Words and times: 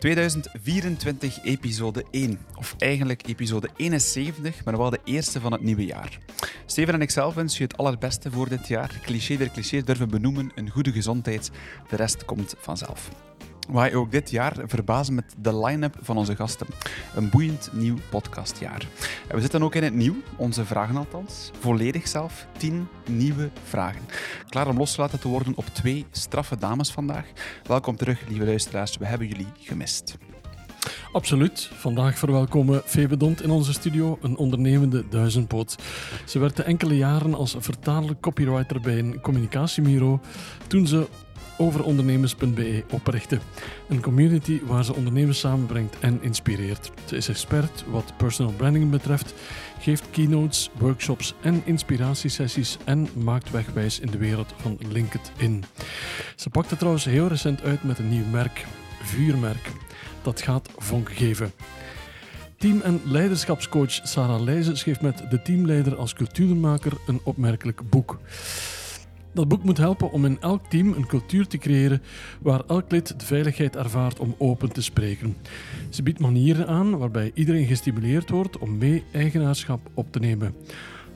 2024, 0.00 1.44
episode 1.44 2.04
1. 2.10 2.38
Of 2.56 2.74
eigenlijk 2.78 3.26
episode 3.26 3.68
71, 3.76 4.64
maar 4.64 4.76
wel 4.76 4.90
de 4.90 5.00
eerste 5.04 5.40
van 5.40 5.52
het 5.52 5.60
nieuwe 5.60 5.84
jaar. 5.84 6.18
Steven 6.66 6.94
en 6.94 7.00
ik 7.00 7.10
zelf 7.10 7.34
wens 7.34 7.56
je 7.56 7.62
het 7.62 7.76
allerbeste 7.76 8.30
voor 8.30 8.48
dit 8.48 8.68
jaar. 8.68 9.00
Cliché 9.02 9.36
der 9.36 9.50
clichés 9.50 9.84
durven 9.84 10.10
benoemen, 10.10 10.52
een 10.54 10.70
goede 10.70 10.92
gezondheid. 10.92 11.50
De 11.88 11.96
rest 11.96 12.24
komt 12.24 12.54
vanzelf. 12.58 13.10
Wij 13.72 13.94
ook 13.94 14.10
dit 14.10 14.30
jaar 14.30 14.56
verbazen 14.66 15.14
met 15.14 15.34
de 15.38 15.64
line-up 15.64 15.96
van 16.00 16.16
onze 16.16 16.36
gasten. 16.36 16.66
Een 17.14 17.30
boeiend 17.30 17.68
nieuw 17.72 17.96
podcastjaar. 18.10 18.86
En 19.28 19.34
we 19.34 19.40
zitten 19.40 19.62
ook 19.62 19.74
in 19.74 19.82
het 19.82 19.94
nieuw, 19.94 20.14
onze 20.36 20.64
vragen 20.64 20.96
althans. 20.96 21.50
Volledig 21.60 22.08
zelf, 22.08 22.46
tien 22.56 22.88
nieuwe 23.08 23.50
vragen. 23.64 24.00
Klaar 24.48 24.68
om 24.68 24.76
losgelaten 24.76 25.20
te 25.20 25.28
worden 25.28 25.56
op 25.56 25.64
twee 25.64 26.06
straffe 26.10 26.56
dames 26.56 26.90
vandaag. 26.90 27.26
Welkom 27.62 27.96
terug, 27.96 28.28
lieve 28.28 28.44
luisteraars. 28.44 28.96
We 28.96 29.06
hebben 29.06 29.28
jullie 29.28 29.48
gemist. 29.58 30.18
Absoluut. 31.12 31.70
Vandaag 31.74 32.18
verwelkomen 32.18 32.82
Febe 32.84 33.16
Dont 33.16 33.42
in 33.42 33.50
onze 33.50 33.72
studio, 33.72 34.18
een 34.22 34.36
ondernemende 34.36 35.08
duizendpoot. 35.08 35.76
Ze 36.26 36.38
werkte 36.38 36.62
enkele 36.62 36.96
jaren 36.96 37.34
als 37.34 37.56
vertaler 37.58 38.16
copywriter 38.20 38.80
bij 38.80 38.98
een 38.98 39.20
communicatiebureau 39.20 40.18
toen 40.66 40.86
ze 40.86 41.08
overondernemers.be 41.60 42.84
oprichtte. 42.90 43.38
Een 43.88 44.00
community 44.00 44.60
waar 44.64 44.84
ze 44.84 44.94
ondernemers 44.94 45.38
samenbrengt 45.38 45.98
en 45.98 46.18
inspireert. 46.22 46.90
Ze 47.04 47.16
is 47.16 47.28
expert 47.28 47.84
wat 47.90 48.12
personal 48.16 48.52
branding 48.52 48.90
betreft, 48.90 49.34
geeft 49.78 50.04
keynotes, 50.10 50.70
workshops 50.78 51.34
en 51.42 51.62
inspiratiesessies 51.64 52.76
en 52.84 53.08
maakt 53.14 53.50
wegwijs 53.50 54.00
in 54.00 54.10
de 54.10 54.18
wereld 54.18 54.54
van 54.56 54.78
LinkedIn. 54.88 55.64
Ze 56.36 56.50
pakte 56.50 56.76
trouwens 56.76 57.04
heel 57.04 57.26
recent 57.26 57.62
uit 57.62 57.82
met 57.82 57.98
een 57.98 58.08
nieuw 58.08 58.26
merk, 58.30 58.66
Vuurmerk. 59.02 59.70
Dat 60.22 60.40
gaat 60.40 60.68
vonk 60.76 61.12
geven. 61.12 61.52
Team- 62.56 62.80
en 62.80 63.00
leiderschapscoach 63.04 63.90
Sarah 64.02 64.40
Leijzen 64.42 64.76
schreef 64.76 65.00
met 65.00 65.22
de 65.30 65.42
teamleider 65.42 65.96
als 65.96 66.14
cultuurmaker 66.14 66.92
een 67.06 67.20
opmerkelijk 67.22 67.90
boek. 67.90 68.18
Dat 69.32 69.48
boek 69.48 69.64
moet 69.64 69.78
helpen 69.78 70.10
om 70.10 70.24
in 70.24 70.40
elk 70.40 70.66
team 70.66 70.92
een 70.92 71.06
cultuur 71.06 71.46
te 71.46 71.58
creëren 71.58 72.02
waar 72.40 72.62
elk 72.66 72.90
lid 72.90 73.20
de 73.20 73.26
veiligheid 73.26 73.76
ervaart 73.76 74.18
om 74.18 74.34
open 74.38 74.72
te 74.72 74.82
spreken. 74.82 75.36
Ze 75.88 76.02
biedt 76.02 76.18
manieren 76.18 76.66
aan 76.66 76.98
waarbij 76.98 77.30
iedereen 77.34 77.66
gestimuleerd 77.66 78.30
wordt 78.30 78.58
om 78.58 78.78
mee 78.78 79.04
eigenaarschap 79.12 79.80
op 79.94 80.12
te 80.12 80.18
nemen. 80.18 80.54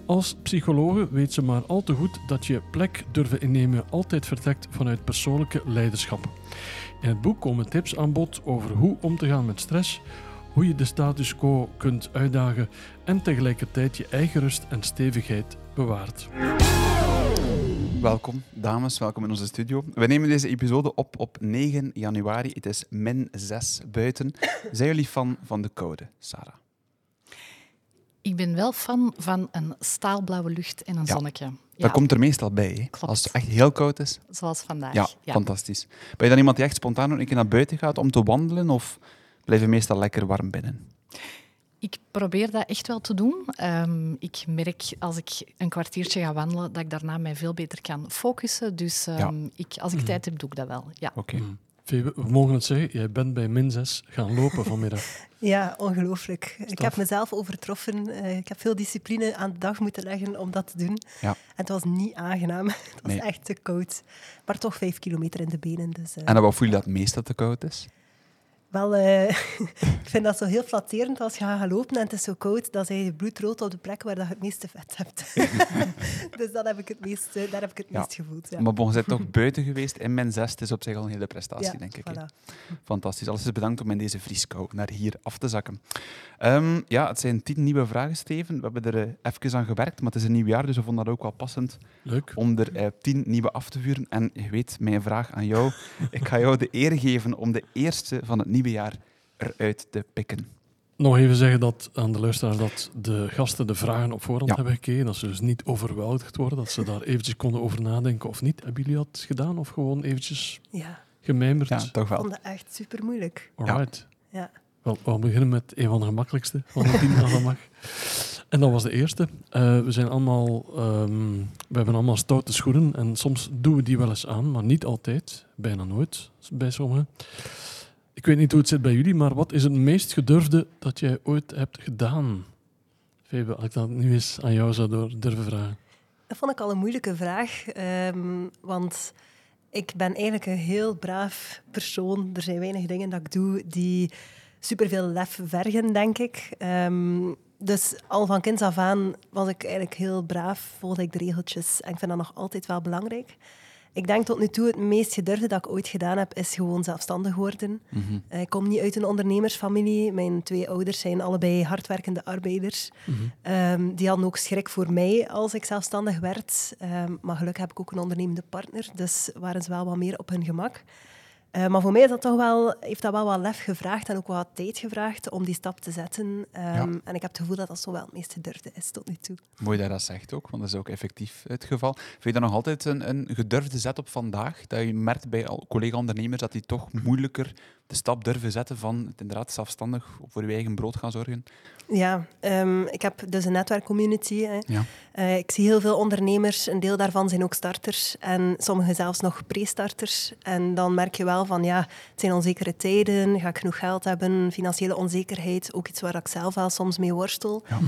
Als 0.06 0.36
psychologe 0.42 1.08
weet 1.10 1.32
ze 1.32 1.42
maar 1.42 1.66
al 1.66 1.82
te 1.82 1.92
goed 1.92 2.20
dat 2.26 2.46
je 2.46 2.62
plek 2.70 3.04
durven 3.10 3.40
innemen 3.40 3.84
altijd 3.90 4.26
vertrekt 4.26 4.66
vanuit 4.70 5.04
persoonlijke 5.04 5.62
leiderschap. 5.66 6.28
In 7.02 7.08
het 7.08 7.20
boek 7.20 7.40
komen 7.40 7.70
tips 7.70 7.96
aan 7.96 8.12
bod 8.12 8.40
over 8.44 8.70
hoe 8.70 8.96
om 9.00 9.16
te 9.16 9.26
gaan 9.26 9.46
met 9.46 9.60
stress, 9.60 10.00
hoe 10.52 10.66
je 10.66 10.74
de 10.74 10.84
status 10.84 11.36
quo 11.36 11.68
kunt 11.76 12.10
uitdagen 12.12 12.68
en 13.04 13.22
tegelijkertijd 13.22 13.96
je 13.96 14.06
eigen 14.10 14.40
rust 14.40 14.66
en 14.68 14.82
stevigheid 14.82 15.56
bewaart. 15.74 16.28
Welkom, 18.04 18.42
dames. 18.50 18.98
Welkom 18.98 19.24
in 19.24 19.30
onze 19.30 19.46
studio. 19.46 19.84
We 19.94 20.06
nemen 20.06 20.28
deze 20.28 20.48
episode 20.48 20.94
op 20.94 21.18
op 21.20 21.36
9 21.40 21.90
januari. 21.94 22.50
Het 22.54 22.66
is 22.66 22.84
min 22.88 23.28
6 23.32 23.80
buiten. 23.90 24.32
Zijn 24.72 24.88
jullie 24.88 25.06
fan 25.06 25.36
van 25.44 25.62
de 25.62 25.70
code, 25.74 26.08
Sarah? 26.18 26.54
Ik 28.22 28.36
ben 28.36 28.54
wel 28.54 28.72
fan 28.72 29.14
van 29.16 29.48
een 29.52 29.74
staalblauwe 29.80 30.50
lucht 30.50 30.82
en 30.82 30.96
een 30.96 31.04
Ja. 31.04 31.12
zonnetje. 31.14 31.52
Dat 31.76 31.90
komt 31.90 32.12
er 32.12 32.18
meestal 32.18 32.50
bij, 32.50 32.88
hè? 32.90 33.06
Als 33.06 33.24
het 33.24 33.32
echt 33.32 33.46
heel 33.46 33.72
koud 33.72 33.98
is. 33.98 34.18
Zoals 34.30 34.60
vandaag. 34.60 34.92
Ja, 34.92 35.08
fantastisch. 35.24 35.86
Ben 35.88 36.16
je 36.16 36.28
dan 36.28 36.38
iemand 36.38 36.56
die 36.56 36.64
echt 36.64 36.76
spontaan 36.76 37.10
een 37.10 37.26
keer 37.26 37.34
naar 37.36 37.48
buiten 37.48 37.78
gaat 37.78 37.98
om 37.98 38.10
te 38.10 38.22
wandelen 38.22 38.70
of 38.70 38.98
blijf 39.44 39.60
je 39.60 39.68
meestal 39.68 39.98
lekker 39.98 40.26
warm 40.26 40.50
binnen? 40.50 40.88
Ik 41.84 41.96
probeer 42.10 42.50
dat 42.50 42.68
echt 42.68 42.86
wel 42.86 43.00
te 43.00 43.14
doen. 43.14 43.44
Ehm, 43.56 44.12
ik 44.18 44.44
merk 44.46 44.82
als 44.98 45.16
ik 45.16 45.52
een 45.56 45.68
kwartiertje 45.68 46.20
ga 46.20 46.32
wandelen, 46.32 46.72
dat 46.72 46.82
ik 46.82 46.90
daarna 46.90 47.18
mij 47.18 47.36
veel 47.36 47.54
beter 47.54 47.80
kan 47.80 48.10
focussen. 48.10 48.76
Dus 48.76 49.06
ehm, 49.06 49.48
ik, 49.56 49.74
als 49.78 49.92
ik 49.92 50.00
tijd 50.00 50.24
heb, 50.24 50.38
doe 50.38 50.48
ik 50.48 50.54
dat 50.56 50.66
wel. 50.68 50.84
Ja. 50.92 51.10
Oké. 51.14 51.36
Mm. 51.36 51.58
Febe, 51.84 52.12
we 52.16 52.28
mogen 52.30 52.54
het 52.54 52.64
zeggen, 52.64 52.88
jij 52.92 53.10
bent 53.10 53.34
bij 53.34 53.48
min 53.48 53.70
6 53.70 54.02
gaan 54.06 54.34
lopen 54.34 54.64
vanmiddag. 54.64 55.02
Ja, 55.38 55.74
ongelooflijk. 55.78 56.56
Ik 56.66 56.78
heb 56.78 56.96
mezelf 56.96 57.32
overtroffen. 57.32 58.08
Eh, 58.08 58.36
ik 58.36 58.48
heb 58.48 58.60
veel 58.60 58.74
discipline 58.76 59.36
aan 59.36 59.52
de 59.52 59.58
dag 59.58 59.80
moeten 59.80 60.02
leggen 60.02 60.38
om 60.40 60.50
dat 60.50 60.66
te 60.70 60.78
doen. 60.78 60.98
Ja. 61.20 61.28
En 61.30 61.36
het 61.54 61.68
was 61.68 61.82
niet 61.84 62.14
aangenaam. 62.14 62.66
Het 62.94 63.00
was 63.02 63.12
Nee. 63.12 63.20
echt 63.22 63.44
te 63.44 63.54
koud. 63.62 64.02
Maar 64.46 64.58
toch 64.58 64.76
vijf 64.76 64.98
kilometer 64.98 65.40
in 65.40 65.48
de 65.48 65.58
benen. 65.58 65.90
Dus, 65.90 66.16
eh, 66.16 66.22
En 66.26 66.42
wat 66.42 66.54
voel 66.54 66.66
je 66.68 66.74
dat 66.74 66.84
het 66.84 66.92
meest 66.92 67.14
dat 67.14 67.28
het 67.28 67.36
te 67.36 67.44
koud 67.44 67.64
is? 67.64 67.86
Wel, 68.74 68.94
eh, 68.94 69.28
ik 70.02 70.08
vind 70.10 70.24
dat 70.24 70.38
zo 70.38 70.44
heel 70.44 70.62
flatterend 70.62 71.20
als 71.20 71.36
je 71.36 71.44
gaat 71.44 71.70
lopen 71.70 71.96
en 71.96 72.02
het 72.02 72.12
is 72.12 72.22
zo 72.22 72.34
koud. 72.34 72.72
Dan 72.72 72.84
zijn 72.84 73.04
je 73.04 73.12
bloedrood 73.12 73.60
op 73.60 73.70
de 73.70 73.76
plek 73.76 74.02
waar 74.02 74.14
dat 74.14 74.26
je 74.26 74.30
het 74.32 74.42
meeste 74.42 74.68
vet 74.68 74.96
hebt. 74.96 75.34
dus 76.38 76.52
dat 76.52 76.66
heb 76.66 76.78
ik 76.78 76.88
het 76.88 77.00
meest, 77.00 77.28
eh, 77.36 77.50
daar 77.50 77.60
heb 77.60 77.70
ik 77.70 77.76
het 77.76 77.86
Ja. 77.90 77.98
meest 77.98 78.14
gevoeld. 78.14 78.46
Ja. 78.50 78.60
Maar 78.60 78.72
bon, 78.72 78.86
je 78.88 78.92
bent 78.94 79.06
toch 79.06 79.30
buiten 79.30 79.64
geweest 79.64 79.96
in 79.96 80.14
min 80.14 80.32
6. 80.32 80.50
Het 80.50 80.60
is 80.60 80.72
op 80.72 80.82
zich 80.82 80.96
al 80.96 81.04
een 81.04 81.10
hele 81.10 81.26
prestatie, 81.26 81.72
Ja, 81.72 81.78
denk 81.78 81.96
ik. 81.96 82.04
voilà. 82.10 82.24
Fantastisch. 82.84 83.28
Alles 83.28 83.44
is 83.44 83.52
bedankt 83.52 83.80
om 83.80 83.90
in 83.90 83.98
deze 83.98 84.20
vrieskou 84.20 84.68
naar 84.72 84.90
hier 84.90 85.14
af 85.22 85.38
te 85.38 85.48
zakken. 85.48 85.80
Ehm, 86.38 86.80
ja, 86.88 87.08
het 87.08 87.20
zijn 87.20 87.42
tien 87.42 87.62
nieuwe 87.64 87.86
vragen, 87.86 88.16
Steven. 88.16 88.54
We 88.56 88.60
hebben 88.72 88.82
er 88.92 89.02
eh, 89.22 89.32
even 89.42 89.58
aan 89.58 89.64
gewerkt, 89.64 90.00
maar 90.00 90.12
het 90.12 90.20
is 90.20 90.26
een 90.26 90.32
nieuw 90.34 90.46
jaar, 90.46 90.66
dus 90.66 90.76
we 90.76 90.82
vonden 90.82 91.04
dat 91.04 91.14
ook 91.14 91.22
wel 91.22 91.30
passend 91.30 91.78
Leuk. 92.02 92.32
om 92.34 92.58
er 92.58 92.76
eh, 92.76 92.86
tien 93.00 93.22
nieuwe 93.26 93.50
af 93.50 93.68
te 93.70 93.80
vuren. 93.80 94.06
En 94.08 94.30
je 94.34 94.50
weet, 94.50 94.76
mijn 94.80 95.02
vraag 95.02 95.32
aan 95.32 95.46
jou. 95.46 95.72
Ik 96.10 96.28
ga 96.28 96.38
jou 96.38 96.56
de 96.56 96.68
eer 96.70 96.98
geven 96.98 97.34
om 97.34 97.52
de 97.52 97.62
eerste 97.72 98.20
van 98.24 98.38
het 98.38 98.48
nieuwe 98.48 98.63
jaar 98.72 98.94
eruit 99.36 99.86
te 99.90 100.04
pikken. 100.12 100.46
Nog 100.96 101.16
even 101.16 101.36
zeggen 101.36 101.60
dat 101.60 101.90
aan 101.94 102.12
de 102.12 102.20
luisteraars 102.20 102.56
dat 102.56 102.90
de 103.00 103.26
gasten 103.30 103.66
de 103.66 103.74
vragen 103.74 104.12
op 104.12 104.22
voorhand 104.22 104.48
Ja. 104.50 104.54
hebben 104.56 104.74
gekeken. 104.74 105.04
Dat 105.06 105.16
ze 105.16 105.26
dus 105.26 105.40
niet 105.40 105.64
overweldigd 105.64 106.36
worden, 106.36 106.58
dat 106.58 106.70
ze 106.70 106.82
daar 106.84 107.00
eventjes 107.02 107.36
konden 107.36 107.62
over 107.62 107.80
nadenken 107.82 108.28
of 108.28 108.42
niet. 108.42 108.62
Hebben 108.64 108.82
jullie 108.82 108.98
dat 108.98 109.24
gedaan 109.26 109.58
of 109.58 109.68
gewoon 109.68 110.02
eventjes 110.02 110.60
Ja, 110.70 111.02
gemijmerd? 111.20 111.68
Ja, 111.68 111.78
toch 111.78 112.02
ik 112.02 112.08
wel. 112.08 112.18
vond 112.18 112.30
dat 112.30 112.40
echt 112.42 112.74
super 112.74 113.04
moeilijk. 113.04 113.52
Alright. 113.56 114.06
Ja. 114.28 114.50
Wel, 114.82 114.98
we 115.04 115.18
beginnen 115.18 115.48
met 115.48 115.72
een 115.74 115.88
van 115.88 116.00
de 116.00 116.06
gemakkelijkste 116.06 116.62
van 116.66 116.82
de 116.82 116.98
tien 116.98 117.16
dat 117.20 117.40
mag. 117.42 117.56
En 118.48 118.60
dat 118.60 118.70
was 118.70 118.82
de 118.82 118.90
eerste. 118.90 119.28
Eh, 119.50 119.80
we, 119.80 119.90
zijn 119.90 120.08
allemaal, 120.08 120.64
ehm, 120.76 121.32
we 121.68 121.76
hebben 121.76 121.94
allemaal 121.94 122.16
stoute 122.16 122.52
schoenen 122.52 122.94
en 122.94 123.16
soms 123.16 123.48
doen 123.52 123.76
we 123.76 123.82
die 123.82 123.98
wel 123.98 124.08
eens 124.08 124.26
aan, 124.26 124.50
maar 124.50 124.64
niet 124.64 124.84
altijd. 124.84 125.46
Bijna 125.54 125.84
nooit 125.84 126.30
bij 126.52 126.70
sommigen. 126.70 127.08
Ik 128.14 128.26
weet 128.26 128.36
niet 128.36 128.50
hoe 128.50 128.60
het 128.60 128.68
zit 128.68 128.82
bij 128.82 128.92
jullie, 128.92 129.14
maar 129.14 129.34
wat 129.34 129.52
is 129.52 129.62
het 129.62 129.72
meest 129.72 130.12
gedurfde 130.12 130.66
dat 130.78 131.00
jij 131.00 131.18
ooit 131.22 131.50
hebt 131.50 131.82
gedaan? 131.82 132.44
Febe, 133.22 133.54
als 133.54 133.64
ik 133.64 133.72
dat 133.72 133.88
nu 133.88 134.12
eens 134.12 134.38
aan 134.42 134.52
jou 134.52 134.72
zou 134.72 135.18
durven 135.18 135.44
vragen. 135.44 135.76
Dat 136.26 136.36
vond 136.36 136.52
ik 136.52 136.60
al 136.60 136.70
een 136.70 136.78
moeilijke 136.78 137.16
vraag, 137.16 137.68
ehm, 137.68 138.46
want 138.60 139.12
ik 139.70 139.92
ben 139.96 140.14
eigenlijk 140.14 140.46
een 140.46 140.56
heel 140.56 140.94
braaf 140.94 141.62
persoon. 141.70 142.30
Er 142.34 142.42
zijn 142.42 142.58
weinig 142.58 142.86
dingen 142.86 143.10
dat 143.10 143.20
ik 143.20 143.32
doe 143.32 143.62
die 143.66 144.10
superveel 144.60 145.06
lef 145.06 145.40
vergen, 145.44 145.92
denk 145.92 146.18
ik. 146.18 146.50
Ehm, 146.58 147.32
dus 147.58 147.94
al 148.06 148.26
van 148.26 148.40
kinds 148.40 148.62
af 148.62 148.78
aan 148.78 149.14
was 149.30 149.48
ik 149.48 149.62
eigenlijk 149.64 149.94
heel 149.94 150.22
braaf, 150.22 150.74
volgde 150.78 151.02
ik 151.02 151.12
de 151.12 151.18
regeltjes 151.18 151.80
en 151.80 151.90
ik 151.90 151.98
vind 151.98 152.10
dat 152.10 152.20
nog 152.20 152.32
altijd 152.34 152.66
wel 152.66 152.80
belangrijk. 152.80 153.36
Ik 153.94 154.06
denk 154.06 154.24
tot 154.26 154.38
nu 154.38 154.48
toe 154.48 154.66
het 154.66 154.76
meest 154.76 155.14
gedurfde 155.14 155.46
dat 155.46 155.64
ik 155.64 155.72
ooit 155.72 155.88
gedaan 155.88 156.18
heb, 156.18 156.34
is 156.34 156.54
gewoon 156.54 156.84
zelfstandig 156.84 157.34
worden. 157.34 157.80
Mhm. 157.88 158.02
Eh, 158.28 158.40
Ik 158.40 158.50
kom 158.50 158.68
niet 158.68 158.80
uit 158.80 158.96
een 158.96 159.04
ondernemersfamilie. 159.04 160.12
Mijn 160.12 160.42
twee 160.42 160.68
ouders 160.68 161.00
zijn 161.00 161.20
allebei 161.20 161.62
hardwerkende 161.64 162.24
arbeiders. 162.24 162.90
Ehm, 163.42 163.94
die 163.94 164.08
hadden 164.08 164.26
ook 164.26 164.36
schrik 164.36 164.68
voor 164.68 164.92
mij 164.92 165.28
als 165.28 165.54
ik 165.54 165.64
zelfstandig 165.64 166.20
werd. 166.20 166.74
Ehm, 166.78 167.12
maar 167.20 167.36
gelukkig 167.36 167.62
heb 167.62 167.70
ik 167.70 167.80
ook 167.80 167.92
een 167.92 167.98
ondernemende 167.98 168.42
partner, 168.48 168.88
dus 168.94 169.30
waren 169.34 169.62
ze 169.62 169.70
wel 169.70 169.84
wat 169.84 169.96
meer 169.96 170.18
op 170.18 170.28
hun 170.28 170.44
gemak. 170.44 170.82
Eh, 171.54 171.66
maar 171.66 171.80
voor 171.80 171.92
mij 171.92 172.02
is 172.02 172.08
dat 172.08 172.20
toch 172.20 172.36
wel, 172.36 172.74
heeft 172.80 173.02
dat 173.02 173.12
wel 173.12 173.24
wat 173.24 173.38
lef 173.40 173.62
gevraagd 173.64 174.08
en 174.08 174.16
ook 174.16 174.26
wat 174.26 174.48
tijd 174.54 174.78
gevraagd 174.78 175.30
om 175.30 175.44
die 175.44 175.54
stap 175.54 175.80
te 175.80 175.90
zetten. 175.90 176.46
Ehm, 176.52 176.64
Ja. 176.64 177.00
En 177.04 177.14
ik 177.14 177.22
heb 177.22 177.30
het 177.30 177.38
gevoel 177.38 177.56
dat 177.56 177.68
dat 177.68 177.78
zo 177.80 177.92
wel 177.92 178.02
het 178.04 178.12
meest 178.12 178.32
gedurfde 178.32 178.70
is 178.74 178.90
tot 178.90 179.08
nu 179.08 179.16
toe. 179.16 179.36
Mooi 179.58 179.76
dat 179.76 179.86
je 179.86 179.92
dat 179.92 180.02
zegt 180.02 180.32
ook, 180.32 180.50
want 180.50 180.62
dat 180.62 180.72
is 180.72 180.78
ook 180.78 180.88
effectief 180.88 181.44
het 181.48 181.64
geval. 181.64 181.94
Vind 181.94 182.24
je 182.24 182.32
dat 182.32 182.42
nog 182.42 182.52
altijd 182.52 182.84
een, 182.84 183.08
een 183.08 183.28
gedurfde 183.32 183.78
zet 183.78 183.98
op 183.98 184.08
vandaag? 184.08 184.66
Dat 184.66 184.80
je 184.80 184.94
merkt 184.94 185.28
bij 185.28 185.48
collega-ondernemers 185.68 186.40
dat 186.40 186.52
die 186.52 186.60
toch 186.62 186.92
moeilijker 186.92 187.52
de 187.86 187.94
stap 187.94 188.24
durven 188.24 188.52
zetten 188.52 188.76
van 188.76 189.04
het 189.06 189.20
inderdaad 189.20 189.52
zelfstandig 189.52 190.18
voor 190.28 190.44
je 190.44 190.52
eigen 190.52 190.74
brood 190.74 190.96
gaan 190.96 191.10
zorgen? 191.10 191.44
Ja, 191.88 192.26
ehm, 192.40 192.82
ik 192.82 193.02
heb 193.02 193.22
dus 193.28 193.44
een 193.44 193.52
netwerkcommunity. 193.52 194.42
Hè. 194.42 194.58
Ja. 194.66 194.84
Eh, 195.12 195.36
ik 195.36 195.50
zie 195.50 195.66
heel 195.66 195.80
veel 195.80 195.96
ondernemers, 195.96 196.66
een 196.66 196.80
deel 196.80 196.96
daarvan 196.96 197.28
zijn 197.28 197.44
ook 197.44 197.54
starters 197.54 198.18
en 198.18 198.54
sommigen 198.58 198.94
zelfs 198.94 199.20
nog 199.20 199.46
pre-starters. 199.46 200.32
En 200.42 200.74
dan 200.74 200.94
merk 200.94 201.14
je 201.14 201.24
wel 201.24 201.44
van 201.44 201.64
ja, 201.64 201.78
het 201.78 202.20
zijn 202.20 202.32
onzekere 202.32 202.76
tijden, 202.76 203.40
ga 203.40 203.48
ik 203.48 203.58
genoeg 203.58 203.78
geld 203.78 204.04
hebben, 204.04 204.52
financiële 204.52 204.96
onzekerheid, 204.96 205.74
ook 205.74 205.88
iets 205.88 206.00
waar 206.00 206.14
ik 206.14 206.28
zelf 206.28 206.54
wel 206.54 206.70
soms 206.70 206.98
mee 206.98 207.14
worstel. 207.14 207.62
Ja. 207.68 207.78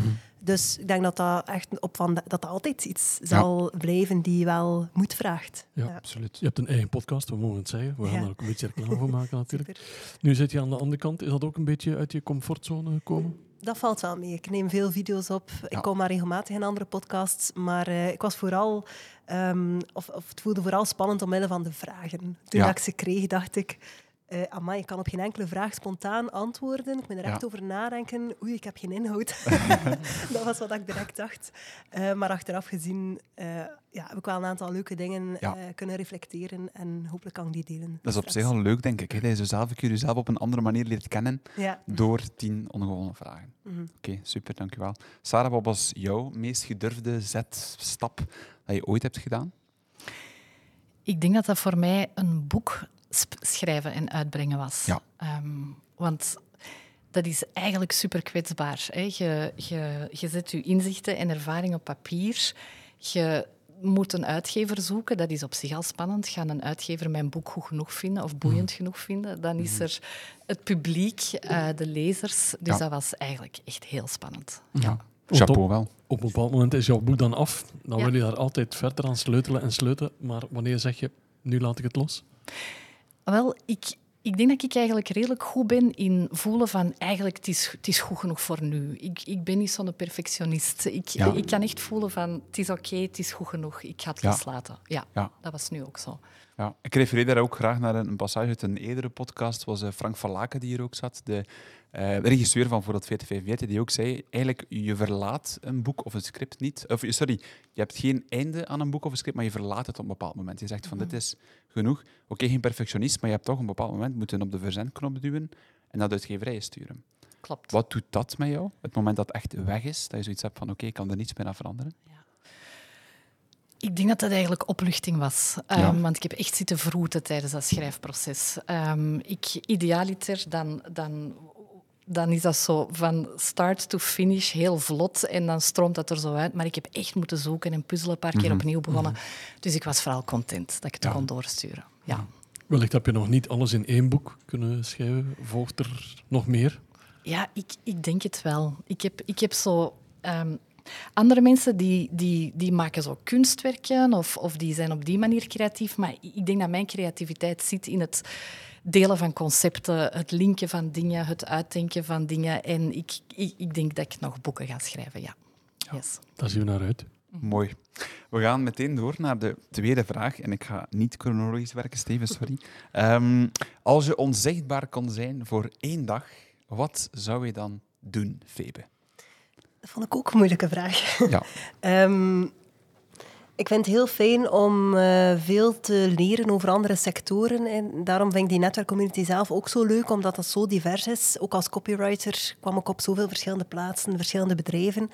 Dus 0.46 0.78
ik 0.78 0.88
denk 0.88 1.02
dat 1.02 1.16
dat 1.16 1.48
echt 1.48 1.81
op 1.81 1.96
van, 1.96 2.14
dat 2.14 2.25
dat 2.26 2.46
altijd 2.46 2.84
iets 2.84 3.19
zal 3.22 3.72
blijven 3.78 4.20
die 4.22 4.44
wel 4.44 4.88
moed 4.93 5.14
vraagt. 5.14 5.66
Ja, 5.72 5.94
absoluut. 5.96 6.38
Je 6.38 6.44
hebt 6.46 6.58
een 6.58 6.66
eigen 6.66 6.88
podcast, 6.88 7.31
we 7.31 7.37
mogen 7.37 7.56
het 7.58 7.69
zeggen. 7.69 7.94
We 7.98 8.08
gaan 8.08 8.20
daar 8.20 8.31
ook 8.31 8.40
een 8.40 8.46
beetje 8.46 8.66
reclame 8.75 8.96
voor 8.98 9.10
maken 9.10 9.37
natuurlijk. 9.46 9.81
Nu 10.20 10.34
zit 10.34 10.50
je 10.50 10.60
aan 10.60 10.70
de 10.70 10.78
andere 10.78 10.96
kant. 10.96 11.22
Is 11.22 11.31
dat 11.31 11.44
ook 11.44 11.56
een 11.56 11.64
beetje 11.64 11.96
uit 11.96 12.12
je 12.12 12.22
comfortzone 12.22 13.00
komen? 13.00 13.37
Dat 13.60 13.78
valt 13.78 14.00
wel 14.00 14.16
mee. 14.16 14.32
Ik 14.32 14.50
neem 14.50 14.70
veel 14.70 14.90
video's 14.93 15.31
op. 15.31 15.50
Ik 15.69 15.82
kom 15.82 15.96
maar 15.96 16.08
regelmatig 16.10 16.56
in 16.56 16.62
andere 16.62 16.84
podcasts. 16.87 17.50
Maar 17.54 17.87
eh, 17.87 18.08
ik 18.12 18.22
was 18.22 18.37
vooral, 18.37 18.87
ehm, 19.25 19.78
of, 19.93 20.08
of 20.08 20.28
het 20.28 20.40
voelde 20.40 20.62
vooral 20.62 20.84
spannend 20.84 21.22
omwille 21.22 21.46
van 21.46 21.62
de 21.62 21.72
vragen. 21.72 22.19
Toen 22.19 22.60
Ja. 22.60 22.70
ik 22.70 22.78
ze 22.78 22.93
kreeg, 22.93 23.26
dacht 23.26 23.56
ik. 23.56 23.78
Eh 24.26 24.43
amai, 24.49 24.78
ik 24.81 24.87
kan 24.87 24.99
op 24.99 25.06
geen 25.08 25.20
enkele 25.20 25.46
vraag 25.46 25.75
spontaan 25.75 26.31
antwoorden. 26.32 26.99
Ik 26.99 27.08
moet 27.08 27.19
er 27.19 27.25
echt 27.25 27.40
Ja. 27.40 27.46
over 27.46 27.62
nadenken. 27.62 28.34
Oei, 28.43 28.55
ik 28.55 28.64
heb 28.64 28.76
geen 28.76 28.93
inhoud. 28.93 29.44
dat 30.32 30.44
was 30.44 30.58
wat 30.58 30.73
ik 30.73 30.87
direct 30.87 31.17
dacht. 31.17 31.50
Eh, 31.88 32.12
maar 32.12 32.31
achteraf 32.31 32.67
gezien 32.67 33.20
eh, 33.34 33.46
ja, 33.90 34.06
heb 34.08 34.19
ik 34.19 34.25
wel 34.25 34.37
een 34.37 34.44
aantal 34.44 34.73
leuke 34.73 34.94
dingen 34.94 35.37
Ja. 35.40 35.56
eh, 35.56 35.62
kunnen 35.75 35.96
reflecteren. 35.96 36.69
En 36.73 37.06
hopelijk 37.11 37.34
kan 37.34 37.46
ik 37.46 37.52
die 37.52 37.64
delen. 37.64 37.99
Dat 38.02 38.12
is 38.12 38.19
op 38.19 38.28
zich 38.28 38.44
al 38.44 38.58
leuk, 38.61 38.82
denk 38.82 39.00
ik. 39.00 39.12
Hè? 39.12 39.20
Dat 39.20 39.38
je 39.38 39.96
zelf, 39.96 40.17
op 40.17 40.29
een 40.29 40.37
andere 40.37 40.62
manier 40.62 40.84
leert 40.84 41.08
kennen 41.08 41.43
Ja. 41.56 41.82
door 41.87 42.20
tien 42.37 42.72
ongewone 42.72 43.14
vragen. 43.14 43.52
Mhm. 43.62 43.87
Oké, 43.96 44.19
super, 44.22 44.55
dankjewel. 44.55 44.94
Sarah, 45.22 45.50
wat 45.50 45.64
was 45.64 45.90
jouw 45.94 46.31
meest 46.34 46.62
gedurfde 46.62 47.20
zetstap 47.20 48.20
dat 48.64 48.76
je 48.76 48.87
ooit 48.87 49.02
hebt 49.02 49.19
gedaan? 49.19 49.52
Ik 51.02 51.20
denk 51.20 51.34
dat 51.34 51.46
dat 51.46 51.58
voor 51.58 51.79
mij 51.79 52.11
een 52.14 52.46
boek 52.46 52.81
schrijven 53.41 53.93
en 53.93 54.11
uitbrengen 54.11 54.58
was. 54.58 54.85
Ja. 54.87 55.00
Ehm, 55.17 55.62
want 55.97 56.37
dat 57.11 57.26
is 57.26 57.43
eigenlijk 57.53 57.93
super 57.93 58.23
kwetsbaar. 58.23 58.87
Hè. 58.91 59.00
Je, 59.00 59.53
je, 59.56 60.08
je 60.11 60.29
zet 60.29 60.50
je 60.50 60.62
inzichten 60.62 61.17
en 61.17 61.31
ervaringen 61.31 61.79
op 61.79 61.85
papier. 61.85 62.55
Je 62.99 63.47
moet 63.81 64.12
een 64.12 64.26
uitgever 64.26 64.81
zoeken. 64.81 65.17
Dat 65.17 65.31
is 65.31 65.43
op 65.43 65.55
zich 65.55 65.73
al 65.73 65.82
spannend. 65.82 66.29
Gaat 66.29 66.49
een 66.49 66.62
uitgever 66.62 67.11
mijn 67.11 67.29
boek 67.29 67.49
goed 67.49 67.64
genoeg 67.64 67.93
vinden 67.93 68.23
of 68.23 68.37
boeiend 68.38 68.70
genoeg 68.70 68.99
vinden? 68.99 69.41
Dan 69.41 69.58
is 69.58 69.81
er 69.81 69.99
het 70.47 70.64
publiek, 70.64 71.20
eh, 71.32 71.69
de 71.76 71.87
lezers. 71.87 72.55
Dus 72.61 72.73
Ja. 72.73 72.79
dat 72.79 72.91
was 72.91 73.14
eigenlijk 73.14 73.58
echt 73.64 73.85
heel 73.85 74.06
spannend. 74.06 74.62
Ja. 74.73 74.97
Chapeau 75.26 75.62
op, 75.62 75.69
wel. 75.69 75.88
op 76.06 76.20
een 76.20 76.26
bepaald 76.26 76.50
moment 76.50 76.75
is 76.75 76.87
jouw 76.87 77.00
boek 77.00 77.19
dan 77.19 77.35
af. 77.35 77.64
Dan 77.82 77.99
Ja. 77.99 78.05
wil 78.05 78.14
je 78.14 78.20
daar 78.20 78.37
altijd 78.37 78.75
verder 78.75 79.05
aan 79.05 79.17
sleutelen 79.17 79.62
en 79.62 79.73
sleutelen. 79.73 80.12
Maar 80.19 80.43
wanneer 80.50 80.79
zeg 80.79 80.99
je, 80.99 81.11
nu 81.43 81.61
laat 81.61 81.79
ik 81.79 81.85
het 81.85 81.97
los? 81.97 82.25
Wel, 83.32 83.56
ik, 83.64 83.84
ik 84.23 84.37
denk 84.37 84.49
dat 84.49 84.62
ik 84.62 84.75
eigenlijk 84.75 85.08
redelijk 85.08 85.43
goed 85.43 85.67
ben 85.67 85.94
in 85.94 86.28
voelen 86.31 86.69
van 86.69 86.94
eigenlijk 86.99 87.37
het 87.37 87.49
is, 87.49 87.69
het 87.70 87.88
is 87.88 87.99
goed 88.00 88.19
genoeg 88.19 88.40
voor 88.40 88.62
nu. 88.62 88.96
Ik, 88.96 89.23
ik 89.25 89.44
ben 89.44 89.58
niet 89.58 89.70
zo'n 89.70 89.94
perfectionist. 89.96 90.84
Ik, 90.84 91.08
Ja. 91.08 91.32
ik 91.32 91.46
kan 91.46 91.62
echt 91.62 91.81
voelen 91.81 92.11
van 92.11 92.43
het 92.46 92.58
is 92.58 92.70
oké, 92.70 92.96
het 92.96 93.19
is 93.19 93.32
goed 93.32 93.49
genoeg. 93.49 93.82
Ik 93.82 94.02
ga 94.02 94.11
het 94.11 94.20
Ja. 94.20 94.28
loslaten. 94.31 94.78
Ja, 94.84 95.05
Ja. 95.14 95.31
dat 95.40 95.52
was 95.52 95.69
nu 95.70 95.84
ook 95.84 95.99
zo. 95.99 96.19
Ja, 96.56 96.76
ik 96.82 96.94
refereer 96.94 97.26
daar 97.26 97.38
ook 97.38 97.55
graag 97.55 97.79
naar 97.79 97.94
een, 97.94 98.17
passage 98.17 98.47
uit 98.47 98.62
een 98.62 98.76
eerdere 98.76 99.08
podcast. 99.08 99.64
was 99.64 99.82
eh, 99.82 99.91
Frank 99.91 100.17
van 100.17 100.31
Laken 100.31 100.61
die 100.61 100.69
hier 100.69 100.82
ook 100.82 100.94
zat, 100.94 101.20
de 101.25 101.44
eh, 101.91 102.19
regisseur 102.19 102.69
van 102.69 102.82
Voordat 102.82 103.06
4045, 103.06 103.69
die 103.69 103.81
ook 103.81 103.91
zei, 103.91 104.23
eigenlijk, 104.31 104.67
je 104.69 104.97
verlaat 104.97 105.58
een 105.61 105.82
boek 105.82 106.05
of 106.05 106.14
een 106.14 106.23
script 106.23 106.61
niet. 106.61 106.85
Of, 106.88 107.03
sorry, 107.06 107.41
je 107.73 107.81
hebt 107.81 107.97
geen 107.97 108.25
einde 108.29 108.67
aan 108.67 108.81
een 108.81 108.91
boek 108.91 109.05
of 109.05 109.11
een 109.11 109.17
script, 109.17 109.37
maar 109.37 109.44
je 109.44 109.50
verlaat 109.50 109.87
het 109.87 109.99
op 109.99 110.03
een 110.03 110.11
bepaald 110.11 110.35
moment. 110.35 110.61
Je 110.61 110.67
zegt 110.67 110.87
van, 110.87 110.99
dit 110.99 111.12
is 111.12 111.35
genoeg. 111.69 112.03
Oké, 112.29 112.49
geen 112.49 112.61
perfectionist, 112.61 113.20
maar 113.20 113.31
je 113.31 113.37
hebt 113.37 113.47
toch 113.47 113.55
op 113.55 113.61
een 113.61 113.67
bepaald 113.67 113.93
moment 113.93 114.17
moeten 114.17 114.43
op 114.43 114.53
de 114.53 114.58
verzendknop 114.58 115.23
duwen 115.23 115.49
en 115.88 115.99
naar 115.99 116.08
de 116.08 116.14
uitgeverij 116.14 116.61
sturen. 116.61 117.05
Klopt. 117.41 117.73
Wat 117.73 117.91
doet 117.91 118.05
dat 118.11 118.38
met 118.38 118.49
jou? 118.49 118.70
Het 118.81 118.94
moment 118.94 119.17
dat 119.17 119.31
echt 119.31 119.53
weg 119.53 119.85
is, 119.85 120.08
dat 120.08 120.19
je 120.19 120.25
zoiets 120.25 120.43
hebt 120.43 120.58
van, 120.58 120.70
oké, 120.70 120.87
ik 120.87 120.94
kan 120.94 121.11
er 121.11 121.17
niets 121.17 121.35
meer 121.35 121.47
aan 121.47 121.55
veranderen. 121.55 121.93
Ik 123.78 123.96
denk 123.96 124.08
dat 124.08 124.20
dat 124.20 124.31
eigenlijk 124.31 124.69
opluchting 124.69 125.17
was. 125.19 125.55
Ja. 125.69 125.76
Ehm, 125.76 126.00
want 126.00 126.17
ik 126.17 126.23
heb 126.23 126.32
echt 126.32 126.55
zitten 126.56 126.78
vroeten 126.78 127.23
tijdens 127.23 127.52
dat 127.52 127.64
schrijfproces. 127.64 128.56
Ehm, 128.64 129.14
ik, 129.14 129.46
idealiter, 129.67 130.44
dan, 130.49 130.82
dan, 130.93 131.34
dan 132.06 132.31
is 132.31 132.43
dat 132.43 132.56
zo 132.56 132.88
van 132.93 133.28
start 133.37 133.88
to 133.88 133.99
finish 133.99 134.52
heel 134.52 134.78
vlot 134.78 135.25
en 135.26 135.46
dan 135.46 135.61
stroomt 135.61 135.94
dat 135.94 136.11
er 136.11 136.19
zo 136.19 136.34
uit. 136.34 136.52
Maar 136.55 136.67
ik 136.67 136.75
heb 136.75 136.87
echt 136.93 137.14
moeten 137.14 137.38
zoeken 137.38 137.73
en 137.73 137.82
puzzelen 137.82 138.12
een 138.12 138.31
paar 138.31 138.40
keer 138.43 138.52
opnieuw 138.52 138.81
begonnen. 138.81 139.14
Dus 139.61 139.75
ik 139.75 139.84
was 139.84 140.02
vooral 140.02 140.25
content 140.25 140.67
dat 140.72 140.84
ik 140.84 140.94
het 140.94 141.05
Ja. 141.05 141.11
kon 141.11 141.26
doorsturen. 141.26 141.84
Ja. 142.05 142.26
Wellicht 142.67 142.93
heb 142.93 143.06
je 143.06 143.12
nog 143.12 143.29
niet 143.29 143.49
alles 143.49 143.72
in 143.72 143.87
één 143.87 144.08
boek 144.08 144.37
kunnen 144.44 144.84
schrijven. 144.84 145.37
Volgt 145.43 145.79
er 145.79 146.14
nog 146.29 146.46
meer? 146.46 146.81
Ja, 147.22 147.49
ik, 147.52 147.75
ik 147.82 148.02
denk 148.02 148.22
het 148.22 148.43
wel. 148.43 148.76
Ik 148.87 149.00
heb, 149.02 149.20
ik 149.25 149.38
heb 149.38 149.52
zo... 149.52 149.96
ehm, 150.20 150.56
andere 151.12 151.40
mensen 151.40 151.76
die, 151.76 152.08
die, 152.12 152.52
die 152.54 152.72
maken 152.72 153.02
zo 153.02 153.18
kunstwerken 153.22 154.12
of, 154.12 154.36
of 154.36 154.56
die 154.56 154.74
zijn 154.74 154.92
op 154.92 155.04
die 155.04 155.18
manier 155.18 155.46
creatief. 155.46 155.96
Maar 155.96 156.14
ik 156.20 156.46
denk 156.46 156.60
dat 156.60 156.68
mijn 156.68 156.86
creativiteit 156.86 157.62
zit 157.62 157.86
in 157.86 158.00
het 158.00 158.20
delen 158.82 159.16
van 159.16 159.32
concepten, 159.32 160.12
het 160.12 160.30
linken 160.30 160.68
van 160.68 160.90
dingen, 160.90 161.26
het 161.26 161.46
uitdenken 161.46 162.04
van 162.04 162.26
dingen. 162.26 162.62
En 162.62 162.92
ik, 162.92 163.18
ik, 163.34 163.54
ik 163.56 163.74
denk 163.74 163.94
dat 163.94 164.12
ik 164.12 164.20
nog 164.20 164.40
boeken 164.40 164.66
ga 164.66 164.78
schrijven, 164.78 165.22
ja. 165.22 165.34
Yes. 165.92 166.18
Daar 166.34 166.50
zien 166.50 166.64
we 166.64 166.70
naar 166.70 166.80
uit. 166.80 167.04
Mooi. 167.40 167.72
We 168.30 168.40
gaan 168.40 168.62
meteen 168.62 168.94
door 168.94 169.14
naar 169.18 169.38
de 169.38 169.56
tweede 169.70 170.04
vraag. 170.04 170.40
En 170.40 170.52
ik 170.52 170.64
ga 170.64 170.86
niet 170.90 171.14
chronologisch 171.18 171.72
werken, 171.72 171.98
Steven, 171.98 172.26
sorry. 172.26 172.58
Ehm, 172.92 173.46
als 173.82 174.06
je 174.06 174.16
onzichtbaar 174.16 174.86
kon 174.86 175.10
zijn 175.10 175.46
voor 175.46 175.70
één 175.78 176.04
dag, 176.04 176.26
wat 176.66 177.08
zou 177.12 177.46
je 177.46 177.52
dan 177.52 177.80
doen, 178.00 178.40
Febe? 178.46 178.84
Dat 179.86 179.94
vond 179.94 180.06
ik 180.06 180.16
ook 180.16 180.30
een 180.30 180.36
moeilijke 180.36 180.68
vraag. 180.68 181.18
Ja. 181.30 181.42
Ehm, 181.80 182.46
ik 183.56 183.69
vind 183.69 183.87
het 183.87 183.94
heel 183.94 184.06
fijn 184.06 184.50
om 184.50 184.97
eh, 184.97 185.32
veel 185.44 185.81
te 185.81 186.12
leren 186.17 186.50
over 186.50 186.70
andere 186.70 186.94
sectoren. 186.94 187.67
En 187.67 188.05
daarom 188.05 188.32
vind 188.32 188.44
ik 188.44 188.50
die 188.50 188.58
netwerkcommunity 188.58 189.25
zelf 189.25 189.50
ook 189.50 189.69
zo 189.69 189.85
leuk, 189.85 190.11
omdat 190.11 190.37
dat 190.37 190.47
zo 190.47 190.67
divers 190.67 191.06
is. 191.06 191.37
Ook 191.41 191.55
als 191.55 191.69
copywriter 191.69 192.56
kwam 192.61 192.76
ik 192.76 192.88
op 192.88 193.00
zoveel 193.00 193.29
verschillende 193.29 193.64
plaatsen, 193.64 194.17
verschillende 194.17 194.55
bedrijven. 194.55 195.11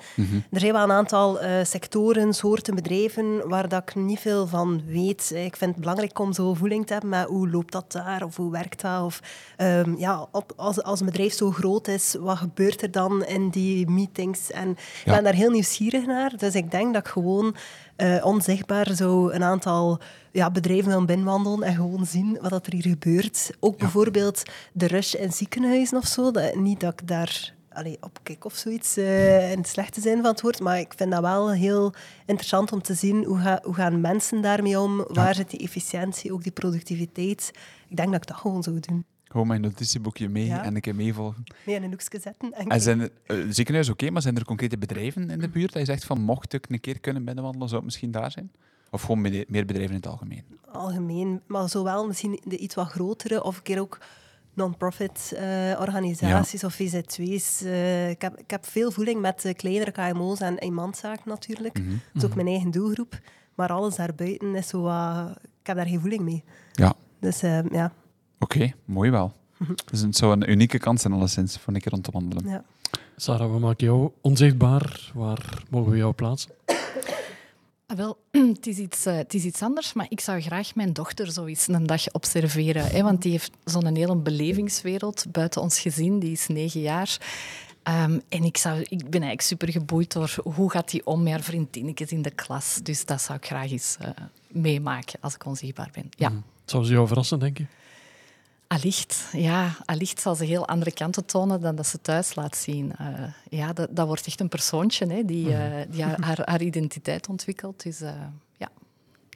Er 0.51 0.59
zijn 0.59 0.73
wel 0.73 0.83
een 0.83 0.91
aantal 0.91 1.39
eh, 1.39 1.63
sectoren, 1.63 2.33
soorten 2.33 2.75
bedrijven 2.75 3.49
waar 3.49 3.69
dat 3.69 3.81
ik 3.81 3.95
niet 3.95 4.19
veel 4.19 4.47
van 4.47 4.81
weet. 4.87 5.31
Ik 5.35 5.55
vind 5.55 5.71
het 5.71 5.79
belangrijk 5.79 6.19
om 6.19 6.33
zo 6.33 6.53
voeling 6.53 6.85
te 6.85 6.93
hebben 6.93 7.09
met 7.09 7.27
hoe 7.27 7.49
loopt 7.49 7.71
dat 7.71 7.91
daar 7.91 8.23
of 8.23 8.35
hoe 8.35 8.51
werkt 8.51 8.81
dat. 8.81 9.03
Of 9.03 9.19
ehm, 9.57 9.95
ja, 9.97 10.27
op, 10.31 10.53
als, 10.55 10.83
als 10.83 10.99
een 10.99 11.05
bedrijf 11.05 11.33
zo 11.33 11.51
groot 11.51 11.87
is, 11.87 12.15
wat 12.19 12.37
gebeurt 12.37 12.81
er 12.81 12.91
dan 12.91 13.25
in 13.25 13.49
die 13.49 13.89
meetings? 13.89 14.51
En 14.51 14.69
ik 14.69 15.11
ben 15.11 15.23
daar 15.23 15.33
heel 15.33 15.51
nieuwsgierig 15.51 16.05
naar. 16.05 16.37
Dus 16.37 16.55
ik 16.55 16.71
denk 16.71 16.93
dat 16.93 17.05
ik 17.05 17.11
gewoon 17.11 17.55
eh, 17.95 18.25
onzichtbaar 18.25 18.95
zo 18.95 19.29
een 19.29 19.43
aantal 19.43 19.99
ja, 20.31 20.51
bedrijven 20.51 20.91
wil 20.91 21.05
binnenwandelen 21.05 21.63
en 21.63 21.75
gewoon 21.75 22.05
zien 22.05 22.37
wat 22.41 22.49
dat 22.49 22.65
er 22.65 22.73
hier 22.73 22.87
gebeurt. 22.87 23.51
Ook 23.59 23.77
bijvoorbeeld 23.77 24.43
de 24.73 24.87
rush 24.87 25.13
in 25.13 25.31
ziekenhuizen 25.31 25.97
of 25.97 26.05
zo. 26.05 26.31
Dat, 26.31 26.55
niet 26.55 26.79
dat 26.79 26.93
ik 27.01 27.07
daar 27.07 27.53
allee, 27.73 27.97
op 28.01 28.19
kijk 28.23 28.45
of 28.45 28.55
zoiets, 28.55 28.97
eh, 28.97 29.51
in 29.51 29.57
het 29.57 29.67
slechte 29.67 30.01
zin 30.01 30.21
van 30.21 30.31
het 30.31 30.41
woord, 30.41 30.59
maar 30.59 30.79
ik 30.79 30.93
vind 30.95 31.11
dat 31.11 31.21
wel 31.21 31.51
heel 31.51 31.93
interessant 32.25 32.71
om 32.71 32.81
te 32.81 32.93
zien 32.93 33.23
hoe, 33.23 33.39
ga, 33.39 33.59
hoe 33.63 33.73
gaan 33.73 34.01
mensen 34.01 34.41
daarmee 34.41 34.79
om, 34.79 35.05
waar 35.07 35.35
zit 35.35 35.49
die 35.49 35.59
efficiëntie, 35.59 36.33
ook 36.33 36.43
die 36.43 36.51
productiviteit. 36.51 37.51
Ik 37.89 37.97
denk 37.97 38.11
dat 38.11 38.21
ik 38.21 38.27
dat 38.27 38.37
gewoon 38.37 38.63
zou 38.63 38.79
doen. 38.79 39.05
Gewoon 39.33 39.47
mijn 39.47 39.61
notitieboekje 39.61 40.29
mee 40.29 40.45
Ja. 40.45 40.63
en 40.63 40.75
een 40.75 40.81
keer 40.81 40.95
meevolgen. 40.95 41.43
Mee 41.65 41.75
in 41.75 41.83
een 41.83 41.89
hoekje 41.89 42.19
zetten. 42.19 42.53
En 42.53 42.67
En 42.67 42.81
zijn 42.81 43.09
eh, 43.25 43.37
ziekenhuis 43.49 43.89
oké, 43.89 44.09
maar 44.09 44.21
zijn 44.21 44.35
er 44.35 44.45
concrete 44.45 44.77
bedrijven 44.77 45.29
in 45.29 45.39
de 45.39 45.49
buurt 45.49 45.71
dat 45.71 45.81
je 45.81 45.85
zegt 45.91 46.05
van, 46.05 46.21
mocht 46.21 46.53
ik 46.53 46.65
een 46.69 46.79
keer 46.79 46.99
kunnen 46.99 47.23
binnenwandelen, 47.25 47.67
zou 47.67 47.79
het 47.81 47.89
misschien 47.89 48.11
daar 48.11 48.31
zijn? 48.31 48.51
Of 48.91 49.01
gewoon 49.01 49.21
meer 49.21 49.65
bedrijven 49.65 49.89
in 49.89 49.95
het 49.95 50.07
algemeen? 50.07 50.43
algemeen, 50.71 51.41
maar 51.47 51.69
zowel 51.69 52.07
misschien 52.07 52.39
de 52.43 52.57
iets 52.57 52.75
wat 52.75 52.87
grotere 52.87 53.43
of 53.43 53.57
een 53.57 53.63
keer 53.63 53.79
ook 53.79 53.97
non-profit 54.53 55.33
eh, 55.35 55.79
organisaties 55.79 56.63
of 56.63 56.73
VZ2's. 56.81 57.61
Eh, 57.61 58.09
ik, 58.09 58.21
heb, 58.21 58.37
ik 58.39 58.49
heb 58.51 58.65
veel 58.65 58.91
voeling 58.91 59.21
met 59.21 59.53
kleinere 59.55 59.91
KMO's 59.91 60.39
en 60.39 60.57
eenmanszaken 60.57 61.29
natuurlijk. 61.29 61.79
Mhm. 61.79 61.89
Dat 61.89 62.23
is 62.23 62.29
ook 62.29 62.35
mijn 62.35 62.47
eigen 62.47 62.71
doelgroep. 62.71 63.19
Maar 63.55 63.69
alles 63.69 63.95
daarbuiten 63.95 64.55
is 64.55 64.67
zo 64.67 64.81
wat... 64.81 65.29
Ik 65.61 65.67
heb 65.69 65.75
daar 65.77 65.87
geen 65.87 65.99
voeling 65.99 66.21
mee. 66.21 66.43
Ja, 66.71 66.93
Dus 67.19 67.41
eh, 67.43 67.63
ja, 67.71 67.93
oké, 68.43 68.73
mooi 68.85 69.09
wel. 69.09 69.33
Dus 69.91 69.99
het 70.01 70.15
zou 70.15 70.31
een 70.33 70.49
unieke 70.51 70.77
kans 70.77 71.01
zijn, 71.01 71.13
alleszins, 71.13 71.57
voor 71.57 71.73
een 71.73 71.81
keer 71.81 71.91
rond 71.91 72.03
te 72.03 72.11
wandelen. 72.11 72.47
ja. 72.47 72.63
Sarah, 73.15 73.51
we 73.51 73.59
maken 73.59 73.85
jou 73.85 74.11
onzichtbaar. 74.21 75.11
Waar 75.13 75.63
mogen 75.69 75.91
we 75.91 75.97
jou 75.97 76.13
plaatsen? 76.13 76.51
Ah, 77.85 77.97
Wel, 77.97 78.17
het 78.55 78.67
is, 78.67 78.77
iets, 78.77 79.05
eh, 79.05 79.15
het 79.15 79.33
is 79.33 79.43
iets 79.43 79.61
anders, 79.61 79.93
maar 79.93 80.05
ik 80.09 80.19
zou 80.19 80.41
graag 80.41 80.75
mijn 80.75 80.93
dochter 80.93 81.31
zo 81.31 81.45
eens 81.45 81.67
een 81.67 81.85
dag 81.85 82.11
observeren. 82.11 82.85
Hè, 82.85 83.01
want 83.03 83.21
die 83.21 83.31
heeft 83.31 83.51
zo'n 83.63 83.95
hele 83.95 84.15
belevingswereld 84.15 85.25
buiten 85.31 85.61
ons 85.61 85.79
gezin. 85.79 86.19
Die 86.19 86.31
is 86.31 86.47
negen 86.47 86.81
jaar. 86.81 87.17
Ehm, 87.83 88.19
en 88.29 88.43
ik, 88.43 88.57
zou, 88.57 88.79
ik 88.79 88.99
ben 88.99 89.21
eigenlijk 89.21 89.41
super 89.41 89.71
geboeid 89.71 90.11
door 90.13 90.35
hoe 90.43 90.71
gaat 90.71 90.91
die 90.91 91.05
om 91.05 91.23
met 91.23 91.31
haar 91.31 91.41
vriendinnetjes 91.41 92.11
in 92.11 92.21
de 92.21 92.31
klas. 92.31 92.79
Dus 92.83 93.05
dat 93.05 93.21
zou 93.21 93.37
ik 93.37 93.45
graag 93.45 93.71
eens 93.71 93.97
eh, 93.99 94.09
meemaken 94.51 95.19
als 95.21 95.33
ik 95.35 95.45
onzichtbaar 95.45 95.89
ben. 95.93 96.09
Ja, 96.09 96.31
Zou 96.65 96.83
ze 96.85 96.91
jou 96.91 97.07
verrassen, 97.07 97.39
denk 97.39 97.57
je? 97.57 97.65
Allicht, 98.73 99.29
ja. 99.31 99.75
Allicht 99.85 100.21
zal 100.21 100.35
ze 100.35 100.45
heel 100.45 100.67
andere 100.67 100.91
kanten 100.91 101.25
tonen 101.25 101.61
dan 101.61 101.75
dat 101.75 101.87
ze 101.87 102.01
thuis 102.01 102.35
laat 102.35 102.57
zien. 102.57 102.93
Uh, 103.01 103.07
ja, 103.49 103.73
dat, 103.73 103.95
dat 103.95 104.07
wordt 104.07 104.25
echt 104.25 104.39
een 104.39 104.49
persoontje 104.49 105.05
hè, 105.05 105.25
die, 105.25 105.47
uh, 105.47 105.81
die 105.89 106.03
haar, 106.03 106.41
haar, 106.45 106.61
identiteit 106.61 107.27
ontwikkelt. 107.27 107.83
Dus 107.83 108.01
uh, 108.01 108.11
ja. 108.57 108.69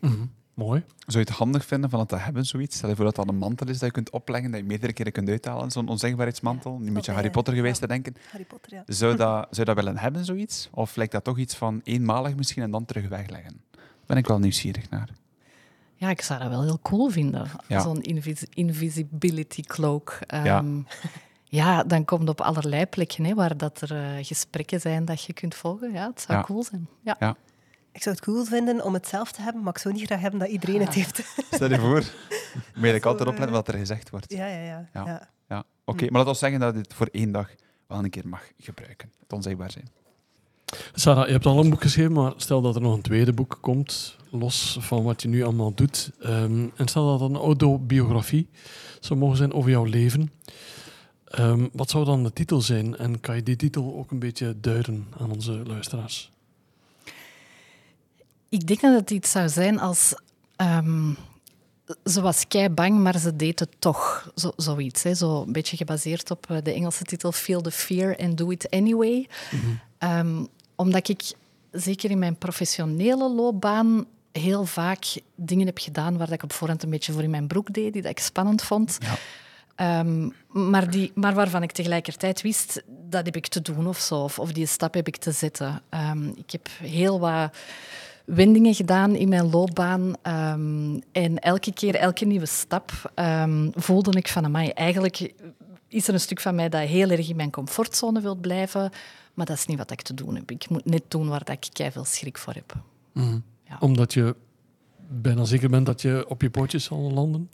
Mm 0.01 0.10
-hmm. 0.10 0.32
Mooi. 0.53 0.84
Zou 0.88 1.24
je 1.24 1.29
het 1.29 1.38
handig 1.39 1.65
vinden 1.65 1.89
van 1.89 2.00
het 2.00 2.10
te 2.10 2.15
hebben, 2.15 2.46
zoiets? 2.46 2.77
Stel 2.77 2.89
je 2.89 2.96
voor 2.96 3.06
dat 3.06 3.15
dat 3.15 3.27
een 3.27 3.38
mantel 3.38 3.67
is 3.67 3.79
dat 3.79 3.88
je 3.88 3.91
kunt 3.91 4.10
opleggen, 4.10 4.51
dat 4.51 4.60
je 4.60 4.65
meerdere 4.65 4.94
keren 4.94 5.12
kunt 5.12 5.29
uithalen, 5.29 5.72
zo'n 5.72 5.88
onzegbaarheidsmantel. 5.88 6.77
Nu 6.79 6.91
moet 6.91 7.06
je 7.06 7.12
Harry 7.12 7.29
Potter 7.29 7.53
geweest 7.53 7.79
te 7.79 7.88
denken. 7.88 8.15
Harry 8.32 8.46
Potter, 8.46 8.74
ja. 8.74 8.84
Zou 8.86 9.15
dat, 9.15 9.48
zou 9.56 9.65
dat 9.65 9.75
willen 9.75 9.98
hebben, 9.98 10.25
zoiets? 10.25 10.70
Of 10.72 10.96
lijkt 10.96 11.12
dat 11.12 11.24
toch 11.24 11.38
iets 11.38 11.56
van 11.56 11.82
eenmalig 11.84 12.36
misschien 12.36 12.63
en 12.63 12.72
dan 12.72 12.86
terug 12.86 13.08
wegleggen? 13.08 13.62
Daar 13.72 14.06
ben 14.06 14.17
ik 14.17 14.27
wel 14.27 14.39
nieuwsgierig 14.39 14.89
naar. 14.89 15.10
Ja, 15.98 16.10
ik 16.10 16.22
zou 16.22 16.39
dat 16.39 16.50
wel 16.50 16.63
heel 16.63 16.80
cool 16.82 17.10
vinden. 17.10 17.48
Ja. 17.68 17.80
Zo'n 17.80 18.01
invis 18.01 18.44
invisibility 18.54 19.62
cloak. 19.62 20.20
Um, 20.34 20.44
ja. 20.44 20.63
ja. 21.44 21.84
dan 21.84 22.06
komt 22.06 22.30
op 22.30 22.42
allerlei 22.42 22.86
plekken 22.86 23.25
hè, 23.25 23.34
waar 23.34 23.58
dat 23.58 23.82
er 23.82 23.92
uh, 23.92 24.25
gesprekken 24.25 24.82
zijn 24.82 25.06
dat 25.06 25.24
je 25.24 25.34
kunt 25.34 25.56
volgen. 25.56 25.92
Ja, 25.92 26.08
het 26.08 26.22
zou 26.22 26.44
cool 26.44 26.63
zijn. 26.63 26.88
Ja. 27.01 27.36
Ik 27.92 28.04
zou 28.04 28.16
het 28.16 28.24
cool 28.24 28.44
vinden 28.44 28.84
om 28.84 28.94
het 28.94 29.08
zelf 29.08 29.32
te 29.32 29.42
hebben, 29.42 29.63
maar 29.63 29.74
ik 29.74 29.80
zou 29.80 29.94
niet 29.94 30.06
graag 30.06 30.20
hebben 30.20 30.39
dat 30.39 30.50
iedereen 30.50 30.82
het 30.82 30.94
heeft. 30.94 31.24
Stel 31.51 31.70
je 31.70 31.80
voor. 31.80 32.04
Moet 32.75 32.89
je 32.89 33.01
altijd 33.01 33.30
opletten 33.30 33.51
wat 33.51 33.68
er 33.68 33.77
gezegd 33.77 34.10
wordt. 34.10 34.32
Ja, 34.34 34.48
ja, 34.48 34.60
ja. 34.60 34.89
ja. 34.94 35.06
ja. 35.06 35.30
ja. 35.48 35.60
Oké, 35.60 35.68
okay, 35.86 36.08
maar 36.08 36.18
laten 36.18 36.34
we 36.34 36.38
zeggen 36.38 36.60
dat 36.60 36.74
je 36.74 36.80
het 36.80 36.94
voor 36.94 37.10
één 37.12 37.32
dag 37.32 37.50
wel 37.88 38.04
een 38.04 38.10
keer 38.10 38.27
mag 38.27 38.51
gebruiken. 38.58 39.12
Het 39.20 39.34
onzichtbaar 39.34 39.72
zijn. 39.72 39.88
Sarah, 40.94 41.26
je 41.26 41.32
hebt 41.32 41.46
al 41.46 41.60
een 41.60 41.70
boek 41.70 41.82
geschreven, 41.82 42.12
maar 42.12 42.34
stel 42.38 42.62
dat 42.62 42.76
er 42.76 42.82
nog 42.82 42.94
een 42.94 43.02
tweede 43.02 43.34
boek 43.34 43.58
komt, 43.62 44.16
los 44.32 44.78
van 44.80 45.04
wat 45.04 45.22
je 45.22 45.28
nu 45.28 45.44
allemaal 45.44 45.74
doet. 45.74 46.12
Um, 46.26 46.72
en 46.76 46.88
stel 46.88 47.06
dat 47.06 47.20
het 47.20 47.30
een 47.30 47.44
autobiografie 47.44 48.48
zou 49.00 49.20
mogen 49.20 49.38
zijn 49.38 49.54
over 49.54 49.70
jouw 49.70 49.84
leven. 49.84 50.32
Um, 51.40 51.70
wat 51.74 51.90
zou 51.90 52.06
dan 52.06 52.24
de 52.24 52.34
titel 52.34 52.62
zijn? 52.62 52.98
En 52.98 53.20
kan 53.20 53.36
je 53.36 53.44
die 53.44 53.56
titel 53.56 53.96
ook 53.98 54.12
een 54.12 54.20
beetje 54.20 54.60
duiden 54.60 55.08
aan 55.20 55.32
onze 55.32 55.52
luisteraars? 55.66 56.32
Ik 58.50 58.68
denk 58.68 58.82
dat 58.82 59.00
het 59.00 59.12
iets 59.12 59.32
zou 59.32 59.50
zijn 59.50 59.80
als... 59.80 60.14
Um, 60.62 61.18
ze 62.06 62.22
was 62.22 62.48
kei 62.48 62.70
bang, 62.70 63.00
maar 63.00 63.20
ze 63.20 63.36
deed 63.36 63.60
het 63.60 63.76
toch. 63.80 64.32
Zo, 64.36 64.52
zoiets. 64.56 65.04
Hè. 65.04 65.16
Zo 65.16 65.42
een 65.42 65.52
beetje 65.52 65.78
gebaseerd 65.78 66.32
op 66.32 66.48
de 66.64 66.74
Engelse 66.74 67.04
titel 67.04 67.32
Feel 67.32 67.62
the 67.62 67.72
Fear 67.72 68.18
and 68.18 68.38
Do 68.38 68.50
It 68.50 68.70
Anyway. 68.70 69.28
Mm 69.52 69.60
-hmm. 69.60 70.10
um, 70.10 70.48
omdat 70.77 71.10
ik, 71.10 71.31
zeker 71.72 72.10
in 72.10 72.19
mijn 72.19 72.38
professionele 72.38 73.29
loopbaan, 73.29 74.05
heel 74.31 74.65
vaak 74.65 75.05
dingen 75.36 75.65
heb 75.65 75.77
gedaan 75.77 76.17
waar 76.17 76.31
ik 76.31 76.43
op 76.43 76.53
voorhand 76.53 76.84
een 76.84 76.89
beetje 76.89 77.13
voor 77.13 77.24
in 77.24 77.29
mijn 77.29 77.48
broek 77.48 77.74
deed, 77.74 77.93
die 77.93 78.01
dat 78.01 78.12
ik 78.12 78.19
spannend 78.19 78.62
vond. 78.62 78.98
Ja. 79.00 80.00
Um, 80.00 80.34
maar, 80.48 80.89
die, 80.89 81.12
maar 81.15 81.34
waarvan 81.34 81.63
ik 81.63 81.72
tegelijkertijd 81.72 82.41
wist, 82.41 82.84
dat 83.10 83.25
heb 83.25 83.36
ik 83.36 83.48
te 83.48 83.62
doen 83.62 83.88
of 83.88 83.98
zo. 83.98 84.24
Of, 84.24 84.39
of 84.39 84.51
die 84.51 84.65
stap 84.65 84.93
heb 84.93 85.07
ik 85.07 85.17
te 85.17 85.31
zetten. 85.31 85.81
Um, 85.89 86.34
ik 86.36 86.51
heb 86.51 86.69
heel 86.81 87.19
wat 87.19 87.55
wendingen 88.25 88.74
gedaan 88.74 89.15
in 89.15 89.29
mijn 89.29 89.50
loopbaan. 89.50 90.13
Um, 90.24 91.01
en 91.12 91.39
elke 91.39 91.74
keer, 91.74 91.96
elke 91.96 92.25
nieuwe 92.25 92.46
stap, 92.46 93.12
voelde 93.75 94.17
ik 94.17 94.27
van, 94.27 94.46
amai, 94.46 94.69
eigenlijk 94.69 95.34
is 95.88 96.08
er 96.08 96.13
een 96.13 96.20
stuk 96.20 96.41
van 96.41 96.56
mij 96.56 96.70
dat 96.70 96.82
heel 96.82 97.10
erg 97.10 97.29
in 97.29 97.36
mijn 97.36 97.51
comfortzone 97.51 98.22
wil 98.22 98.36
blijven. 98.36 98.91
Maar 99.34 99.46
dat 99.46 99.58
is 99.58 99.65
niet 99.65 99.77
wat 99.77 99.91
ik 99.91 100.01
te 100.01 100.13
doen 100.13 100.36
heb. 100.36 100.51
Ik 100.51 100.70
moet 100.70 100.86
net 100.86 101.03
doen 101.08 101.27
waar 101.27 101.50
ik 101.51 101.91
veel 101.91 102.06
schrik 102.06 102.38
voor 102.38 102.53
heb. 102.53 102.74
Mm. 103.12 103.44
Ja. 103.63 103.77
Omdat 103.79 104.13
je 104.13 104.36
bijna 105.08 105.44
zeker 105.44 105.70
bent 105.70 105.86
dat 105.86 106.01
je 106.01 106.25
op 106.27 106.41
je 106.41 106.50
pootjes 106.50 106.84
zal 106.84 107.12
landen? 107.12 107.50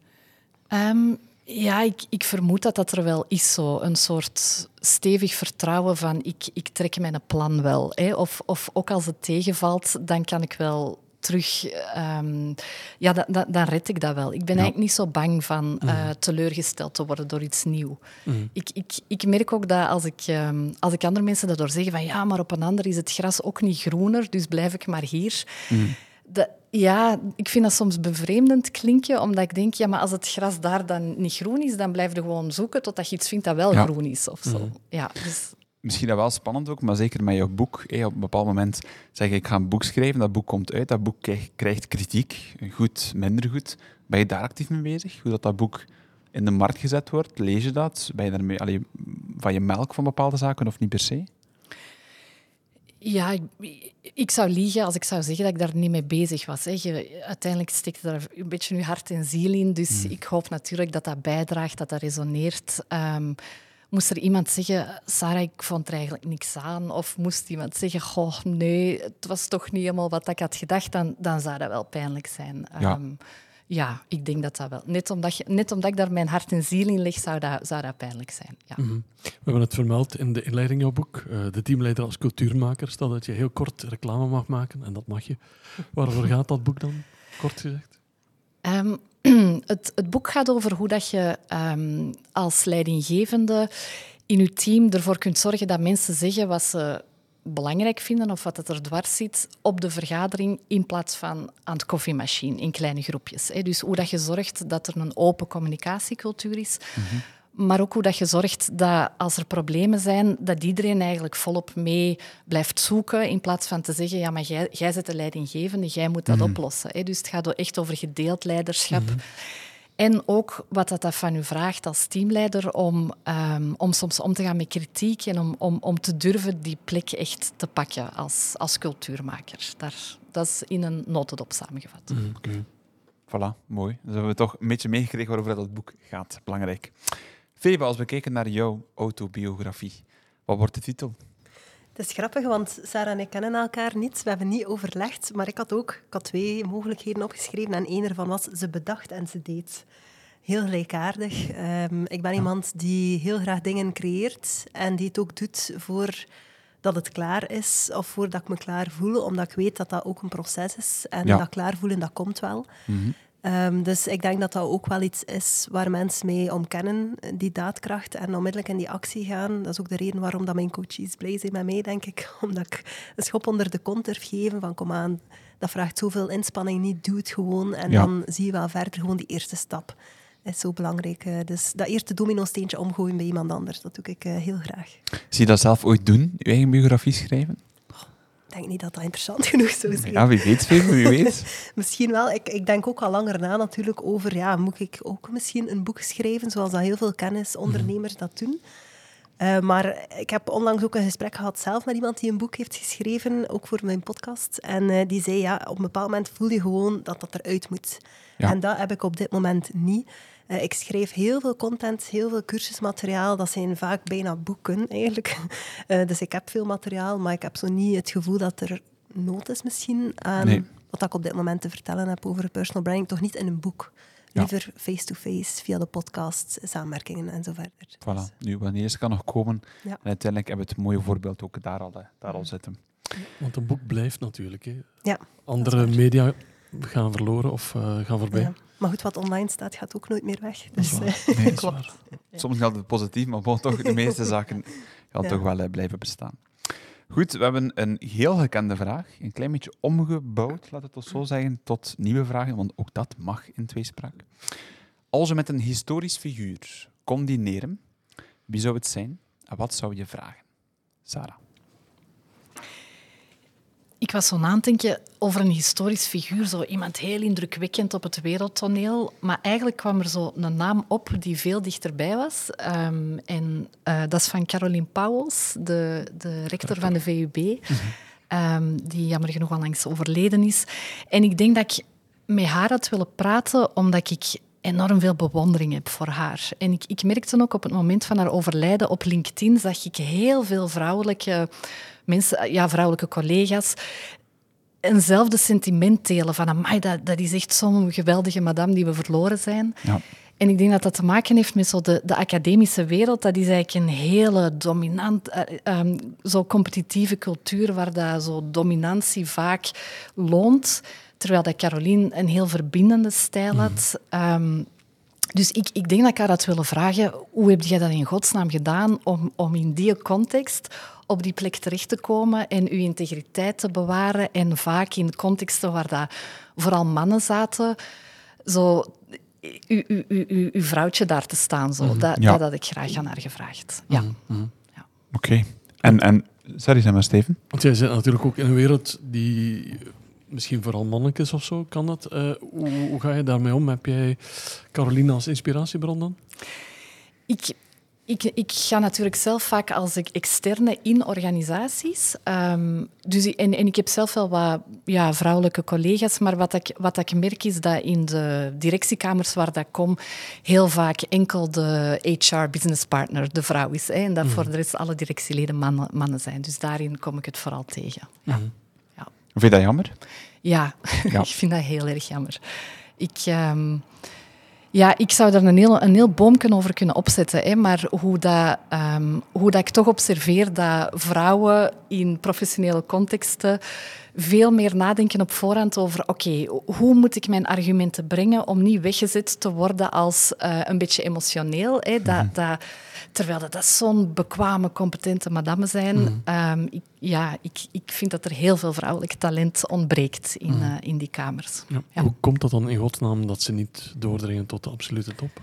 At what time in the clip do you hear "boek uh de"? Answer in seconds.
80.92-81.62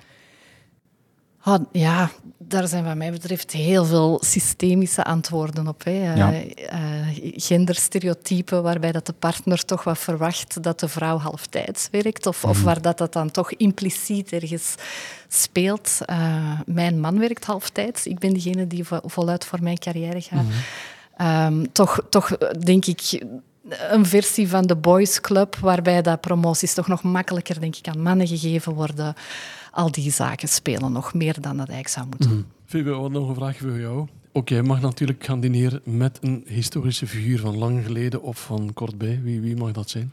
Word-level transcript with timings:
Oh, 1.44 1.58
ja, 1.72 2.10
daar 2.38 2.68
zijn 2.68 2.84
wat 2.84 2.96
mij 2.96 3.10
betreft 3.10 3.52
heel 3.52 3.84
veel 3.84 4.20
systemische 4.24 5.04
antwoorden 5.04 5.68
op. 5.68 5.84
Hè. 5.84 6.14
Ja. 6.14 6.32
Uh, 6.32 6.44
uh, 6.44 7.32
genderstereotypen 7.34 8.62
waarbij 8.62 8.92
dat 8.92 9.06
de 9.06 9.12
partner 9.12 9.64
toch 9.64 9.84
wat 9.84 9.98
verwacht 9.98 10.62
dat 10.62 10.80
de 10.80 10.88
vrouw 10.88 11.18
halftijds 11.18 11.88
werkt 11.90 12.26
of, 12.26 12.44
mm. 12.44 12.50
of 12.50 12.62
waar 12.62 12.82
dat, 12.82 12.98
dat 12.98 13.12
dan 13.12 13.30
toch 13.30 13.52
impliciet 13.52 14.32
ergens 14.32 14.74
speelt. 15.28 15.98
Uh, 16.06 16.60
mijn 16.66 17.00
man 17.00 17.18
werkt 17.18 17.44
halftijds. 17.44 18.06
Ik 18.06 18.18
ben 18.18 18.34
degene 18.34 18.66
die 18.66 18.84
voluit 19.04 19.44
voor 19.44 19.62
mijn 19.62 19.78
carrière 19.78 20.20
gaat. 20.20 20.44
Mm. 20.44 21.26
Um, 21.26 21.72
toch, 21.72 22.00
toch 22.08 22.36
denk 22.64 22.86
ik 22.86 23.24
een 23.90 24.06
versie 24.06 24.48
van 24.48 24.66
de 24.66 24.76
Boys 24.76 25.20
Club 25.20 25.56
waarbij 25.56 26.02
dat 26.02 26.20
promoties 26.20 26.74
toch 26.74 26.86
nog 26.86 27.02
makkelijker 27.02 27.60
denk 27.60 27.76
ik, 27.76 27.88
aan 27.88 28.02
mannen 28.02 28.26
gegeven 28.26 28.72
worden 28.72 29.14
al 29.70 29.90
die 29.90 30.10
zaken 30.10 30.48
spelen 30.48 30.92
nog 30.92 31.14
meer 31.14 31.40
dan 31.40 31.56
dat 31.56 31.68
eigenlijk 31.68 31.88
zou 31.88 32.06
moeten. 32.06 32.46
Mm. 32.70 33.00
Wat 33.00 33.10
nog 33.10 33.28
een 33.28 33.34
vraag 33.34 33.56
voor 33.56 33.80
jou. 33.80 34.06
Ook 34.32 34.48
jij 34.48 34.62
mag 34.62 34.80
natuurlijk 34.80 35.24
gaan 35.24 35.40
dineren 35.40 35.80
met 35.84 36.18
een 36.20 36.44
historische 36.46 37.06
figuur 37.06 37.38
van 37.38 37.58
lang 37.58 37.84
geleden 37.84 38.22
of 38.22 38.38
van 38.38 38.70
kortbij. 38.74 39.20
Wie, 39.22 39.40
wie 39.40 39.56
mag 39.56 39.72
dat 39.72 39.90
zijn? 39.90 40.12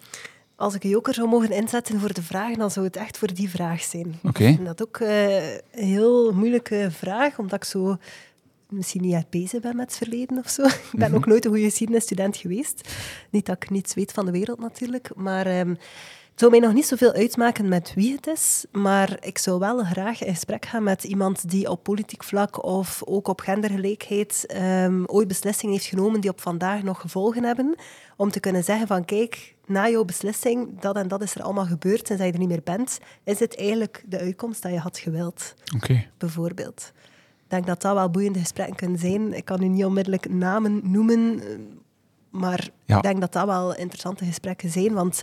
Als 0.56 0.76
ik 0.76 0.84
joker 0.84 1.14
zou 1.14 1.28
mogen 1.28 1.50
inzetten 1.50 2.00
voor 2.00 2.14
de 2.14 2.22
vraag, 2.22 2.56
dan 2.56 2.72
zou 2.72 2.86
het 2.86 2.96
echt 2.96 3.18
voor 3.18 3.34
die 3.34 3.50
vraag 3.50 3.82
zijn. 3.82 4.08
Oké. 4.08 4.28
Okay. 4.28 4.48
Ik 4.48 4.56
vind 4.56 4.68
dat 4.68 4.82
ook 4.82 5.00
uh, 5.00 5.54
een 5.54 5.62
heel 5.72 6.34
moeilijke 6.34 6.88
vraag, 6.92 7.40
omdat 7.40 7.64
ik 7.64 7.64
zo 7.64 7.98
misschien 8.70 9.02
niet 9.02 9.14
echt 9.14 9.30
bezig 9.30 9.62
ben 9.62 9.76
met 9.76 9.86
het 9.86 9.98
verleden 9.98 10.38
of 10.38 10.50
zo. 10.50 10.66
Ik 10.68 10.72
ben 10.92 11.00
mm 11.00 11.06
-hmm. 11.06 11.16
ook 11.16 11.26
nooit 11.26 11.46
een 11.46 11.52
goede 11.52 11.66
geschiedenisstudent 11.66 12.38
geweest. 12.38 12.94
Niet 13.30 13.46
dat 13.46 13.56
ik 13.64 13.70
niets 13.70 13.94
weet 13.94 14.12
van 14.12 14.26
de 14.26 14.32
wereld 14.32 14.60
natuurlijk, 14.60 15.10
maar... 15.16 15.60
Um, 15.60 15.78
Het 16.38 16.46
zou 16.46 16.60
mij 16.60 16.68
nog 16.68 16.78
niet 16.78 16.88
zoveel 16.88 17.14
uitmaken 17.14 17.68
met 17.68 17.94
wie 17.96 18.16
het 18.16 18.28
is, 18.28 18.66
maar 18.72 19.18
ik 19.20 19.38
zou 19.38 19.60
wel 19.60 19.84
graag 19.84 20.24
in 20.24 20.34
gesprek 20.34 20.66
gaan 20.66 20.84
met 20.84 21.04
iemand 21.04 21.50
die 21.50 21.70
op 21.70 21.84
politiek 21.84 22.24
vlak 22.24 22.64
of 22.64 23.02
ook 23.06 23.28
op 23.28 23.40
gendergelijkheid 23.40 24.56
um, 24.84 25.06
ooit 25.06 25.28
beslissingen 25.28 25.74
heeft 25.74 25.88
genomen 25.88 26.22
die 26.22 26.30
op 26.30 26.42
vandaag 26.42 26.84
nog 26.84 27.02
gevolgen 27.02 27.44
hebben. 27.44 27.76
Om 28.18 28.32
te 28.32 28.40
kunnen 28.40 28.64
zeggen 28.64 28.88
van 28.88 29.06
kijk, 29.06 29.56
na 29.66 29.90
jouw 29.90 30.06
beslissing, 30.06 30.80
dat 30.80 30.96
en 30.96 31.08
dat 31.08 31.22
is 31.22 31.36
er 31.36 31.42
allemaal 31.42 31.66
gebeurd 31.66 32.10
en 32.10 32.18
dat 32.18 32.26
je 32.26 32.34
er 32.34 32.40
niet 32.40 32.50
meer 32.50 32.64
bent, 32.64 33.00
is 33.24 33.38
dit 33.38 33.58
eigenlijk 33.58 34.04
de 34.08 34.20
uitkomst 34.20 34.62
dat 34.62 34.72
je 34.72 34.80
had 34.80 34.98
gewild. 34.98 35.54
Oké. 35.76 36.06
Bijvoorbeeld. 36.18 36.92
Ik 37.38 37.50
denk 37.50 37.66
dat 37.66 37.82
dat 37.82 37.94
wel 37.94 38.10
boeiende 38.10 38.40
gesprekken 38.40 38.76
kunnen 38.76 39.00
zijn. 39.00 39.34
Ik 39.34 39.46
kan 39.46 39.60
nu 39.60 39.68
niet 39.68 39.86
onmiddellijk 39.86 40.30
namen 40.30 40.80
noemen, 40.84 41.42
maar 42.30 42.70
ik 42.86 43.02
denk 43.02 43.22
dat 43.22 43.34
dat 43.34 43.46
wel 43.46 43.76
interessante 43.76 44.26
gesprekken 44.26 44.70
zijn, 44.70 44.94
want 44.94 45.22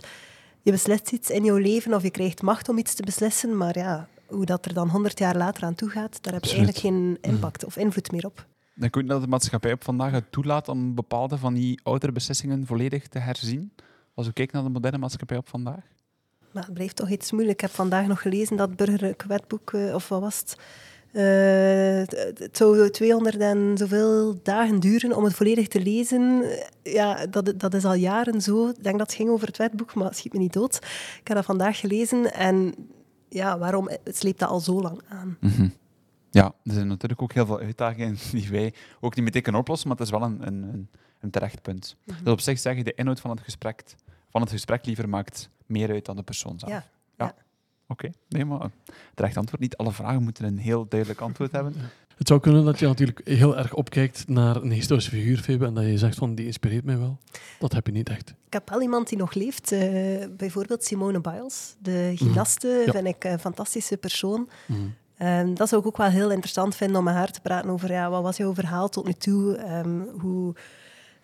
je 0.65 0.71
beslist 0.71 1.11
iets 1.11 1.29
in 1.29 1.43
jouw 1.43 1.57
leven 1.57 1.93
of 1.93 2.03
je 2.03 2.09
krijgt 2.09 2.41
macht 2.41 2.69
om 2.69 2.77
iets 2.77 2.93
te 2.93 3.03
beslissen, 3.03 3.57
maar 3.57 3.77
ja, 3.77 4.07
hoe 4.25 4.45
dat 4.45 4.65
er 4.65 4.73
dan 4.73 4.89
honderd 4.89 5.19
jaar 5.19 5.35
later 5.35 5.63
aan 5.63 5.75
toe 5.75 5.89
gaat, 5.89 6.23
daar 6.23 6.33
heb 6.33 6.43
je 6.43 6.49
eigenlijk 6.49 6.77
geen 6.77 6.93
mm. 6.93 7.17
impact 7.21 7.65
of 7.65 7.77
invloed 7.77 8.11
meer 8.11 8.25
op. 8.25 8.45
Denk 8.73 8.95
je 8.95 9.03
dat 9.03 9.21
de 9.21 9.27
maatschappij 9.27 9.71
op 9.71 9.83
vandaag 9.83 10.11
het 10.11 10.31
toelaat 10.31 10.67
om 10.67 10.95
bepaalde 10.95 11.37
van 11.37 11.53
die 11.53 11.79
oudere 11.83 12.11
beslissingen 12.11 12.65
volledig 12.65 13.07
te 13.07 13.19
herzien? 13.19 13.71
Als 14.13 14.27
we 14.27 14.33
kijken 14.33 14.55
naar 14.55 14.65
de 14.65 14.71
moderne 14.71 14.97
maatschappij 14.97 15.37
op 15.37 15.49
vandaag? 15.49 15.83
Maar 16.51 16.63
het 16.63 16.73
blijft 16.73 16.95
toch 16.95 17.09
iets 17.09 17.31
moeilijk. 17.31 17.55
Ik 17.55 17.61
heb 17.61 17.71
vandaag 17.71 18.07
nog 18.07 18.21
gelezen 18.21 18.57
dat 18.57 18.75
burgerlijk 18.75 19.23
wetboek, 19.23 19.73
eh, 19.73 19.93
of 19.93 20.09
wat 20.09 20.21
was 20.21 20.39
het? 20.39 20.57
Uh, 21.15 21.21
het 22.37 22.57
zou 22.57 22.89
200 22.89 23.37
en 23.37 23.77
zoveel 23.77 24.39
dagen 24.43 24.79
duren 24.79 25.15
om 25.15 25.23
het 25.23 25.33
volledig 25.33 25.67
te 25.67 25.81
lezen. 25.81 26.43
Ja, 26.83 27.25
dat, 27.25 27.53
dat 27.57 27.73
is 27.73 27.85
al 27.85 27.93
jaren 27.93 28.41
zo. 28.41 28.67
Ik 28.67 28.83
denk 28.83 28.97
dat 28.97 29.07
het 29.07 29.15
ging 29.15 29.29
over 29.29 29.47
het 29.47 29.57
wetboek, 29.57 29.93
maar 29.93 30.05
het 30.05 30.17
schiet 30.17 30.33
me 30.33 30.39
niet 30.39 30.53
dood. 30.53 30.75
Ik 31.19 31.27
heb 31.27 31.35
dat 31.35 31.45
vandaag 31.45 31.79
gelezen 31.79 32.33
en 32.33 32.73
ja, 33.29 33.57
waarom? 33.57 33.89
Sleept 34.03 34.39
dat 34.39 34.49
al 34.49 34.59
zo 34.59 34.81
lang 34.81 35.01
aan. 35.07 35.37
Mhm. 35.39 35.67
Ja, 36.29 36.53
er 36.63 36.73
zijn 36.73 36.87
natuurlijk 36.87 37.21
ook 37.21 37.33
heel 37.33 37.45
veel 37.45 37.59
uitdagingen 37.59 38.17
die 38.31 38.49
wij 38.49 38.73
ook 38.99 39.15
niet 39.15 39.25
meteen 39.25 39.41
kunnen 39.41 39.61
oplossen, 39.61 39.87
maar 39.87 39.97
het 39.97 40.05
is 40.05 40.11
wel 40.11 40.21
een, 40.21 40.47
een, 40.47 40.89
een 41.19 41.29
terecht 41.29 41.61
punt. 41.61 41.95
Mm 42.03 42.15
Dus 42.23 42.33
op 42.33 42.39
zich 42.39 42.59
zeg 42.59 42.75
je, 42.75 42.83
de 42.83 42.93
inhoud 42.93 43.19
van 43.19 43.31
het 43.31 43.39
gesprek, 43.39 43.83
van 44.29 44.41
het 44.41 44.49
gesprek 44.49 44.85
liever 44.85 45.09
maakt 45.09 45.49
meer 45.65 45.89
uit 45.89 46.05
dan 46.05 46.15
de 46.15 46.23
persoon 46.23 46.59
zelf. 46.59 46.71
Ja. 46.71 46.83
ja. 47.17 47.35
Oké, 47.87 48.09
nee, 48.29 48.45
maar 48.45 48.69
terecht 49.13 49.37
antwoord. 49.37 49.61
Niet 49.61 49.77
alle 49.77 49.91
vragen 49.91 50.23
moeten 50.23 50.45
een 50.45 50.57
heel 50.57 50.85
duidelijk 50.87 51.21
antwoord 51.21 51.51
hebben. 51.51 51.73
Het 52.17 52.27
zou 52.27 52.39
kunnen 52.39 52.65
dat 52.65 52.79
je 52.79 52.87
natuurlijk 52.87 53.21
heel 53.23 53.57
erg 53.57 53.73
opkijkt 53.73 54.27
naar 54.27 54.55
een 54.55 54.71
historische 54.71 55.11
figuur, 55.11 55.37
Febe, 55.37 55.65
en 55.65 55.73
dat 55.73 55.83
je 55.83 55.97
zegt 55.97 56.17
van 56.17 56.35
die 56.35 56.45
inspireert 56.45 56.85
mij 56.85 56.97
wel. 56.97 57.17
Dat 57.59 57.73
heb 57.73 57.85
je 57.85 57.91
niet 57.91 58.09
echt. 58.09 58.29
Ik 58.29 58.53
heb 58.53 58.69
wel 58.69 58.81
iemand 58.81 59.09
die 59.09 59.17
nog 59.17 59.33
leeft, 59.33 59.71
uh, 59.71 59.79
bijvoorbeeld 60.37 60.83
Simone 60.83 61.21
Biles, 61.21 61.75
de 61.79 62.11
mhm. 62.13 62.15
gymnaste, 62.15 62.83
mm. 62.85 62.91
vind 62.91 63.07
ik 63.07 63.23
een 63.23 63.39
fantastische 63.39 63.97
persoon. 63.97 64.49
Mm. 64.65 64.93
Um, 65.19 65.53
dat 65.53 65.69
zou 65.69 65.81
ik 65.81 65.87
ook 65.87 65.97
wel 65.97 66.09
heel 66.09 66.31
interessant 66.31 66.75
vinden 66.75 66.97
om 66.97 67.03
met 67.03 67.13
haar 67.13 67.31
te 67.31 67.41
praten 67.41 67.69
over 67.69 67.91
ja, 67.91 68.09
wat 68.09 68.21
was 68.21 68.37
jouw 68.37 68.53
verhaal 68.53 68.89
tot 68.89 69.05
nu 69.05 69.13
toe? 69.13 69.59
Um, 69.71 70.07
hoe 70.19 70.55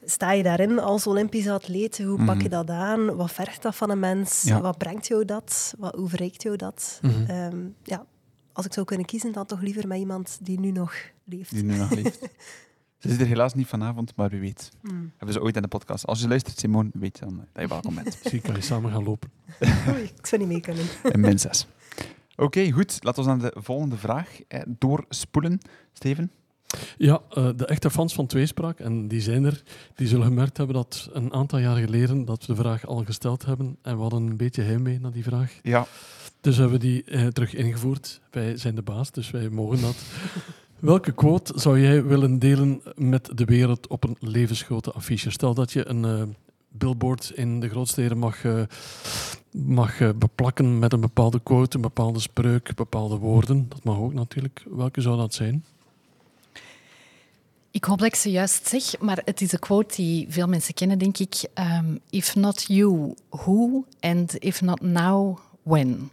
sta 0.06 0.32
je 0.32 0.44
daarin 0.44 0.80
als 0.80 1.08
Olympische 1.08 1.52
atleet? 1.52 1.98
Hoe 1.98 2.26
pak 2.26 2.42
je 2.42 2.50
mhm. 2.50 2.50
dat 2.50 2.70
aan? 2.70 3.16
Wat 3.16 3.32
vergt 3.32 3.62
dat 3.62 3.76
van 3.76 3.90
een 3.90 4.00
mens? 4.00 4.44
Wat 4.44 4.78
brengt 4.78 5.08
jou 5.08 5.26
dat? 5.26 5.74
Wat, 5.78 5.96
hoe 5.96 6.10
verrijkt 6.10 6.44
jou 6.44 6.56
dat? 6.56 7.00
Mm 7.02 7.26
-hmm. 7.26 7.76
ja, 7.84 8.06
als 8.54 8.66
ik 8.66 8.74
zou 8.74 8.86
kunnen 8.86 9.06
kiezen, 9.06 9.32
dan 9.32 9.46
toch 9.46 9.62
liever 9.62 9.88
met 9.88 9.98
iemand 9.98 10.40
die 10.42 10.60
nu 10.60 10.72
nog 10.72 10.94
leeft. 11.24 11.52
Die 11.52 11.64
nu 11.64 11.78
nog 11.78 11.90
leeft. 11.90 12.20
Ze 13.02 13.10
is 13.10 13.18
er 13.18 13.26
helaas 13.26 13.54
niet 13.54 13.68
vanavond, 13.68 14.16
maar 14.16 14.30
wie 14.30 14.40
weet. 14.40 14.72
Mm. 14.82 15.12
Hebben 15.18 15.34
ze 15.34 15.42
ooit 15.42 15.56
in 15.56 15.62
de 15.62 15.68
podcast. 15.68 16.06
Als 16.06 16.22
je 16.22 16.28
luistert, 16.28 16.60
Simone, 16.60 16.90
weet 16.94 17.20
dan 17.20 17.48
dat 17.54 17.62
je 17.62 17.68
welkom 17.68 17.96
bent. 17.96 18.06
Misschien 18.20 18.42
kan 18.42 18.56
je 18.56 18.62
samen 18.62 18.92
gaan 18.92 19.04
lopen. 19.04 19.32
Oei, 19.90 20.04
ik 20.04 20.26
zou 20.26 20.42
niet 20.42 20.52
mee 20.52 20.60
kunnen. 20.60 20.86
En 21.04 21.20
min 21.20 21.40
6. 21.40 21.68
Oké, 22.36 22.72
goed. 22.72 22.98
Laten 23.04 23.24
we 23.24 23.30
naar 23.30 23.40
de 23.40 23.62
volgende 23.62 23.98
vraag 23.98 24.40
eh, 24.48 24.62
doorspoelen. 24.68 25.60
Steven? 25.94 26.32
Ja, 26.98 27.22
uh, 27.38 27.50
de 27.56 27.66
echte 27.66 27.90
fans 27.90 28.14
van 28.14 28.28
Tweespraak, 28.28 28.80
en 28.80 29.08
die 29.08 29.22
zijn 29.22 29.44
er, 29.44 29.64
die 29.96 30.08
zullen 30.08 30.26
gemerkt 30.26 30.58
hebben 30.58 30.76
dat 30.76 31.10
een 31.14 31.34
aantal 31.34 31.60
jaar 31.60 31.78
geleden 31.78 32.26
dat 32.26 32.46
we 32.46 32.54
de 32.54 32.62
vraag 32.62 32.86
al 32.86 33.04
gesteld 33.06 33.46
hebben 33.46 33.78
en 33.82 33.96
we 33.96 34.02
hadden 34.02 34.22
een 34.22 34.38
beetje 34.38 34.62
heimwee 34.62 35.00
naar 35.00 35.12
die 35.12 35.24
vraag. 35.24 35.60
Ja. 35.62 35.88
Dus 36.42 36.58
hebben 36.58 36.80
we 36.80 36.86
die 36.86 37.04
uh, 37.06 37.28
terug 37.28 37.54
ingevoerd. 37.54 38.22
Wij 38.32 38.58
zijn 38.58 38.76
de 38.76 38.82
baas, 38.82 39.12
dus 39.12 39.32
wij 39.32 39.50
mogen 39.50 39.82
dat. 39.82 39.96
Welke 40.80 41.12
quote 41.12 41.54
zou 41.56 41.80
jij 41.80 42.04
willen 42.04 42.40
delen 42.40 42.82
met 42.96 43.30
de 43.36 43.46
wereld 43.46 43.88
op 43.88 44.04
een 44.04 44.18
levensgrote 44.20 44.92
affiche? 44.92 45.30
Stel 45.30 45.54
dat 45.54 45.72
je 45.72 45.88
een 45.88 46.04
uh, 46.04 46.24
billboard 46.70 47.32
in 47.36 47.60
de 47.60 47.70
grootsteden 47.70 48.18
mag, 48.18 48.42
mag 49.52 50.16
beplakken 50.16 50.80
met 50.80 50.94
een 50.94 51.02
bepaalde 51.02 51.40
quote, 51.44 51.76
een 51.76 51.82
bepaalde 51.82 52.20
spreuk, 52.20 52.76
bepaalde 52.76 53.18
woorden. 53.18 53.66
Dat 53.70 53.84
mag 53.84 53.98
ook 53.98 54.14
natuurlijk. 54.14 54.64
Welke 54.70 55.02
zou 55.02 55.18
dat 55.18 55.34
zijn? 55.34 55.66
Ik 57.72 57.84
hoop 57.84 57.98
dat 57.98 58.08
ik 58.08 58.16
ze 58.16 58.32
juist 58.32 58.68
zeg, 58.68 59.00
maar 59.00 59.22
het 59.26 59.42
is 59.42 59.52
een 59.52 59.60
quote 59.60 59.96
die 59.96 60.26
veel 60.30 60.48
mensen 60.48 60.74
kennen, 60.74 60.98
denk 60.98 61.18
ik. 61.18 61.36
Um, 61.54 62.00
if 62.10 62.36
not 62.36 62.66
you, 62.68 63.16
who? 63.30 63.86
And 64.00 64.36
if 64.36 64.62
not 64.62 64.82
now, 64.82 65.38
when? 65.64 66.12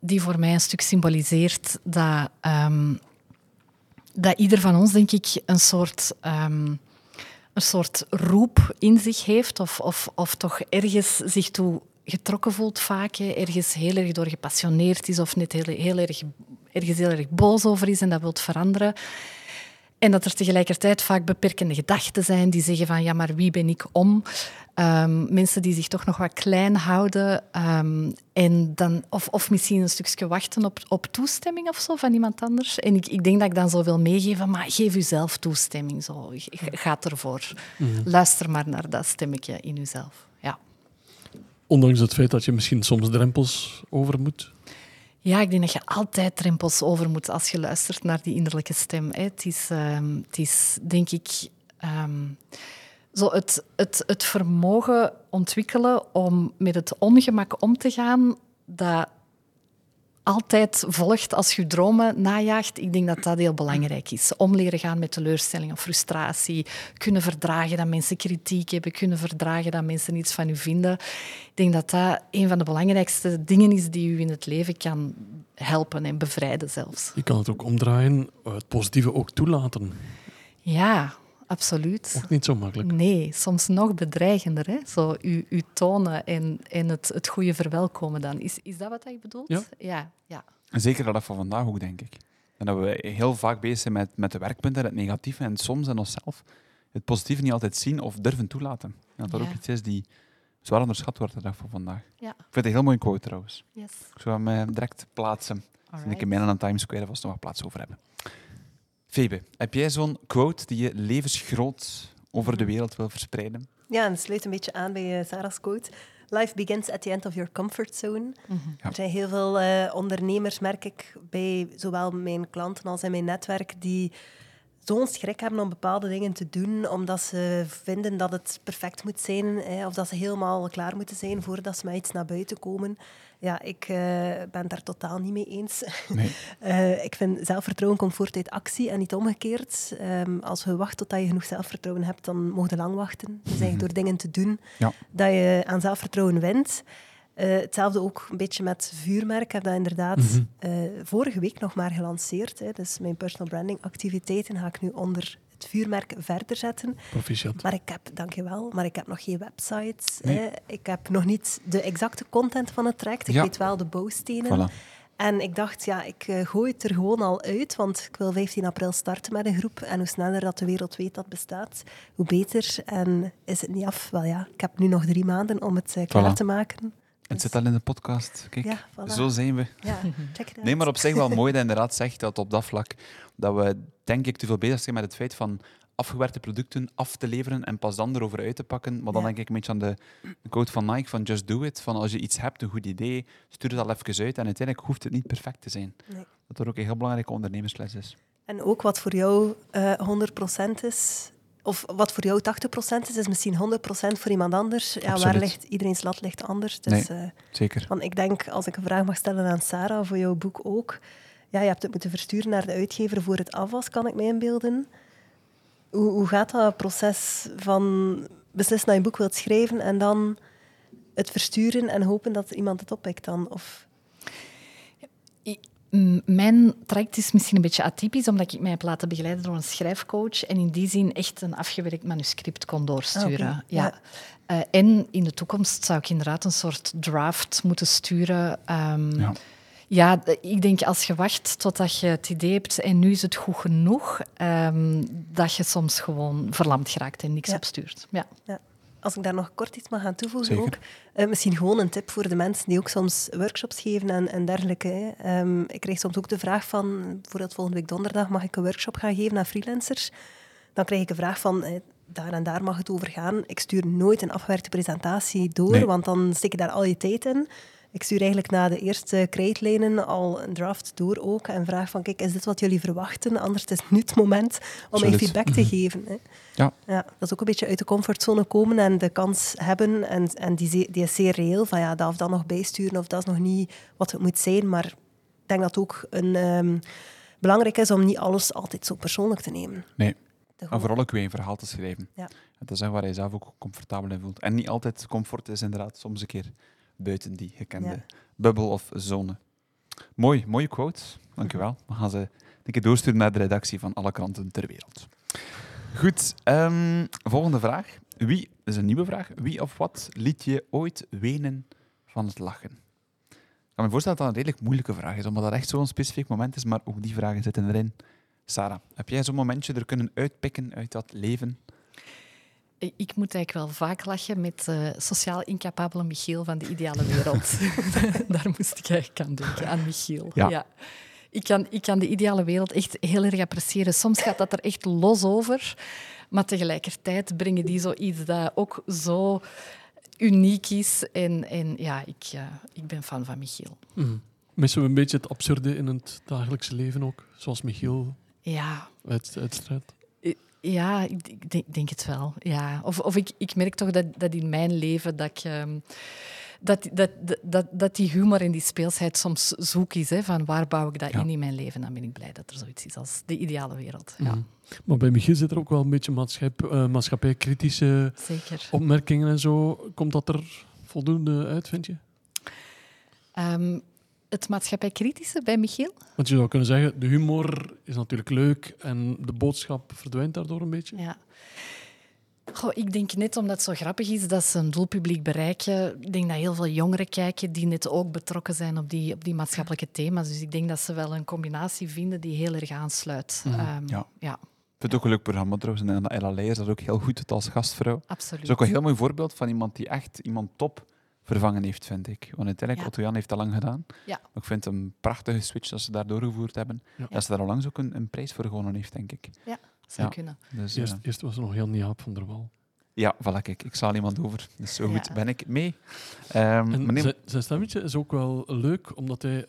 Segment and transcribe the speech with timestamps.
[0.00, 3.00] Die voor mij een stuk symboliseert dat, um,
[4.14, 6.80] dat ieder van ons, denk ik, een soort, um,
[7.52, 12.78] een soort roep in zich heeft, of, of, of toch ergens zich toe getrokken voelt
[12.78, 16.22] vaak, ergens heel erg door gepassioneerd is of net heel, heel erg,
[16.72, 18.94] ergens heel erg boos over is en dat wilt veranderen.
[20.02, 23.68] En dat er tegelijkertijd vaak beperkende gedachten zijn die zeggen van ja, maar wie ben
[23.68, 24.22] ik om?
[24.74, 27.44] Um, mensen die zich toch nog wat klein houden.
[27.56, 32.12] Um, en dan, of, of misschien een stukje wachten op, op toestemming of zo van
[32.12, 32.78] iemand anders.
[32.78, 36.04] En ik, ik denk dat ik dan zo wil meegeven, maar geef uzelf toestemming.
[36.04, 36.32] Zo.
[36.54, 37.52] Ga ervoor.
[37.76, 37.88] Mm.
[38.04, 40.26] Luister maar naar dat stemmetje in uzelf.
[40.40, 40.58] Ja.
[41.66, 44.52] Ondanks het feit dat je misschien soms drempels over moet?
[45.24, 48.74] Ja, ik denk dat je altijd drempels over moet als je luistert naar die innerlijke
[48.74, 49.08] stem.
[49.12, 52.26] Het, is, ehm, het is, denk ik, ehm,
[53.12, 59.08] zo het, het, het vermogen ontwikkelen om met het ongemak om te gaan dat
[60.22, 62.78] altijd volgt als je dromen najaagt.
[62.78, 64.36] Ik denk dat dat heel belangrijk is.
[64.36, 66.66] Om leren gaan met teleurstelling of frustratie.
[66.94, 68.92] Kunnen verdragen dat mensen kritiek hebben.
[68.92, 70.92] Kunnen verdragen dat mensen iets van u vinden.
[70.92, 74.76] Ik denk dat dat een van de belangrijkste dingen is die u in het leven
[74.76, 75.14] kan
[75.54, 77.12] helpen en bevrijden zelfs.
[77.14, 79.92] Je kan het ook omdraaien, het positieve ook toelaten.
[80.60, 81.14] Ja,
[81.52, 82.20] absoluut.
[82.24, 82.92] Ook niet zo makkelijk.
[82.92, 84.66] Nee, soms nog bedreigender.
[84.66, 84.78] Hè?
[84.86, 88.40] Zo u, u tonen en, en het, het goede verwelkomen dan.
[88.40, 89.48] Is, is dat wat je bedoelt?
[89.48, 89.62] Ja.
[89.78, 90.44] ja, ja.
[90.70, 92.16] En zeker dat van vandaag ook, denk ik.
[92.56, 95.88] En dat we heel vaak bezig zijn met, met de werkpunten, het negatieve en soms
[95.88, 96.42] in onszelf
[96.92, 98.94] het positieve niet altijd zien of durven toelaten.
[98.98, 100.04] En dat dat ook iets is die
[100.60, 102.02] zwaar onderschat wordt de dag van vandaag.
[102.16, 102.30] Ja.
[102.30, 103.64] Ik vind het een heel mooi quote trouwens.
[103.72, 103.92] Yes.
[104.14, 105.64] Ik zou hem eh, direct plaatsen.
[105.90, 107.98] Als ik in mijn aan Times Square vast nog wat plaats over hebben.
[109.12, 113.66] Febe, heb jij zo'n quote die je levensgroot over de wereld wil verspreiden?
[113.88, 115.90] Ja, en sluit een beetje aan bij uh, Sarah's quote.
[116.28, 118.32] Life begins at the end of your comfort zone.
[118.46, 118.58] Mhm.
[118.80, 123.24] Er zijn heel veel uh, ondernemers, merk ik, bij zowel mijn klanten als in mijn
[123.24, 124.12] netwerk, die
[124.84, 129.20] zo'n schrik hebben om bepaalde dingen te doen, omdat ze vinden dat het perfect moet
[129.20, 132.58] zijn, hè, of dat ze helemaal klaar moeten zijn voordat ze met iets naar buiten
[132.58, 132.98] komen.
[133.42, 133.96] Ja, ik uh,
[134.50, 135.82] ben daar totaal niet mee eens.
[136.08, 136.30] Nee.
[136.62, 139.96] uh, ik vind zelfvertrouwen komt voort uit actie en niet omgekeerd.
[140.26, 143.40] Um, als je wacht totdat je genoeg zelfvertrouwen hebt, dan mag je lang wachten.
[143.42, 144.92] Dus eigenlijk door dingen te doen Ja.
[145.10, 146.82] dat je aan zelfvertrouwen wint.
[147.36, 149.42] Uh, hetzelfde ook een beetje met vuurmerk.
[149.42, 150.42] Ik heb dat inderdaad Mhm.
[150.58, 152.58] eh, vorige week nog maar gelanceerd.
[152.58, 152.70] Hè.
[152.72, 156.96] Dus mijn personal branding activiteiten ga ik nu onder het vuurmerk verder zetten.
[157.10, 157.62] Proficiat.
[157.62, 160.04] Maar ik heb, dankjewel, maar ik heb nog geen website.
[160.22, 160.38] Nee.
[160.38, 160.48] Hè.
[160.66, 163.28] Ik heb nog niet de exacte content van het traject.
[163.28, 163.42] Ik Ja.
[163.42, 164.68] weet wel de bouwstenen.
[164.70, 164.72] Voilà.
[165.16, 168.32] En ik dacht, ja, ik eh, gooi het er gewoon al uit, want ik wil
[168.32, 169.80] 15 april starten met een groep.
[169.80, 171.82] En hoe sneller dat de wereld weet dat bestaat,
[172.14, 172.76] hoe beter.
[172.84, 174.10] En is het niet af?
[174.10, 176.34] Wel ja, ik heb nu nog drie maanden om het eh, klaar Voilà.
[176.36, 176.92] te maken.
[177.26, 178.46] Het zit al in de podcast.
[178.50, 179.12] Kijk, Ja, voilà.
[179.12, 179.66] zo zijn we.
[179.80, 179.98] Ja.
[180.62, 182.94] Nee, maar op zich wel mooi dat inderdaad zegt dat op dat vlak
[183.36, 185.60] dat we, denk ik, te veel bezig zijn met het feit van
[185.94, 189.02] afgewerkte producten af te leveren en pas dan erover uit te pakken.
[189.02, 189.26] Maar dan Ja.
[189.28, 189.96] denk ik een beetje aan de,
[190.48, 191.80] quote van Nike van just do it.
[191.80, 194.86] Van als je iets hebt, een goed idee, stuur het al even uit en uiteindelijk
[194.86, 195.94] hoeft het niet perfect te zijn.
[196.14, 196.24] Nee.
[196.48, 198.16] Dat er ook een heel belangrijke ondernemersles is.
[198.44, 201.30] En ook wat voor jou eh 100% is,
[201.62, 204.94] of wat voor jou 80% is, is misschien 100% voor iemand anders.
[204.94, 206.80] Ja, waar ligt iedereen's lat ligt anders.
[206.80, 207.84] Dus, eh, Zeker.
[207.88, 210.98] want ik denk, als ik een vraag mag stellen aan Sarah, voor jouw boek ook.
[211.48, 214.14] Ja, je hebt het moeten versturen naar de uitgever voor het af was, kan ik
[214.14, 214.86] mij inbeelden.
[215.90, 218.14] Hoe, hoe gaat dat proces van
[218.50, 220.38] beslissen dat je een boek wilt schrijven en dan
[221.14, 223.50] het versturen en hopen dat iemand het oppikt dan?
[223.50, 223.86] Of...
[226.24, 229.62] Mijn traject is misschien een beetje atypisch, omdat ik mij heb laten begeleiden door een
[229.62, 233.48] schrijfcoach en in die zin echt een afgewerkt manuscript kon doorsturen.
[233.48, 233.82] Ah, ja.
[233.82, 233.94] Ja.
[234.46, 238.58] Eh, en in de toekomst zou ik inderdaad een soort draft moeten sturen.
[238.64, 239.20] Ehm,
[239.88, 240.22] Ja.
[240.40, 243.56] ik denk als je wacht totdat je het idee hebt en nu is het goed
[243.56, 245.02] genoeg, ehm,
[245.32, 247.56] dat je soms gewoon verlamd geraakt en niks Ja.
[247.56, 248.06] opstuurt.
[248.10, 248.26] Ja.
[249.02, 250.64] Als ik daar nog kort iets mag aan toevoegen Zeker.
[250.64, 250.76] ook.
[251.12, 254.44] eh, misschien gewoon een tip voor de mensen die ook soms workshops geven en, en
[254.44, 254.88] dergelijke.
[254.88, 255.10] hè.
[255.40, 258.62] Ehm, ik krijg soms ook de vraag van, bijvoorbeeld volgende week donderdag mag ik een
[258.62, 260.10] workshop gaan geven aan freelancers.
[260.72, 263.42] Dan krijg ik een vraag van, eh, daar en daar mag het over gaan.
[263.46, 265.86] Ik stuur nooit een afgewerkte presentatie door, Nee.
[265.86, 267.48] want dan steek ik daar al je tijd in.
[267.92, 272.02] Ik stuur eigenlijk na de eerste krijtlijnen al een draft door ook en vraag van,
[272.02, 273.36] kijk, is dit wat jullie verwachten?
[273.36, 274.58] Anders is het nu het moment
[274.90, 276.04] om mij feedback te geven.
[276.06, 276.16] Hè.
[276.54, 276.72] Ja.
[276.86, 280.08] Ja, dat is ook een beetje uit de comfortzone komen en de kans hebben.
[280.08, 283.06] En, en die, die is zeer reëel, van ja, dat of dat nog bijsturen of
[283.06, 284.68] dat is nog niet wat het moet zijn.
[284.68, 284.94] Maar ik
[285.46, 286.78] denk dat het ook een, ehm,
[287.38, 289.84] belangrijk is om niet alles altijd zo persoonlijk te nemen.
[289.96, 290.16] Nee.
[290.70, 292.08] Maar vooral ook weer een verhaal te schrijven.
[292.14, 292.28] Ja.
[292.58, 294.38] En te zeggen waar je zelf ook comfortabel in voelt.
[294.38, 296.52] En niet altijd comfort is inderdaad soms een keer
[297.02, 298.04] buiten die gekende Ja.
[298.36, 299.36] bubbel of zone.
[300.14, 301.00] Mooi, mooie quote.
[301.34, 301.76] Dankjewel.
[301.86, 302.28] We gaan ze
[302.62, 305.08] een keer doorsturen naar de redactie van alle kranten ter wereld.
[305.96, 307.98] Goed, ehm, volgende vraag.
[308.16, 309.30] Wie, dat is een nieuwe vraag.
[309.36, 311.66] Wie of wat liet je ooit wenen
[312.06, 312.70] van het lachen?
[313.30, 315.86] Ik kan me voorstellen dat dat een redelijk moeilijke vraag is, omdat dat echt zo'n
[315.86, 317.92] specifiek moment is, maar ook die vragen zitten erin.
[318.44, 321.58] Sarah, heb jij zo'n momentje er kunnen uitpikken uit dat leven?
[322.96, 327.58] Ik moet eigenlijk wel vaak lachen met eh, sociaal incapabele Michiel van de ideale wereld.
[328.34, 330.30] Daar moest ik eigenlijk aan denken, aan Michiel.
[330.34, 330.66] Ja.
[331.30, 333.94] Ik, kan, ik kan de ideale wereld echt heel erg appreciëren.
[333.94, 335.76] Soms gaat dat er echt los over,
[336.28, 339.40] maar tegelijkertijd brengen die zoiets dat ook zo
[340.18, 341.06] uniek is.
[341.12, 342.24] En, en ja, ik,
[342.72, 343.78] ik ben fan van Michiel.
[343.94, 344.16] Mhm.
[344.54, 347.26] Missen we een beetje het absurde in het dagelijkse leven ook?
[347.36, 349.36] Zoals Michiel Ja, uit.
[350.64, 352.34] Ja, ik denk, denk het wel.
[352.38, 352.80] Ja.
[352.84, 355.38] Of, of ik, ik merk toch dat, dat in mijn leven dat ik...
[355.38, 355.78] ehm,
[356.60, 357.10] dat, dat,
[357.42, 360.10] dat, dat, die humor en die speelsheid soms zoek is.
[360.10, 361.20] Hè, van waar bouw ik dat Ja.
[361.20, 361.80] in in mijn leven?
[361.80, 364.14] Dan ben ik blij dat er zoiets is als de ideale wereld.
[364.18, 364.40] Ja, Mhm.
[364.84, 368.68] Maar bij Michiel zit er ook wel een beetje maatschappij, eh, maatschappijkritische zeker.
[368.70, 369.74] opmerkingen en zo.
[369.94, 371.96] Komt dat er voldoende uit, vind je?
[373.32, 373.78] Ehm,
[374.32, 375.94] het maatschappijkritische bij Michiel?
[376.16, 380.60] Want je zou kunnen zeggen, de humor is natuurlijk leuk en de boodschap verdwijnt daardoor
[380.60, 380.96] een beetje.
[380.96, 381.16] Ja.
[382.52, 386.02] Goh, ik denk net omdat het zo grappig is dat ze een doelpubliek bereiken.
[386.02, 389.24] Ik denk dat heel veel jongeren kijken die net ook betrokken zijn op die, op
[389.24, 390.28] die maatschappelijke thema's.
[390.28, 393.42] Dus ik denk dat ze wel een combinatie vinden die heel erg aansluit.
[393.46, 393.58] Mhm.
[393.60, 394.06] Ehm, Ja.
[394.18, 395.88] ja, Ik vind het ook een leuk programma trouwens.
[395.90, 397.94] En Ella Leijers dat ook heel goed doet als gastvrouw.
[397.94, 398.44] Dat absoluut.
[398.44, 400.84] is ook een heel mooi voorbeeld van iemand die echt iemand top
[401.24, 402.32] vervangen heeft, vind ik.
[402.34, 402.86] Want uiteindelijk, Ja.
[402.86, 403.84] Otto Jan heeft dat lang gedaan.
[404.06, 404.18] Ja.
[404.22, 406.82] Maar ik vind het een prachtige switch dat ze daar doorgevoerd hebben.
[406.96, 407.06] Ja.
[407.10, 409.30] Dat ze daar al langs ook een, een prijs voor gewonnen heeft, denk ik.
[409.86, 410.14] Zou Ja.
[410.14, 410.38] kunnen.
[410.54, 412.50] Dus, Eerst, eh, eerst was er nog heel Jaap van der Wal.
[412.94, 413.62] ja, voilà, kijk.
[413.62, 414.48] Ik sla iemand over.
[414.56, 415.14] Dus zo goed Ja.
[415.14, 415.74] ben ik mee.
[416.28, 419.46] Ehm, En zijn, zijn stemmetje is ook wel leuk, omdat hij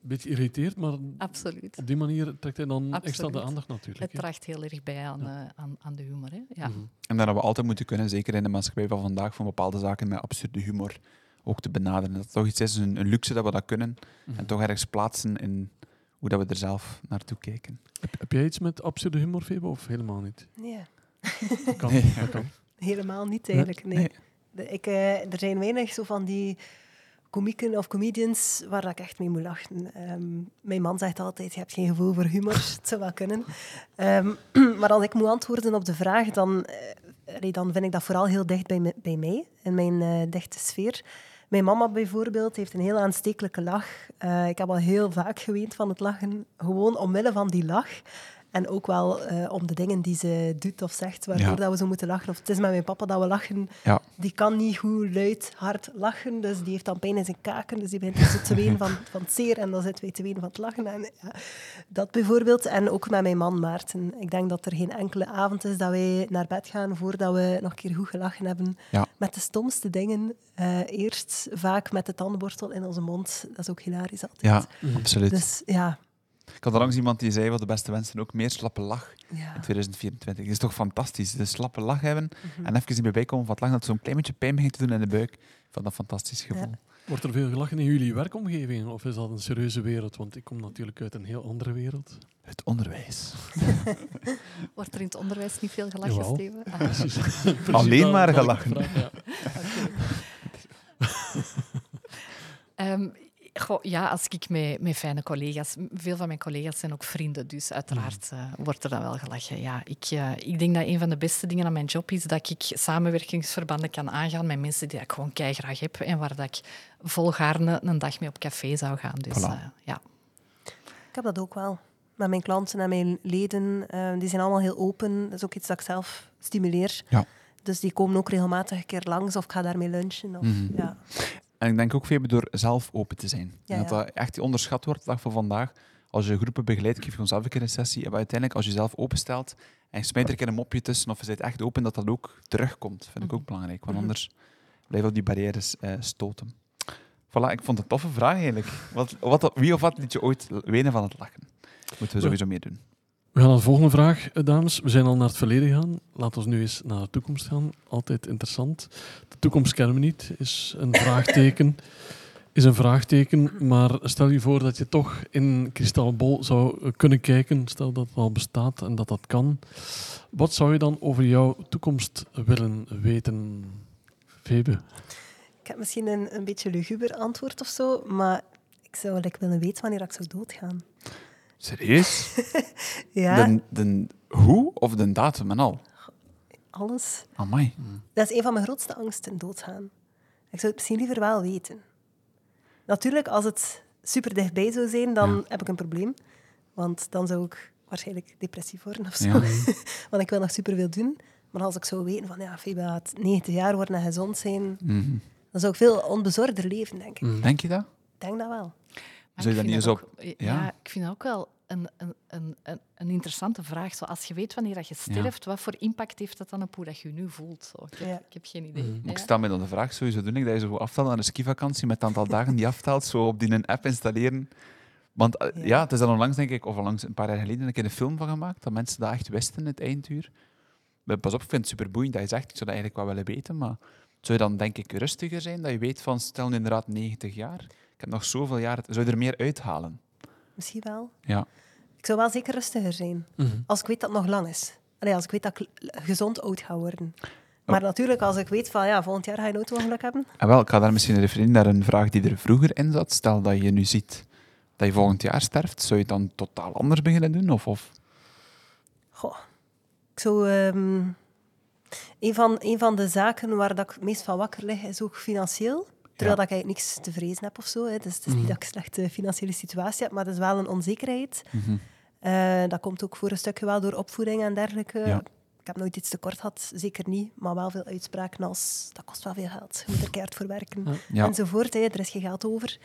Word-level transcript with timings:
beetje 0.00 0.28
irriteert, 0.30 0.76
maar 0.76 0.94
Absoluut. 1.18 1.76
op 1.78 1.86
die 1.86 1.96
manier 1.96 2.38
trekt 2.38 2.56
hij 2.56 2.66
dan 2.66 2.94
extra 3.02 3.28
de 3.28 3.42
aandacht 3.42 3.68
natuurlijk. 3.68 3.98
Het 4.12 4.20
draagt 4.20 4.44
heel 4.44 4.62
erg 4.64 4.82
bij 4.82 5.04
aan, 5.06 5.20
Ja. 5.20 5.44
eh, 5.44 5.50
aan, 5.62 5.76
aan 5.80 5.94
de 5.94 6.02
humor. 6.02 6.30
Hè? 6.30 6.42
Ja. 6.48 6.68
Mhm. 6.68 6.78
En 6.78 6.86
dat 7.16 7.16
hebben 7.16 7.34
we 7.34 7.40
altijd 7.40 7.66
moeten 7.66 7.84
kunnen, 7.84 8.08
zeker 8.08 8.34
in 8.34 8.42
de 8.42 8.48
maatschappij 8.48 8.88
van 8.88 9.00
vandaag, 9.00 9.34
van 9.34 9.44
bepaalde 9.46 9.78
zaken 9.78 10.08
met 10.08 10.20
absurde 10.20 10.60
humor 10.60 10.96
ook 11.44 11.60
te 11.60 11.70
benaderen. 11.70 12.14
Dat 12.14 12.22
het 12.24 12.32
toch 12.32 12.46
iets 12.46 12.60
is, 12.60 12.76
een, 12.76 12.96
een 12.96 13.06
luxe 13.06 13.34
dat 13.34 13.44
we 13.44 13.50
dat 13.50 13.64
kunnen. 13.64 13.94
Mhm. 14.24 14.38
En 14.38 14.46
toch 14.46 14.60
ergens 14.60 14.84
plaatsen 14.84 15.36
in 15.36 15.70
hoe 16.18 16.28
dat 16.28 16.40
we 16.40 16.46
er 16.46 16.56
zelf 16.56 17.00
naartoe 17.08 17.38
kijken. 17.38 17.80
Heb, 18.00 18.14
heb 18.18 18.32
jij 18.32 18.44
iets 18.44 18.58
met 18.58 18.82
absurde 18.82 19.18
humor, 19.18 19.42
Febe, 19.42 19.66
of 19.66 19.86
helemaal 19.86 20.20
niet? 20.20 20.46
Nee, 20.56 20.78
Dat 21.64 21.76
kan. 21.76 21.92
Nee. 21.92 22.12
dat 22.20 22.28
kan. 22.28 22.44
helemaal 22.78 23.26
niet 23.26 23.48
eigenlijk. 23.48 23.84
Nee. 23.84 23.96
Nee. 23.96 24.10
De- 24.50 24.68
ik, 24.68 24.86
eh, 24.86 25.32
er 25.32 25.38
zijn 25.38 25.58
weinig 25.58 25.92
zo 25.92 26.02
van 26.02 26.24
die 26.24 26.58
komieken 27.34 27.78
of 27.78 27.86
comedians 27.86 28.64
waar 28.68 28.88
ik 28.88 29.00
echt 29.00 29.18
mee 29.18 29.30
moet 29.30 29.42
lachen. 29.42 29.94
Ehm, 29.94 30.42
mijn 30.60 30.82
man 30.82 30.98
zegt 30.98 31.20
altijd, 31.20 31.52
je 31.54 31.58
hebt 31.58 31.72
geen 31.72 31.88
gevoel 31.88 32.12
voor 32.12 32.24
humor. 32.24 32.52
Het 32.78 32.88
zou 32.88 33.00
wel 33.00 33.12
kunnen. 33.12 33.44
Ehm, 33.94 34.32
maar 34.80 34.88
als 34.88 35.04
ik 35.04 35.14
moet 35.14 35.26
antwoorden 35.26 35.74
op 35.74 35.84
de 35.84 35.94
vraag, 35.94 36.30
dan, 36.30 36.64
eh, 37.24 37.52
dan 37.52 37.72
vind 37.72 37.84
ik 37.84 37.92
dat 37.92 38.02
vooral 38.02 38.26
heel 38.26 38.46
dicht 38.46 38.66
bij, 38.66 38.92
bij 38.96 39.16
mij, 39.16 39.44
in 39.62 39.74
mijn 39.74 40.02
eh, 40.02 40.30
dichte 40.30 40.58
sfeer. 40.58 41.02
Mijn 41.48 41.64
mama 41.64 41.88
bijvoorbeeld 41.88 42.56
heeft 42.56 42.74
een 42.74 42.80
heel 42.80 42.98
aanstekelijke 42.98 43.62
lach. 43.62 43.86
Eh, 44.18 44.48
ik 44.48 44.58
heb 44.58 44.68
al 44.68 44.76
heel 44.76 45.10
vaak 45.10 45.40
geweend 45.40 45.74
van 45.74 45.88
het 45.88 46.00
lachen, 46.00 46.46
gewoon 46.56 46.98
omwille 46.98 47.32
van 47.32 47.48
die 47.48 47.64
lach. 47.64 47.88
En 48.54 48.68
ook 48.68 48.86
wel 48.86 49.20
eh, 49.22 49.52
om 49.52 49.66
de 49.66 49.74
dingen 49.74 50.00
die 50.00 50.16
ze 50.16 50.56
doet 50.58 50.82
of 50.82 50.92
zegt, 50.92 51.26
waardoor 51.26 51.46
Ja. 51.48 51.54
dat 51.54 51.70
we 51.70 51.76
zo 51.76 51.86
moeten 51.86 52.06
lachen. 52.06 52.28
Of 52.28 52.38
het 52.38 52.48
is 52.48 52.58
met 52.58 52.70
mijn 52.70 52.84
papa 52.84 53.06
dat 53.06 53.20
we 53.20 53.26
lachen. 53.26 53.68
Ja, 53.84 54.00
Die 54.16 54.32
kan 54.32 54.56
niet 54.56 54.76
goed 54.76 55.14
luid 55.14 55.52
hard 55.56 55.90
lachen, 55.94 56.40
dus 56.40 56.62
die 56.62 56.72
heeft 56.72 56.84
dan 56.84 56.98
pijn 56.98 57.16
in 57.16 57.24
zijn 57.24 57.36
kaken. 57.40 57.78
Dus 57.78 57.90
die 57.90 57.98
begint 57.98 58.30
zo 58.30 58.38
te 58.44 58.54
wenen 58.54 58.78
van, 58.78 58.90
van 59.12 59.20
het 59.20 59.32
zeer 59.32 59.58
en 59.58 59.70
dan 59.70 59.82
zitten 59.82 60.04
wij 60.04 60.12
te 60.12 60.22
wenen 60.22 60.40
van 60.40 60.48
het 60.48 60.58
lachen. 60.58 60.86
En, 60.86 61.00
ja, 61.22 61.32
dat 61.88 62.10
bijvoorbeeld. 62.10 62.66
En 62.66 62.90
ook 62.90 63.10
met 63.10 63.22
mijn 63.22 63.36
man 63.36 63.60
Maarten. 63.60 64.14
Ik 64.20 64.30
denk 64.30 64.48
dat 64.48 64.66
er 64.66 64.74
geen 64.76 64.90
enkele 64.92 65.26
avond 65.26 65.64
is 65.64 65.76
dat 65.76 65.90
wij 65.90 66.26
naar 66.30 66.46
bed 66.48 66.68
gaan 66.68 66.96
voordat 66.96 67.34
we 67.34 67.58
nog 67.62 67.70
een 67.70 67.76
keer 67.76 67.94
goed 67.94 68.08
gelachen 68.08 68.46
hebben. 68.46 68.78
Met 69.16 69.34
de 69.34 69.40
stomste 69.40 69.90
dingen. 69.90 70.32
Eh, 70.54 70.78
eerst 70.86 71.48
vaak 71.52 71.92
met 71.92 72.06
de 72.06 72.14
tandenborstel 72.14 72.70
in 72.70 72.84
onze 72.84 73.00
mond. 73.00 73.44
Dat 73.48 73.58
is 73.58 73.70
ook 73.70 73.80
hilarisch 73.80 74.22
altijd. 74.22 74.40
ja 74.40 74.64
absoluut. 74.96 75.30
Dus 75.30 75.62
ja. 75.66 75.98
Ik 76.56 76.64
had 76.64 76.72
er 76.72 76.78
langs 76.78 76.96
iemand 76.96 77.20
die 77.20 77.30
zei, 77.30 77.50
wat 77.50 77.60
de 77.60 77.66
beste 77.66 77.90
wensen 77.92 78.20
ook, 78.20 78.32
meer 78.32 78.50
slappe 78.50 78.80
lach 78.80 79.12
ja. 79.28 79.54
in 79.54 79.60
2024. 79.60 80.44
Dat 80.44 80.52
is 80.52 80.58
toch 80.58 80.74
fantastisch. 80.74 81.32
De 81.32 81.44
slappe 81.44 81.80
lach 81.80 82.00
hebben 82.00 82.28
Mhm. 82.56 82.66
en 82.66 82.76
even 82.76 82.94
niet 82.94 83.02
meer 83.02 83.12
bijkomen 83.12 83.44
van 83.46 83.54
het 83.54 83.62
lachen, 83.64 83.78
dat 83.78 83.88
zo'n 83.88 84.00
klein 84.00 84.16
beetje 84.16 84.32
pijn 84.32 84.54
begint 84.54 84.72
te 84.72 84.86
doen 84.86 84.94
in 84.94 85.00
de 85.00 85.06
buik. 85.16 85.32
Ik 85.32 85.38
vond 85.70 85.74
dat 85.74 85.84
een 85.84 85.92
fantastisch 85.92 86.42
gevoel. 86.42 86.72
Wordt 87.04 87.24
er 87.24 87.32
veel 87.32 87.48
gelachen 87.48 87.78
in 87.78 87.84
jullie 87.84 88.14
werkomgeving, 88.14 88.86
of 88.88 89.04
is 89.04 89.14
dat 89.14 89.30
een 89.30 89.38
serieuze 89.40 89.80
wereld? 89.80 90.16
Want 90.16 90.36
ik 90.36 90.44
kom 90.44 90.60
natuurlijk 90.60 91.00
uit 91.00 91.14
een 91.14 91.24
heel 91.24 91.44
andere 91.44 91.72
wereld. 91.72 92.18
Het 92.42 92.62
onderwijs. 92.64 93.32
Wordt 94.74 94.94
er 94.94 95.00
in 95.00 95.06
het 95.06 95.14
onderwijs 95.14 95.60
niet 95.60 95.70
veel 95.70 95.90
gelachen, 95.90 96.14
Jawel. 96.14 96.34
Steven? 96.34 96.62
Ah, 96.72 96.78
Precies. 96.78 97.14
Precies 97.42 97.68
Alleen 97.72 98.10
maar 98.10 98.34
gelachen. 98.34 98.70
vraag, 98.70 98.94
ja. 98.94 99.10
Ehm, 102.74 103.08
goh, 103.54 103.78
ja, 103.82 104.08
als 104.08 104.26
ik 104.28 104.48
met, 104.48 104.80
met 104.80 104.96
fijne 104.96 105.22
collega's... 105.22 105.74
Veel 105.94 106.16
van 106.16 106.26
mijn 106.26 106.38
collega's 106.38 106.78
zijn 106.78 106.92
ook 106.92 107.04
vrienden, 107.04 107.46
dus 107.46 107.72
uiteraard 107.72 108.28
eh, 108.32 108.38
wordt 108.58 108.84
er 108.84 108.90
dan 108.90 109.00
wel 109.02 109.12
gelachen. 109.18 109.60
Ja, 109.60 109.80
ik, 109.84 110.04
eh, 110.10 110.30
ik 110.36 110.58
denk 110.58 110.74
dat 110.74 110.86
een 110.86 110.98
van 110.98 111.08
de 111.08 111.16
beste 111.16 111.46
dingen 111.46 111.66
aan 111.66 111.72
mijn 111.72 111.84
job 111.84 112.10
is 112.10 112.22
dat 112.24 112.50
ik 112.50 112.62
samenwerkingsverbanden 112.78 113.90
kan 113.90 114.10
aangaan 114.10 114.46
met 114.46 114.58
mensen 114.60 114.88
die 114.88 115.00
ik 115.00 115.12
gewoon 115.12 115.30
graag 115.34 115.80
heb 115.80 115.96
en 116.00 116.18
waar 116.18 116.36
dat 116.36 116.46
ik 116.56 116.60
volgaarne 117.02 117.80
een 117.82 117.98
dag 117.98 118.20
mee 118.20 118.28
op 118.28 118.38
café 118.38 118.76
zou 118.76 118.96
gaan. 118.98 119.14
Dus 119.18 119.38
Voilà. 119.38 119.42
eh, 119.46 119.66
ja. 119.82 120.00
Ik 121.08 121.14
heb 121.14 121.24
dat 121.24 121.38
ook 121.38 121.54
wel. 121.54 121.78
Met 122.14 122.28
mijn 122.28 122.42
klanten 122.42 122.80
en 122.80 122.88
mijn 122.88 123.18
leden, 123.22 123.86
die 124.18 124.28
zijn 124.28 124.40
allemaal 124.40 124.60
heel 124.60 124.76
open. 124.78 125.22
Dat 125.24 125.32
is 125.32 125.44
ook 125.44 125.54
iets 125.54 125.66
dat 125.66 125.80
ik 125.80 125.86
zelf 125.86 126.30
stimuleer. 126.40 127.02
Ja. 127.08 127.24
Dus 127.62 127.80
die 127.80 127.92
komen 127.92 128.16
ook 128.16 128.28
regelmatig 128.28 128.78
een 128.78 128.86
keer 128.86 129.02
langs 129.04 129.36
of 129.36 129.44
ik 129.44 129.52
ga 129.52 129.62
daarmee 129.62 129.88
lunchen. 129.88 130.36
Of, 130.36 130.42
Mhm. 130.44 130.76
ja. 130.76 130.96
En 131.58 131.70
ik 131.70 131.76
denk 131.76 131.94
ook 131.94 132.06
veel 132.06 132.20
door 132.26 132.46
zelf 132.50 132.88
open 132.92 133.16
te 133.16 133.28
zijn. 133.28 133.54
Ja, 133.64 133.74
En 133.74 133.80
dat 133.82 133.90
ja. 133.90 133.96
dat 134.04 134.10
echt 134.14 134.38
onderschat 134.38 134.84
wordt, 134.84 135.00
de 135.04 135.10
dag 135.10 135.20
van 135.20 135.32
vandaag. 135.32 135.72
Als 136.10 136.26
je 136.26 136.36
groepen 136.38 136.64
begeleidt, 136.64 137.02
geef 137.04 137.10
gewoon 137.12 137.26
zelf 137.26 137.44
een 137.44 137.50
keer 137.50 137.62
een 137.62 137.68
sessie. 137.68 138.04
En 138.04 138.14
uiteindelijk, 138.14 138.54
als 138.54 138.66
je 138.66 138.72
zelf 138.72 138.94
openstelt 138.94 139.54
en 139.90 140.00
je 140.00 140.06
smijt 140.06 140.24
er 140.24 140.30
een 140.32 140.36
keer 140.38 140.48
een 140.48 140.54
mopje 140.54 140.80
tussen 140.80 141.10
of 141.10 141.20
je 141.20 141.26
bent 141.26 141.40
echt 141.40 141.62
open, 141.62 141.82
dat 141.82 141.94
dat 141.94 142.08
ook 142.08 142.38
terugkomt. 142.48 143.08
vind 143.12 143.24
ik 143.24 143.32
ook 143.32 143.44
belangrijk. 143.44 143.80
Want 143.84 143.92
Mhm. 143.92 144.00
anders 144.00 144.30
blijven 144.86 145.08
op 145.08 145.14
die 145.14 145.22
barrières 145.24 145.76
eh, 145.76 145.92
stoten. 145.98 146.54
Voilà, 147.28 147.50
ik 147.50 147.62
vond 147.62 147.66
het 147.66 147.78
een 147.78 147.86
toffe 147.86 148.08
vraag 148.08 148.34
eigenlijk. 148.36 148.66
Wat, 148.92 149.16
wat, 149.20 149.50
wie 149.54 149.74
of 149.74 149.80
wat 149.80 149.98
liet 149.98 150.12
je 150.12 150.22
ooit 150.22 150.46
wenen 150.64 150.92
van 150.92 151.02
het 151.02 151.18
lachen? 151.18 151.42
Moeten 151.98 152.16
we 152.16 152.22
sowieso 152.22 152.46
meer 152.46 152.60
doen. 152.60 152.78
We 153.34 153.40
gaan 153.40 153.48
naar 153.48 153.58
de 153.58 153.64
volgende 153.64 153.90
vraag, 153.90 154.30
eh, 154.30 154.44
dames. 154.44 154.80
We 154.80 154.88
zijn 154.88 155.04
al 155.04 155.16
naar 155.16 155.28
het 155.28 155.36
verleden 155.36 155.68
gegaan. 155.68 156.00
Laten 156.12 156.42
we 156.42 156.48
nu 156.48 156.60
eens 156.60 156.82
naar 156.84 157.00
de 157.00 157.10
toekomst 157.10 157.46
gaan. 157.46 157.70
Altijd 157.88 158.26
interessant. 158.26 158.88
De 159.28 159.38
toekomst 159.38 159.74
kennen 159.74 159.94
we 159.94 160.00
niet. 160.00 160.32
Is 160.38 160.74
een 160.78 160.94
vraagteken. 161.04 161.76
Is 162.52 162.64
een 162.64 162.74
vraagteken. 162.74 163.50
Maar 163.68 163.98
stel 164.02 164.28
je 164.28 164.40
voor 164.40 164.58
dat 164.58 164.76
je 164.76 164.88
toch 164.88 165.22
in 165.30 165.42
een 165.42 165.72
kristalbol 165.72 166.44
zou 166.44 166.78
eh, 166.82 166.90
kunnen 166.96 167.20
kijken. 167.20 167.68
Stel 167.68 167.92
dat 167.92 168.08
het 168.08 168.16
al 168.16 168.32
bestaat 168.32 168.82
en 168.82 168.94
dat 168.94 169.08
dat 169.08 169.26
kan. 169.26 169.58
Wat 170.30 170.52
zou 170.52 170.72
je 170.72 170.78
dan 170.78 170.96
over 171.00 171.24
jouw 171.24 171.56
toekomst 171.68 172.24
willen 172.32 172.86
weten, 173.02 173.64
Febe? 174.26 174.72
Ik 175.60 175.66
heb 175.66 175.78
misschien 175.78 176.06
een, 176.06 176.34
een 176.34 176.44
beetje 176.44 176.70
luguber 176.70 177.14
antwoord 177.14 177.60
of 177.60 177.66
zo, 177.66 178.02
maar 178.06 178.42
ik 178.82 178.96
zou 178.96 179.20
like, 179.20 179.38
willen 179.40 179.58
weten 179.58 179.82
wanneer 179.82 180.02
ik 180.02 180.12
zou 180.12 180.28
doodgaan. 180.28 180.82
Serieus? 181.64 182.34
Ja, 183.12 183.44
De, 183.46 183.60
de 183.70 184.06
hoe 184.28 184.70
of 184.74 184.94
de 184.94 185.12
datum 185.12 185.50
en 185.50 185.58
al? 185.58 185.80
alles. 186.70 187.24
Amai. 187.34 187.74
Dat 188.12 188.30
is 188.30 188.36
een 188.36 188.42
van 188.42 188.52
mijn 188.52 188.64
grootste 188.64 188.96
angsten, 188.96 189.38
doodgaan. 189.38 189.84
Ik 190.50 190.60
zou 190.60 190.66
het 190.72 190.74
misschien 190.74 190.96
liever 190.96 191.20
wel 191.20 191.42
weten. 191.42 191.80
Natuurlijk, 192.86 193.28
als 193.28 193.44
het 193.44 193.82
super 194.02 194.34
dichtbij 194.34 194.72
zou 194.72 194.88
zijn, 194.88 195.14
dan 195.14 195.30
Ja. 195.30 195.42
heb 195.48 195.60
ik 195.60 195.68
een 195.68 195.74
probleem. 195.74 196.14
Want 196.74 197.06
dan 197.10 197.26
zou 197.26 197.44
ik 197.44 197.72
waarschijnlijk 197.88 198.34
depressief 198.38 198.82
worden 198.82 199.06
of 199.06 199.14
zo. 199.14 199.28
Ja. 199.28 199.40
Want 200.10 200.22
ik 200.22 200.30
wil 200.30 200.40
nog 200.40 200.50
superveel 200.50 200.90
doen. 200.90 201.18
Maar 201.50 201.62
als 201.62 201.76
ik 201.76 201.84
zou 201.84 202.04
weten 202.04 202.26
van, 202.26 202.38
ja, 202.40 202.58
Febe 202.58 202.80
gaat 202.80 203.12
90 203.20 203.54
jaar 203.54 203.76
worden 203.76 203.94
en 203.94 204.02
gezond 204.02 204.38
zijn, 204.38 204.76
Mhm. 204.84 205.10
dan 205.50 205.60
zou 205.60 205.72
ik 205.72 205.78
veel 205.78 205.98
onbezorgder 205.98 206.66
leven, 206.66 206.98
denk 206.98 207.16
ik. 207.18 207.20
Mm. 207.26 207.40
Denk 207.40 207.60
je 207.60 207.68
dat? 207.68 207.80
Ik 207.80 208.20
denk 208.20 208.38
dat 208.38 208.48
wel. 208.48 208.72
Maar 209.34 209.44
Zou 209.44 209.54
je 209.54 209.62
dat 209.62 209.70
niet 209.70 209.86
ook- 209.86 210.08
Ja, 210.18 210.32
ja. 210.38 210.68
ik 210.82 210.88
vind 210.90 211.04
dat 211.04 211.14
ook 211.14 211.22
wel 211.22 211.48
een, 211.66 211.88
een, 211.96 212.14
een, 212.28 212.56
een, 212.62 212.80
een 212.94 213.10
interessante 213.10 213.62
vraag. 213.62 213.94
Zo, 213.94 214.04
als 214.04 214.24
je 214.24 214.34
weet 214.34 214.54
wanneer 214.54 214.74
dat 214.74 214.88
je 214.88 214.94
sterft, 214.94 215.44
wat 215.44 215.60
voor 215.60 215.74
impact 215.78 216.18
heeft 216.18 216.38
dat 216.38 216.50
dan 216.50 216.62
op 216.62 216.74
hoe 216.74 216.84
dat 216.84 216.98
je 216.98 217.08
je 217.08 217.14
nu 217.14 217.30
voelt? 217.30 217.64
Zo, 217.76 217.84
ik, 217.84 217.98
heb, 217.98 218.08
Ja. 218.08 218.14
ik 218.26 218.32
heb 218.32 218.44
geen 218.46 218.64
idee. 218.64 218.82
Mhm. 218.82 219.00
Ja. 219.04 219.10
Ik 219.10 219.18
stel 219.18 219.38
me 219.38 219.48
dan 219.48 219.58
de 219.58 219.66
vraag, 219.66 219.92
sowieso 219.92 220.22
doen 220.22 220.36
ik 220.36 220.44
dat 220.44 220.54
je 220.54 220.60
zo 220.60 220.76
aftelt 220.76 221.08
aan 221.08 221.18
een 221.18 221.24
skivakantie 221.24 221.86
met 221.86 221.96
het 221.96 222.04
aantal 222.04 222.26
dagen 222.26 222.56
die 222.56 222.66
aftelt, 222.66 223.04
zo 223.04 223.26
op 223.26 223.38
die 223.40 223.50
een 223.52 223.64
app 223.64 223.84
installeren. 223.86 224.48
Want 225.12 225.36
eh, 225.36 225.48
Ja. 225.54 225.64
ja. 225.66 225.80
het 225.80 225.92
is 225.92 226.00
al 226.00 226.08
onlangs, 226.12 226.36
denk 226.36 226.50
ik, 226.50 226.66
of 226.66 226.76
onlangs 226.76 227.02
een 227.02 227.14
paar 227.14 227.28
jaar 227.28 227.38
geleden, 227.38 227.66
een 227.66 227.72
keer 227.72 227.84
een 227.84 227.90
film 227.90 228.16
van 228.16 228.28
gemaakt, 228.28 228.62
dat 228.62 228.72
mensen 228.72 229.00
dat 229.00 229.12
echt 229.12 229.28
wisten, 229.28 229.66
het 229.66 229.80
einduur. 229.80 230.30
Maar 231.02 231.16
pas 231.18 231.34
op, 231.34 231.42
ik 231.42 231.48
vind 231.48 231.60
het 231.62 231.70
super 231.70 231.90
boeiend 231.90 232.12
dat 232.12 232.22
je 232.22 232.28
zegt, 232.28 232.50
ik 232.50 232.56
zou 232.56 232.64
dat 232.64 232.74
eigenlijk 232.74 232.96
wel 232.96 233.06
willen 233.06 233.24
weten, 233.34 233.58
maar 233.58 233.76
zou 234.20 234.38
je 234.38 234.44
dan, 234.44 234.56
denk 234.56 234.78
ik, 234.78 234.92
rustiger 234.92 235.40
zijn, 235.40 235.62
dat 235.62 235.70
je 235.72 235.78
weet 235.78 236.02
van, 236.02 236.20
stel 236.20 236.48
nu 236.48 236.54
inderdaad 236.54 236.88
90 236.88 237.34
jaar, 237.34 237.60
ik 237.94 238.00
heb 238.00 238.08
nog 238.08 238.24
zoveel 238.24 238.58
jaar, 238.58 238.78
zou 238.88 239.06
je 239.06 239.12
er 239.12 239.18
meer 239.18 239.36
uithalen? 239.38 240.00
Misschien 240.54 240.82
wel. 240.84 241.10
Ja. 241.20 241.46
Ik 241.96 242.06
zou 242.06 242.18
wel 242.18 242.30
zeker 242.30 242.54
rustiger 242.54 242.92
zijn. 242.92 243.26
Mhm. 243.34 243.48
Als 243.66 243.80
ik 243.80 243.86
weet 243.86 244.00
dat 244.00 244.10
het 244.10 244.20
nog 244.20 244.28
lang 244.28 244.48
is. 244.48 244.74
Allee, 244.98 245.14
als 245.14 245.24
ik 245.24 245.30
weet 245.30 245.42
dat 245.42 245.60
ik 245.60 245.68
gezond 245.80 246.42
oud 246.42 246.60
ga 246.60 246.76
worden. 246.76 247.14
Oh. 247.22 247.30
Maar 247.64 247.80
natuurlijk, 247.80 248.22
als 248.22 248.36
ik 248.36 248.48
weet 248.48 248.70
van 248.70 248.86
ja, 248.86 249.02
volgend 249.02 249.24
jaar 249.24 249.36
ga 249.36 249.42
je 249.42 249.48
een 249.48 249.54
auto-ongeluk 249.54 250.02
hebben. 250.02 250.26
En 250.36 250.48
wel, 250.48 250.60
ik 250.60 250.70
ga 250.70 250.78
daar 250.78 250.92
misschien 250.92 251.20
refereren 251.20 251.52
naar 251.52 251.66
een 251.66 251.84
vraag 251.84 252.08
die 252.08 252.30
er 252.30 252.38
vroeger 252.38 252.76
in 252.76 252.92
zat. 252.92 253.12
Stel 253.12 253.40
dat 253.40 253.62
je 253.62 253.70
nu 253.70 253.84
ziet 253.84 254.24
dat 254.76 254.88
je 254.88 254.94
volgend 254.94 255.22
jaar 255.22 255.40
sterft, 255.40 255.82
zou 255.82 255.94
je 255.94 256.06
het 256.06 256.08
dan 256.08 256.30
totaal 256.34 256.74
anders 256.74 257.02
beginnen 257.02 257.32
doen? 257.32 257.50
Of, 257.50 257.66
of? 257.66 257.90
Goh. 259.10 259.36
Ik 260.14 260.20
zou... 260.20 260.50
ehm, 260.50 261.02
een, 262.18 262.34
van, 262.34 262.56
een 262.58 262.78
van 262.78 262.96
de 262.96 263.08
zaken 263.08 263.56
waar 263.56 263.74
dat 263.74 263.84
ik 263.88 263.94
het 263.94 264.04
meest 264.04 264.22
van 264.22 264.36
wakker 264.36 264.64
lig, 264.64 264.82
is 264.82 265.02
ook 265.02 265.16
financieel. 265.16 265.86
Terwijl 266.16 266.36
dat 266.36 266.44
ik 266.44 266.50
eigenlijk 266.50 266.80
niks 266.80 266.98
te 267.02 267.12
vrezen 267.12 267.44
heb 267.44 267.58
of 267.58 267.66
zo. 267.66 267.86
Hè. 267.86 267.98
Dus 267.98 268.14
het 268.14 268.26
is 268.26 268.32
niet 268.32 268.36
Mhm. 268.36 268.46
dat 268.46 268.56
ik 268.56 268.62
een 268.62 268.68
slechte 268.68 269.10
financiële 269.10 269.52
situatie 269.52 270.02
heb, 270.02 270.12
maar 270.12 270.24
het 270.24 270.32
is 270.32 270.38
wel 270.38 270.58
een 270.58 270.68
onzekerheid. 270.68 271.42
Mhm. 271.50 271.76
Eh, 272.20 272.62
dat 272.68 272.80
komt 272.80 273.04
ook 273.04 273.16
voor 273.16 273.30
een 273.30 273.38
stukje 273.38 273.66
wel 273.66 273.80
door 273.80 273.92
opvoeding 273.92 274.42
en 274.42 274.54
dergelijke. 274.54 274.98
Ja. 274.98 275.22
Ik 275.60 275.66
heb 275.70 275.76
nooit 275.76 275.96
iets 275.96 276.08
tekort 276.08 276.34
gehad, 276.36 276.70
zeker 276.74 277.08
niet. 277.08 277.30
Maar 277.34 277.54
wel 277.54 277.70
veel 277.70 277.84
uitspraken 277.84 278.44
als, 278.44 278.88
dat 278.92 279.04
kost 279.04 279.24
wel 279.24 279.34
veel 279.34 279.48
geld. 279.48 279.82
Je 279.86 279.92
moet 279.92 280.02
er 280.02 280.10
keihard 280.10 280.34
voor 280.34 280.46
werken. 280.46 280.86
Ja. 281.12 281.26
Enzovoort. 281.26 281.74
Hè. 281.74 281.80
Er 281.80 282.00
is 282.00 282.10
geen 282.10 282.22
geld 282.22 282.44
over. 282.44 282.78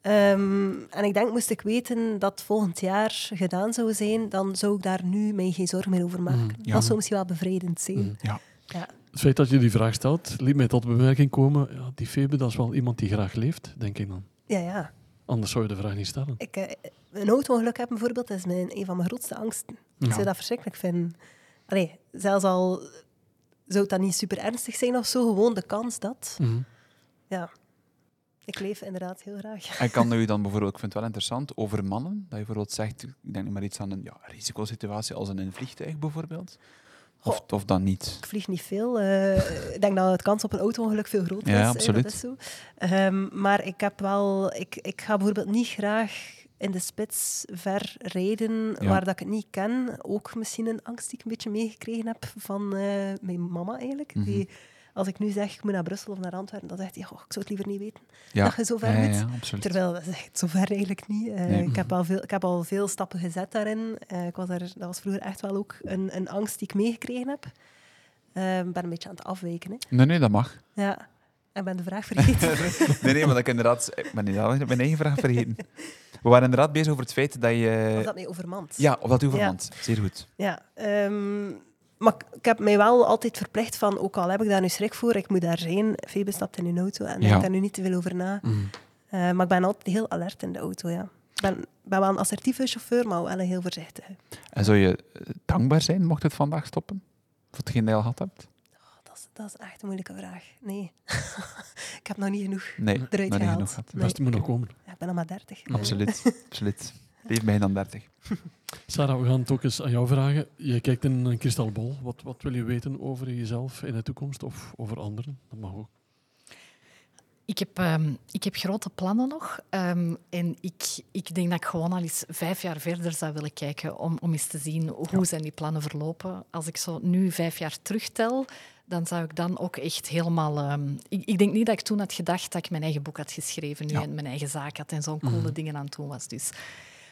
Ehm, 0.00 0.70
en 0.90 1.04
ik 1.04 1.14
denk, 1.14 1.30
moest 1.32 1.50
ik 1.50 1.60
weten 1.60 2.18
dat 2.18 2.42
volgend 2.42 2.80
jaar 2.80 3.28
gedaan 3.34 3.72
zou 3.72 3.94
zijn, 3.94 4.28
dan 4.28 4.56
zou 4.56 4.76
ik 4.76 4.82
daar 4.82 5.04
nu 5.04 5.32
mij 5.32 5.50
geen 5.50 5.66
zorgen 5.68 5.90
meer 5.90 6.04
over 6.04 6.22
maken. 6.22 6.40
Mm, 6.40 6.54
ja. 6.62 6.72
Dat 6.72 6.82
zou 6.84 6.96
misschien 6.96 7.16
wel 7.16 7.26
bevredigend 7.26 7.80
zijn. 7.80 7.98
Mm. 7.98 8.16
Ja. 8.20 8.40
Ja. 8.66 8.86
Het 9.10 9.20
feit 9.20 9.36
dat 9.36 9.48
je 9.48 9.58
die 9.58 9.70
vraag 9.70 9.94
stelt, 9.94 10.40
liet 10.40 10.56
mij 10.56 10.68
tot 10.68 10.86
bemerking 10.86 11.30
komen. 11.30 11.68
Ja, 11.74 11.90
die 11.94 12.06
Febe, 12.06 12.36
dat 12.36 12.48
is 12.48 12.56
wel 12.56 12.74
iemand 12.74 12.98
die 12.98 13.08
graag 13.08 13.34
leeft, 13.34 13.74
denk 13.76 13.98
ik 13.98 14.08
dan. 14.08 14.24
Ja, 14.46 14.58
ja. 14.58 14.92
Anders 15.24 15.50
zou 15.50 15.64
je 15.64 15.74
de 15.74 15.76
vraag 15.76 15.94
niet 15.94 16.06
stellen. 16.06 16.34
Ik, 16.38 16.56
eh, 16.56 16.90
een 17.12 17.28
auto-ongeluk 17.28 17.76
hebben 17.76 17.96
bijvoorbeeld, 17.96 18.28
dat 18.28 18.36
is 18.36 18.44
mijn, 18.44 18.76
een 18.76 18.84
van 18.84 18.96
mijn 18.96 19.08
grootste 19.08 19.36
angsten. 19.36 19.76
Ik 19.98 20.12
zou 20.12 20.24
dat 20.24 20.34
verschrikkelijk 20.34 20.76
vinden. 20.76 21.14
Allee, 21.66 21.98
zelfs 22.12 22.44
al 22.44 22.82
zou 23.66 23.80
het 23.82 23.88
dat 23.88 24.00
niet 24.00 24.14
super 24.14 24.38
ernstig 24.38 24.74
zijn 24.74 24.96
of 24.96 25.06
zo, 25.06 25.26
gewoon 25.26 25.54
de 25.54 25.62
kans 25.62 25.98
dat. 25.98 26.36
Mhm. 26.40 26.60
Ja, 27.28 27.50
ik 28.44 28.60
leef 28.60 28.82
inderdaad 28.82 29.22
heel 29.22 29.38
graag. 29.38 29.78
En 29.78 29.90
kan 29.90 30.12
u 30.20 30.24
dan 30.24 30.42
bijvoorbeeld, 30.42 30.72
ik 30.72 30.78
vind 30.78 30.92
het 30.92 31.02
wel 31.02 31.10
interessant, 31.10 31.56
over 31.56 31.84
mannen, 31.84 32.14
dat 32.14 32.28
je 32.28 32.36
bijvoorbeeld 32.36 32.72
zegt, 32.72 33.02
ik 33.02 33.14
denk 33.20 33.50
maar 33.50 33.62
iets 33.62 33.80
aan 33.80 33.90
een 33.90 34.02
ja, 34.02 34.16
risicosituatie 34.22 35.14
als 35.14 35.28
in 35.28 35.38
een 35.38 35.52
vliegtuig 35.52 35.98
bijvoorbeeld, 35.98 36.58
of, 37.22 37.42
of 37.50 37.64
dan 37.64 37.82
niet? 37.82 38.16
Ik 38.20 38.26
vlieg 38.26 38.48
niet 38.48 38.62
veel. 38.62 39.00
eh, 39.00 39.74
ik 39.74 39.80
denk 39.80 39.96
dat 39.96 40.10
het 40.10 40.22
kans 40.22 40.44
op 40.44 40.52
een 40.52 40.58
auto-ongeluk 40.58 41.06
veel 41.06 41.24
groter 41.24 41.48
Ja, 41.48 41.54
is. 41.58 41.62
eh, 41.62 41.68
absoluut. 41.70 42.02
dat 42.02 42.12
is 42.12 42.20
zo. 42.20 42.36
Ehm, 42.76 43.40
maar 43.40 43.66
ik 43.66 43.80
heb 43.80 44.00
wel... 44.00 44.54
Ik, 44.54 44.76
ik 44.76 45.00
ga 45.00 45.16
bijvoorbeeld 45.16 45.50
niet 45.50 45.66
graag 45.68 46.38
in 46.58 46.70
de 46.70 46.78
spits 46.78 47.44
ver 47.52 47.94
rijden 47.98 48.76
Ja. 48.80 48.88
waar 48.88 49.00
dat 49.04 49.12
ik 49.12 49.18
het 49.18 49.28
niet 49.28 49.46
ken. 49.50 49.88
Ook 49.98 50.34
misschien 50.34 50.66
een 50.66 50.82
angst 50.82 51.10
die 51.10 51.18
ik 51.18 51.24
een 51.24 51.30
beetje 51.30 51.50
meegekregen 51.50 52.06
heb 52.06 52.32
van 52.36 52.76
eh, 52.76 52.82
mijn 53.20 53.52
mama 53.52 53.78
eigenlijk. 53.78 54.14
Mhm. 54.14 54.24
Die, 54.24 54.48
als 54.94 55.08
ik 55.08 55.18
nu 55.18 55.30
zeg, 55.30 55.54
ik 55.54 55.62
moet 55.62 55.72
naar 55.72 55.82
Brussel 55.82 56.12
of 56.12 56.18
naar 56.18 56.32
Antwerpen, 56.32 56.68
dan 56.68 56.76
zegt 56.78 56.94
hij, 56.94 57.04
"Goh, 57.04 57.18
ik 57.26 57.32
zou 57.32 57.40
het 57.40 57.48
liever 57.48 57.66
niet 57.66 57.78
weten 57.80 58.02
Ja, 58.32 58.44
dat 58.44 58.56
je 58.56 58.64
zo 58.64 58.76
ver 58.76 59.10
ja, 59.10 59.26
moet. 59.26 59.60
Terwijl 59.62 59.92
dat 59.92 60.02
is 60.06 60.08
echt 60.08 60.38
zo 60.38 60.46
ver 60.46 60.70
eigenlijk 60.70 61.08
niet. 61.08 61.28
Eh, 61.28 61.44
Nee. 61.44 61.62
ik, 61.66 61.76
heb 61.76 61.92
al 61.92 62.04
veel, 62.04 62.22
ik 62.22 62.30
heb 62.30 62.44
al 62.44 62.62
veel 62.64 62.88
stappen 62.88 63.18
gezet 63.18 63.52
daarin. 63.52 63.98
Eh, 64.06 64.26
ik 64.26 64.36
was 64.36 64.48
daar, 64.48 64.58
dat 64.58 64.72
was 64.76 65.00
vroeger 65.00 65.22
echt 65.22 65.40
wel 65.40 65.56
ook 65.56 65.76
een, 65.82 66.16
een 66.16 66.28
angst 66.28 66.58
die 66.58 66.68
ik 66.68 66.74
meegekregen 66.74 67.28
heb. 67.28 67.44
Eh, 68.32 68.58
Ik 68.58 68.72
ben 68.72 68.84
een 68.84 68.90
beetje 68.90 69.08
aan 69.08 69.14
het 69.14 69.24
afwijken. 69.24 69.70
Hè. 69.70 69.76
Nee, 69.96 70.06
nee, 70.06 70.18
dat 70.18 70.30
mag. 70.30 70.56
Ja, 70.72 71.08
ik 71.52 71.64
ben 71.64 71.76
de 71.76 71.82
vraag 71.82 72.04
vergeten. 72.06 72.48
Nee, 73.02 73.14
nee, 73.14 73.26
maar 73.26 73.36
ik 73.38 73.48
inderdaad, 73.48 73.90
ik 73.94 74.10
ben 74.14 74.26
inderdaad 74.26 74.66
mijn 74.66 74.80
eigen 74.80 74.96
vraag 74.98 75.18
vergeten. 75.18 75.56
We 76.22 76.28
waren 76.28 76.44
inderdaad 76.44 76.72
bezig 76.72 76.88
over 76.92 77.02
het 77.04 77.12
feit 77.12 77.40
dat 77.40 77.50
je... 77.50 77.94
of 77.98 78.04
dat 78.04 78.14
mij 78.14 78.26
overmand. 78.28 78.74
Ja, 78.76 78.96
of 79.00 79.10
dat 79.10 79.22
u 79.22 79.30
vermand. 79.30 79.68
Zeer 79.80 79.96
goed. 79.96 80.26
Ja, 80.36 80.62
ehm, 80.74 81.50
maar 82.00 82.14
ik- 82.14 82.26
ik 82.36 82.44
heb 82.44 82.58
mij 82.58 82.76
wel 82.76 83.06
altijd 83.06 83.36
verplicht 83.36 83.76
van, 83.76 83.98
ook 83.98 84.16
al 84.16 84.28
heb 84.30 84.42
ik 84.42 84.48
daar 84.48 84.60
nu 84.60 84.68
schrik 84.68 84.94
voor, 84.94 85.16
ik 85.16 85.28
moet 85.28 85.40
daar 85.40 85.58
zijn. 85.58 85.94
Febe 86.08 86.32
stapt 86.32 86.58
in 86.58 86.66
een 86.66 86.78
auto 86.78 87.04
en 87.04 87.20
Ja. 87.20 87.28
denk 87.28 87.40
daar 87.40 87.50
nu 87.50 87.60
niet 87.60 87.72
te 87.72 87.82
veel 87.82 87.94
over 87.94 88.14
na. 88.14 88.40
Mhm. 88.42 88.54
Eh, 89.08 89.30
maar 89.30 89.42
ik 89.42 89.48
ben 89.48 89.64
altijd 89.64 89.86
heel 89.86 90.10
alert 90.10 90.42
in 90.42 90.52
de 90.52 90.58
auto, 90.58 90.88
ja. 90.88 91.08
Ik 91.34 91.40
ben, 91.40 91.64
ben 91.82 92.00
wel 92.00 92.08
een 92.08 92.18
assertieve 92.18 92.66
chauffeur, 92.66 93.06
maar 93.06 93.22
wel 93.22 93.30
een 93.32 93.40
heel 93.40 93.62
voorzichtige. 93.62 94.16
En 94.50 94.64
zou 94.64 94.76
je 94.78 94.96
eh, 95.12 95.20
dankbaar 95.44 95.82
zijn 95.82 96.06
mocht 96.06 96.22
het 96.22 96.34
vandaag 96.34 96.66
stoppen? 96.66 97.02
Voor 97.50 97.58
hetgeen 97.58 97.80
dat 97.84 97.88
je 97.90 97.94
al 97.94 98.00
gehad 98.02 98.18
hebt? 98.18 98.48
Dat 99.02 99.16
is, 99.16 99.26
dat 99.32 99.46
is 99.46 99.56
echt 99.56 99.72
een 99.82 99.86
moeilijke 99.86 100.14
vraag. 100.14 100.44
Nee. 100.60 100.92
ik 102.00 102.06
heb 102.06 102.16
nog 102.16 102.28
niet 102.28 102.42
genoeg 102.42 102.64
Nee, 102.76 102.94
eruit 102.94 103.10
nog 103.10 103.20
niet 103.20 103.32
gehaald. 103.34 103.52
genoeg 103.52 103.68
gehad. 103.68 103.90
Het 103.90 104.00
beste 104.00 104.22
moet 104.22 104.32
nog 104.34 104.42
komen. 104.44 104.68
Ja, 104.86 104.92
ik 104.92 104.98
ben 104.98 105.06
nog 105.06 105.16
maar 105.16 105.26
dertig. 105.26 105.62
Absoluut. 105.72 106.22
Absoluut. 106.48 106.92
Leef 107.22 107.44
bij 107.44 107.58
dan 107.58 107.74
30. 107.74 108.02
Sarah, 108.86 109.20
we 109.20 109.26
gaan 109.26 109.40
het 109.40 109.50
ook 109.50 109.62
eens 109.62 109.82
aan 109.82 109.90
jou 109.90 110.06
vragen. 110.06 110.46
Je 110.56 110.80
kijkt 110.80 111.04
in 111.04 111.24
een 111.24 111.38
kristalbol. 111.38 111.96
Wat, 112.02 112.22
wat 112.22 112.42
wil 112.42 112.54
je 112.54 112.62
weten 112.64 113.00
over 113.00 113.32
jezelf 113.34 113.82
in 113.82 113.92
de 113.94 114.02
toekomst 114.02 114.42
of 114.42 114.72
over 114.76 115.00
anderen? 115.00 115.38
Dat 115.50 115.58
mag 115.58 115.74
ook. 115.74 115.88
Ik 117.44 117.58
heb, 117.58 117.78
ehm, 117.78 118.12
ik 118.30 118.44
heb 118.44 118.54
grote 118.56 118.90
plannen 118.90 119.28
nog. 119.28 119.58
ehm, 119.68 120.14
en 120.28 120.56
ik, 120.60 120.98
ik 121.10 121.34
denk 121.34 121.48
dat 121.50 121.56
ik 121.56 121.64
gewoon 121.64 121.92
al 121.92 121.98
eens 122.02 122.24
vijf 122.28 122.62
jaar 122.62 122.80
verder 122.80 123.12
zou 123.12 123.32
willen 123.32 123.52
kijken 123.52 123.98
om, 123.98 124.18
om 124.20 124.32
eens 124.32 124.46
te 124.46 124.58
zien 124.58 124.88
hoe 124.88 125.26
zijn 125.26 125.42
die 125.42 125.50
plannen 125.52 125.82
verlopen. 125.82 126.44
Als 126.50 126.66
ik 126.66 126.76
zo 126.76 126.98
nu 127.02 127.30
vijf 127.30 127.58
jaar 127.58 127.76
terugtel, 127.82 128.44
dan 128.84 129.06
zou 129.06 129.24
ik 129.24 129.36
dan 129.36 129.58
ook 129.58 129.76
echt 129.76 130.08
helemaal... 130.08 130.58
ehm, 130.58 130.88
ik, 131.08 131.24
ik 131.24 131.38
denk 131.38 131.52
niet 131.52 131.66
dat 131.66 131.78
ik 131.78 131.84
toen 131.84 131.98
had 131.98 132.12
gedacht 132.12 132.52
dat 132.52 132.64
ik 132.64 132.70
mijn 132.70 132.82
eigen 132.82 133.02
boek 133.02 133.16
had 133.16 133.32
geschreven 133.32 133.86
nu 133.86 133.92
Ja. 133.92 134.02
en 134.02 134.14
mijn 134.14 134.26
eigen 134.26 134.48
zaak 134.48 134.76
had 134.76 134.92
en 134.92 135.02
zo'n 135.02 135.18
coole 135.20 135.36
Mhm. 135.36 135.52
dingen 135.52 135.76
aan 135.76 135.84
het 135.84 135.96
doen 135.96 136.08
was. 136.08 136.28
Dus 136.28 136.50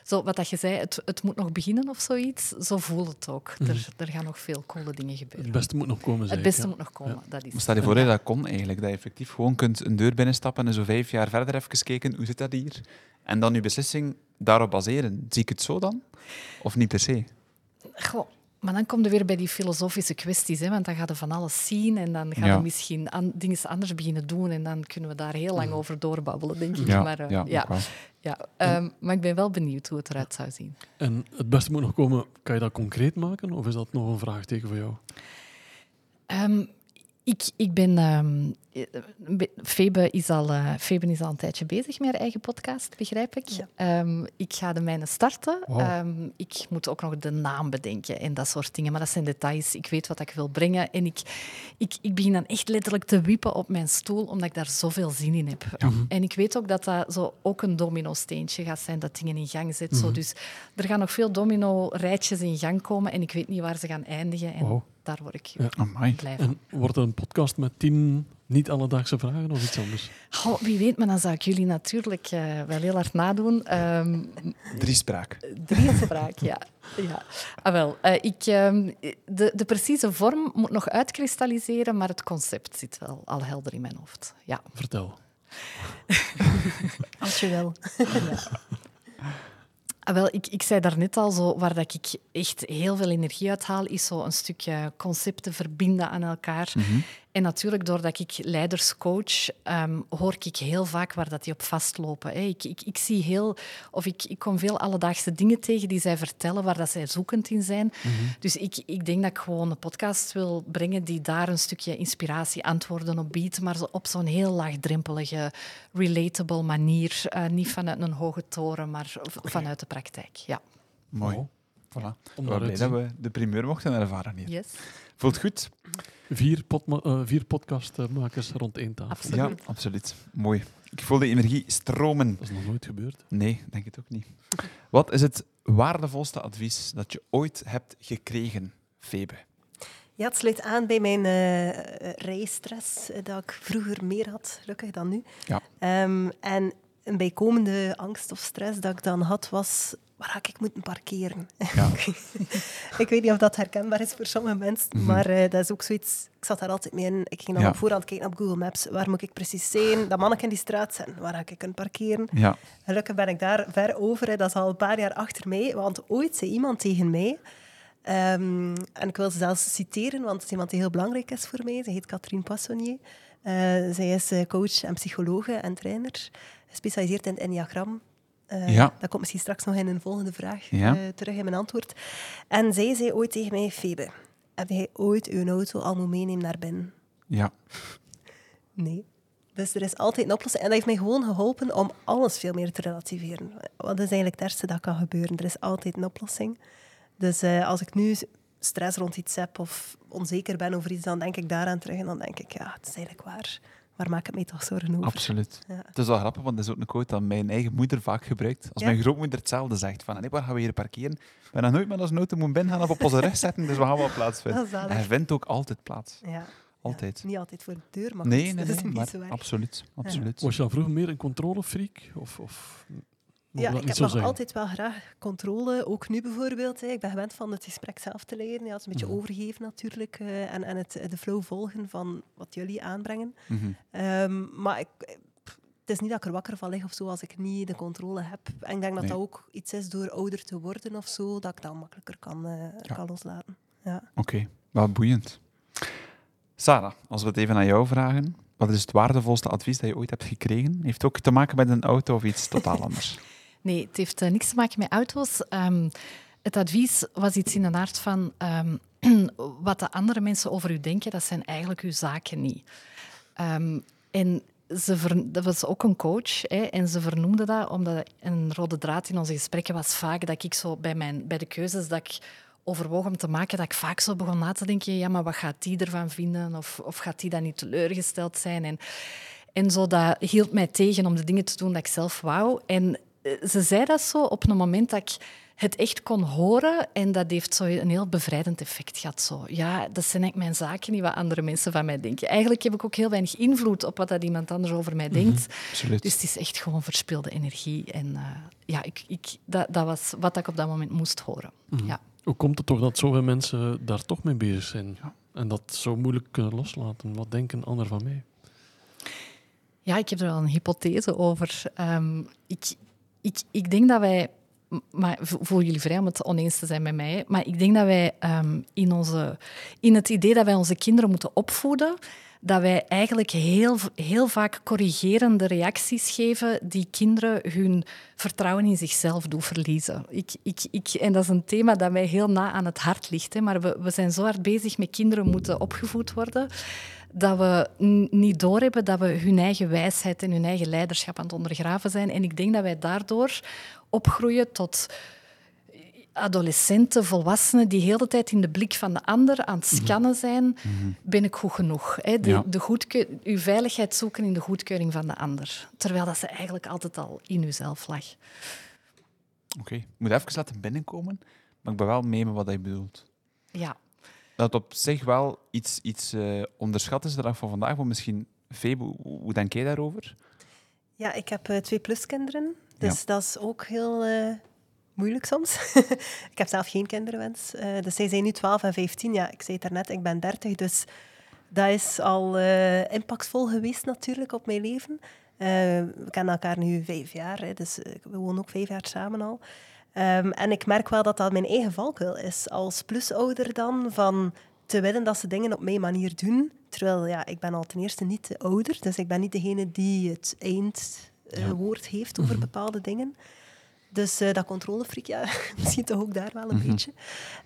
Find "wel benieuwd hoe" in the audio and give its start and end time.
29.34-29.98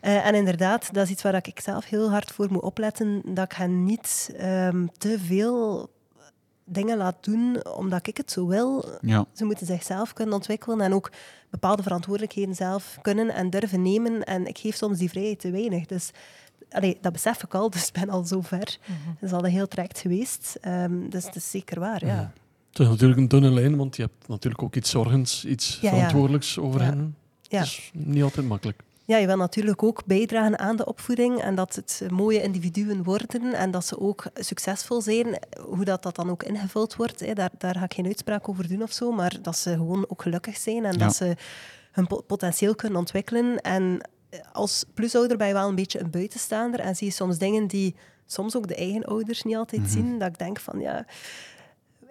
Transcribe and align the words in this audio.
Eh, 0.00 0.26
en 0.26 0.34
inderdaad, 0.34 0.94
dat 0.94 1.04
is 1.04 1.10
iets 1.10 1.22
waar 1.22 1.46
ik 1.46 1.60
zelf 1.60 1.84
heel 1.84 2.10
hard 2.10 2.30
voor 2.32 2.52
moet 2.52 2.62
opletten, 2.62 3.22
dat 3.24 3.44
ik 3.44 3.52
hen 3.52 3.84
niet 3.84 4.34
ehm, 4.36 4.86
te 4.98 5.18
veel 5.18 5.90
dingen 6.72 6.96
laat 6.96 7.16
doen 7.24 7.66
omdat 7.66 8.06
ik 8.06 8.16
het 8.16 8.30
zo 8.30 8.46
wil. 8.46 8.84
Ja. 9.00 9.24
Ze 9.32 9.44
moeten 9.44 9.66
zichzelf 9.66 10.12
kunnen 10.12 10.34
ontwikkelen 10.34 10.80
en 10.80 10.94
ook 10.94 11.10
bepaalde 11.50 11.82
verantwoordelijkheden 11.82 12.54
zelf 12.54 12.98
kunnen 13.02 13.28
en 13.34 13.50
durven 13.50 13.82
nemen. 13.82 14.24
En 14.24 14.46
ik 14.46 14.58
geef 14.58 14.76
soms 14.76 14.98
die 14.98 15.08
vrijheid 15.10 15.40
te 15.40 15.50
weinig. 15.50 15.86
Dus 15.86 16.10
allee, 16.70 16.98
dat 17.00 17.12
besef 17.12 17.42
ik 17.42 17.54
al, 17.54 17.70
dus 17.70 17.86
ik 17.86 17.92
ben 17.92 18.10
al 18.10 18.24
zo 18.24 18.40
ver. 18.40 18.78
Dat 19.20 19.30
is 19.30 19.32
al 19.32 19.44
een 19.44 19.50
heel 19.50 19.68
traject 19.68 19.98
geweest. 19.98 20.58
Ehm, 20.60 21.08
dus 21.08 21.24
het 21.24 21.36
is 21.36 21.50
zeker 21.50 21.80
waar, 21.80 22.06
ja. 22.06 22.32
Het 22.70 22.80
is 22.80 22.86
natuurlijk 22.88 23.20
een 23.20 23.28
dunne 23.28 23.50
lijn, 23.50 23.76
want 23.76 23.96
je 23.96 24.02
hebt 24.02 24.28
natuurlijk 24.28 24.62
ook 24.62 24.74
iets 24.76 24.90
zorgens, 24.90 25.44
iets 25.44 25.78
Ja, 25.80 25.88
ja. 25.90 25.94
verantwoordelijks 25.94 26.58
over 26.58 26.80
Ja. 26.80 26.86
hen. 26.86 27.16
Ja. 27.42 27.60
Is 27.62 27.90
niet 27.94 28.22
altijd 28.22 28.46
makkelijk. 28.46 28.82
Ja, 29.12 29.18
je 29.18 29.26
wil 29.26 29.36
natuurlijk 29.36 29.82
ook 29.82 30.04
bijdragen 30.04 30.58
aan 30.58 30.76
de 30.76 30.84
opvoeding 30.84 31.40
en 31.40 31.54
dat 31.54 31.74
het 31.74 32.02
mooie 32.10 32.42
individuen 32.42 33.02
worden 33.02 33.52
en 33.52 33.70
dat 33.70 33.86
ze 33.86 34.00
ook 34.00 34.24
succesvol 34.34 35.00
zijn. 35.00 35.38
Hoe 35.60 35.84
dat, 35.84 36.02
dat 36.02 36.16
dan 36.16 36.30
ook 36.30 36.42
ingevuld 36.42 36.96
wordt, 36.96 37.20
hè, 37.20 37.32
daar, 37.32 37.50
daar 37.58 37.74
ga 37.76 37.84
ik 37.84 37.94
geen 37.94 38.06
uitspraak 38.06 38.48
over 38.48 38.68
doen 38.68 38.82
of 38.82 38.92
zo, 38.92 39.12
maar 39.12 39.36
dat 39.42 39.56
ze 39.56 39.70
gewoon 39.70 40.04
ook 40.08 40.22
gelukkig 40.22 40.56
zijn 40.56 40.84
en 40.84 40.92
Ja. 40.92 40.98
dat 40.98 41.14
ze 41.14 41.36
hun 41.92 42.06
po- 42.06 42.20
potentieel 42.20 42.74
kunnen 42.74 42.98
ontwikkelen. 42.98 43.60
En 43.60 44.08
als 44.52 44.84
plusouder 44.94 45.36
ben 45.36 45.46
je 45.46 45.52
wel 45.52 45.68
een 45.68 45.74
beetje 45.74 46.00
een 46.00 46.10
buitenstaander 46.10 46.80
en 46.80 46.96
zie 46.96 47.06
je 47.06 47.12
soms 47.12 47.38
dingen 47.38 47.66
die 47.66 47.94
soms 48.26 48.56
ook 48.56 48.68
de 48.68 48.74
eigen 48.74 49.04
ouders 49.04 49.42
niet 49.42 49.56
altijd 49.56 49.82
zien, 49.90 50.18
dat 50.18 50.28
ik 50.28 50.38
denk 50.38 50.60
van 50.60 50.80
ja... 50.80 51.06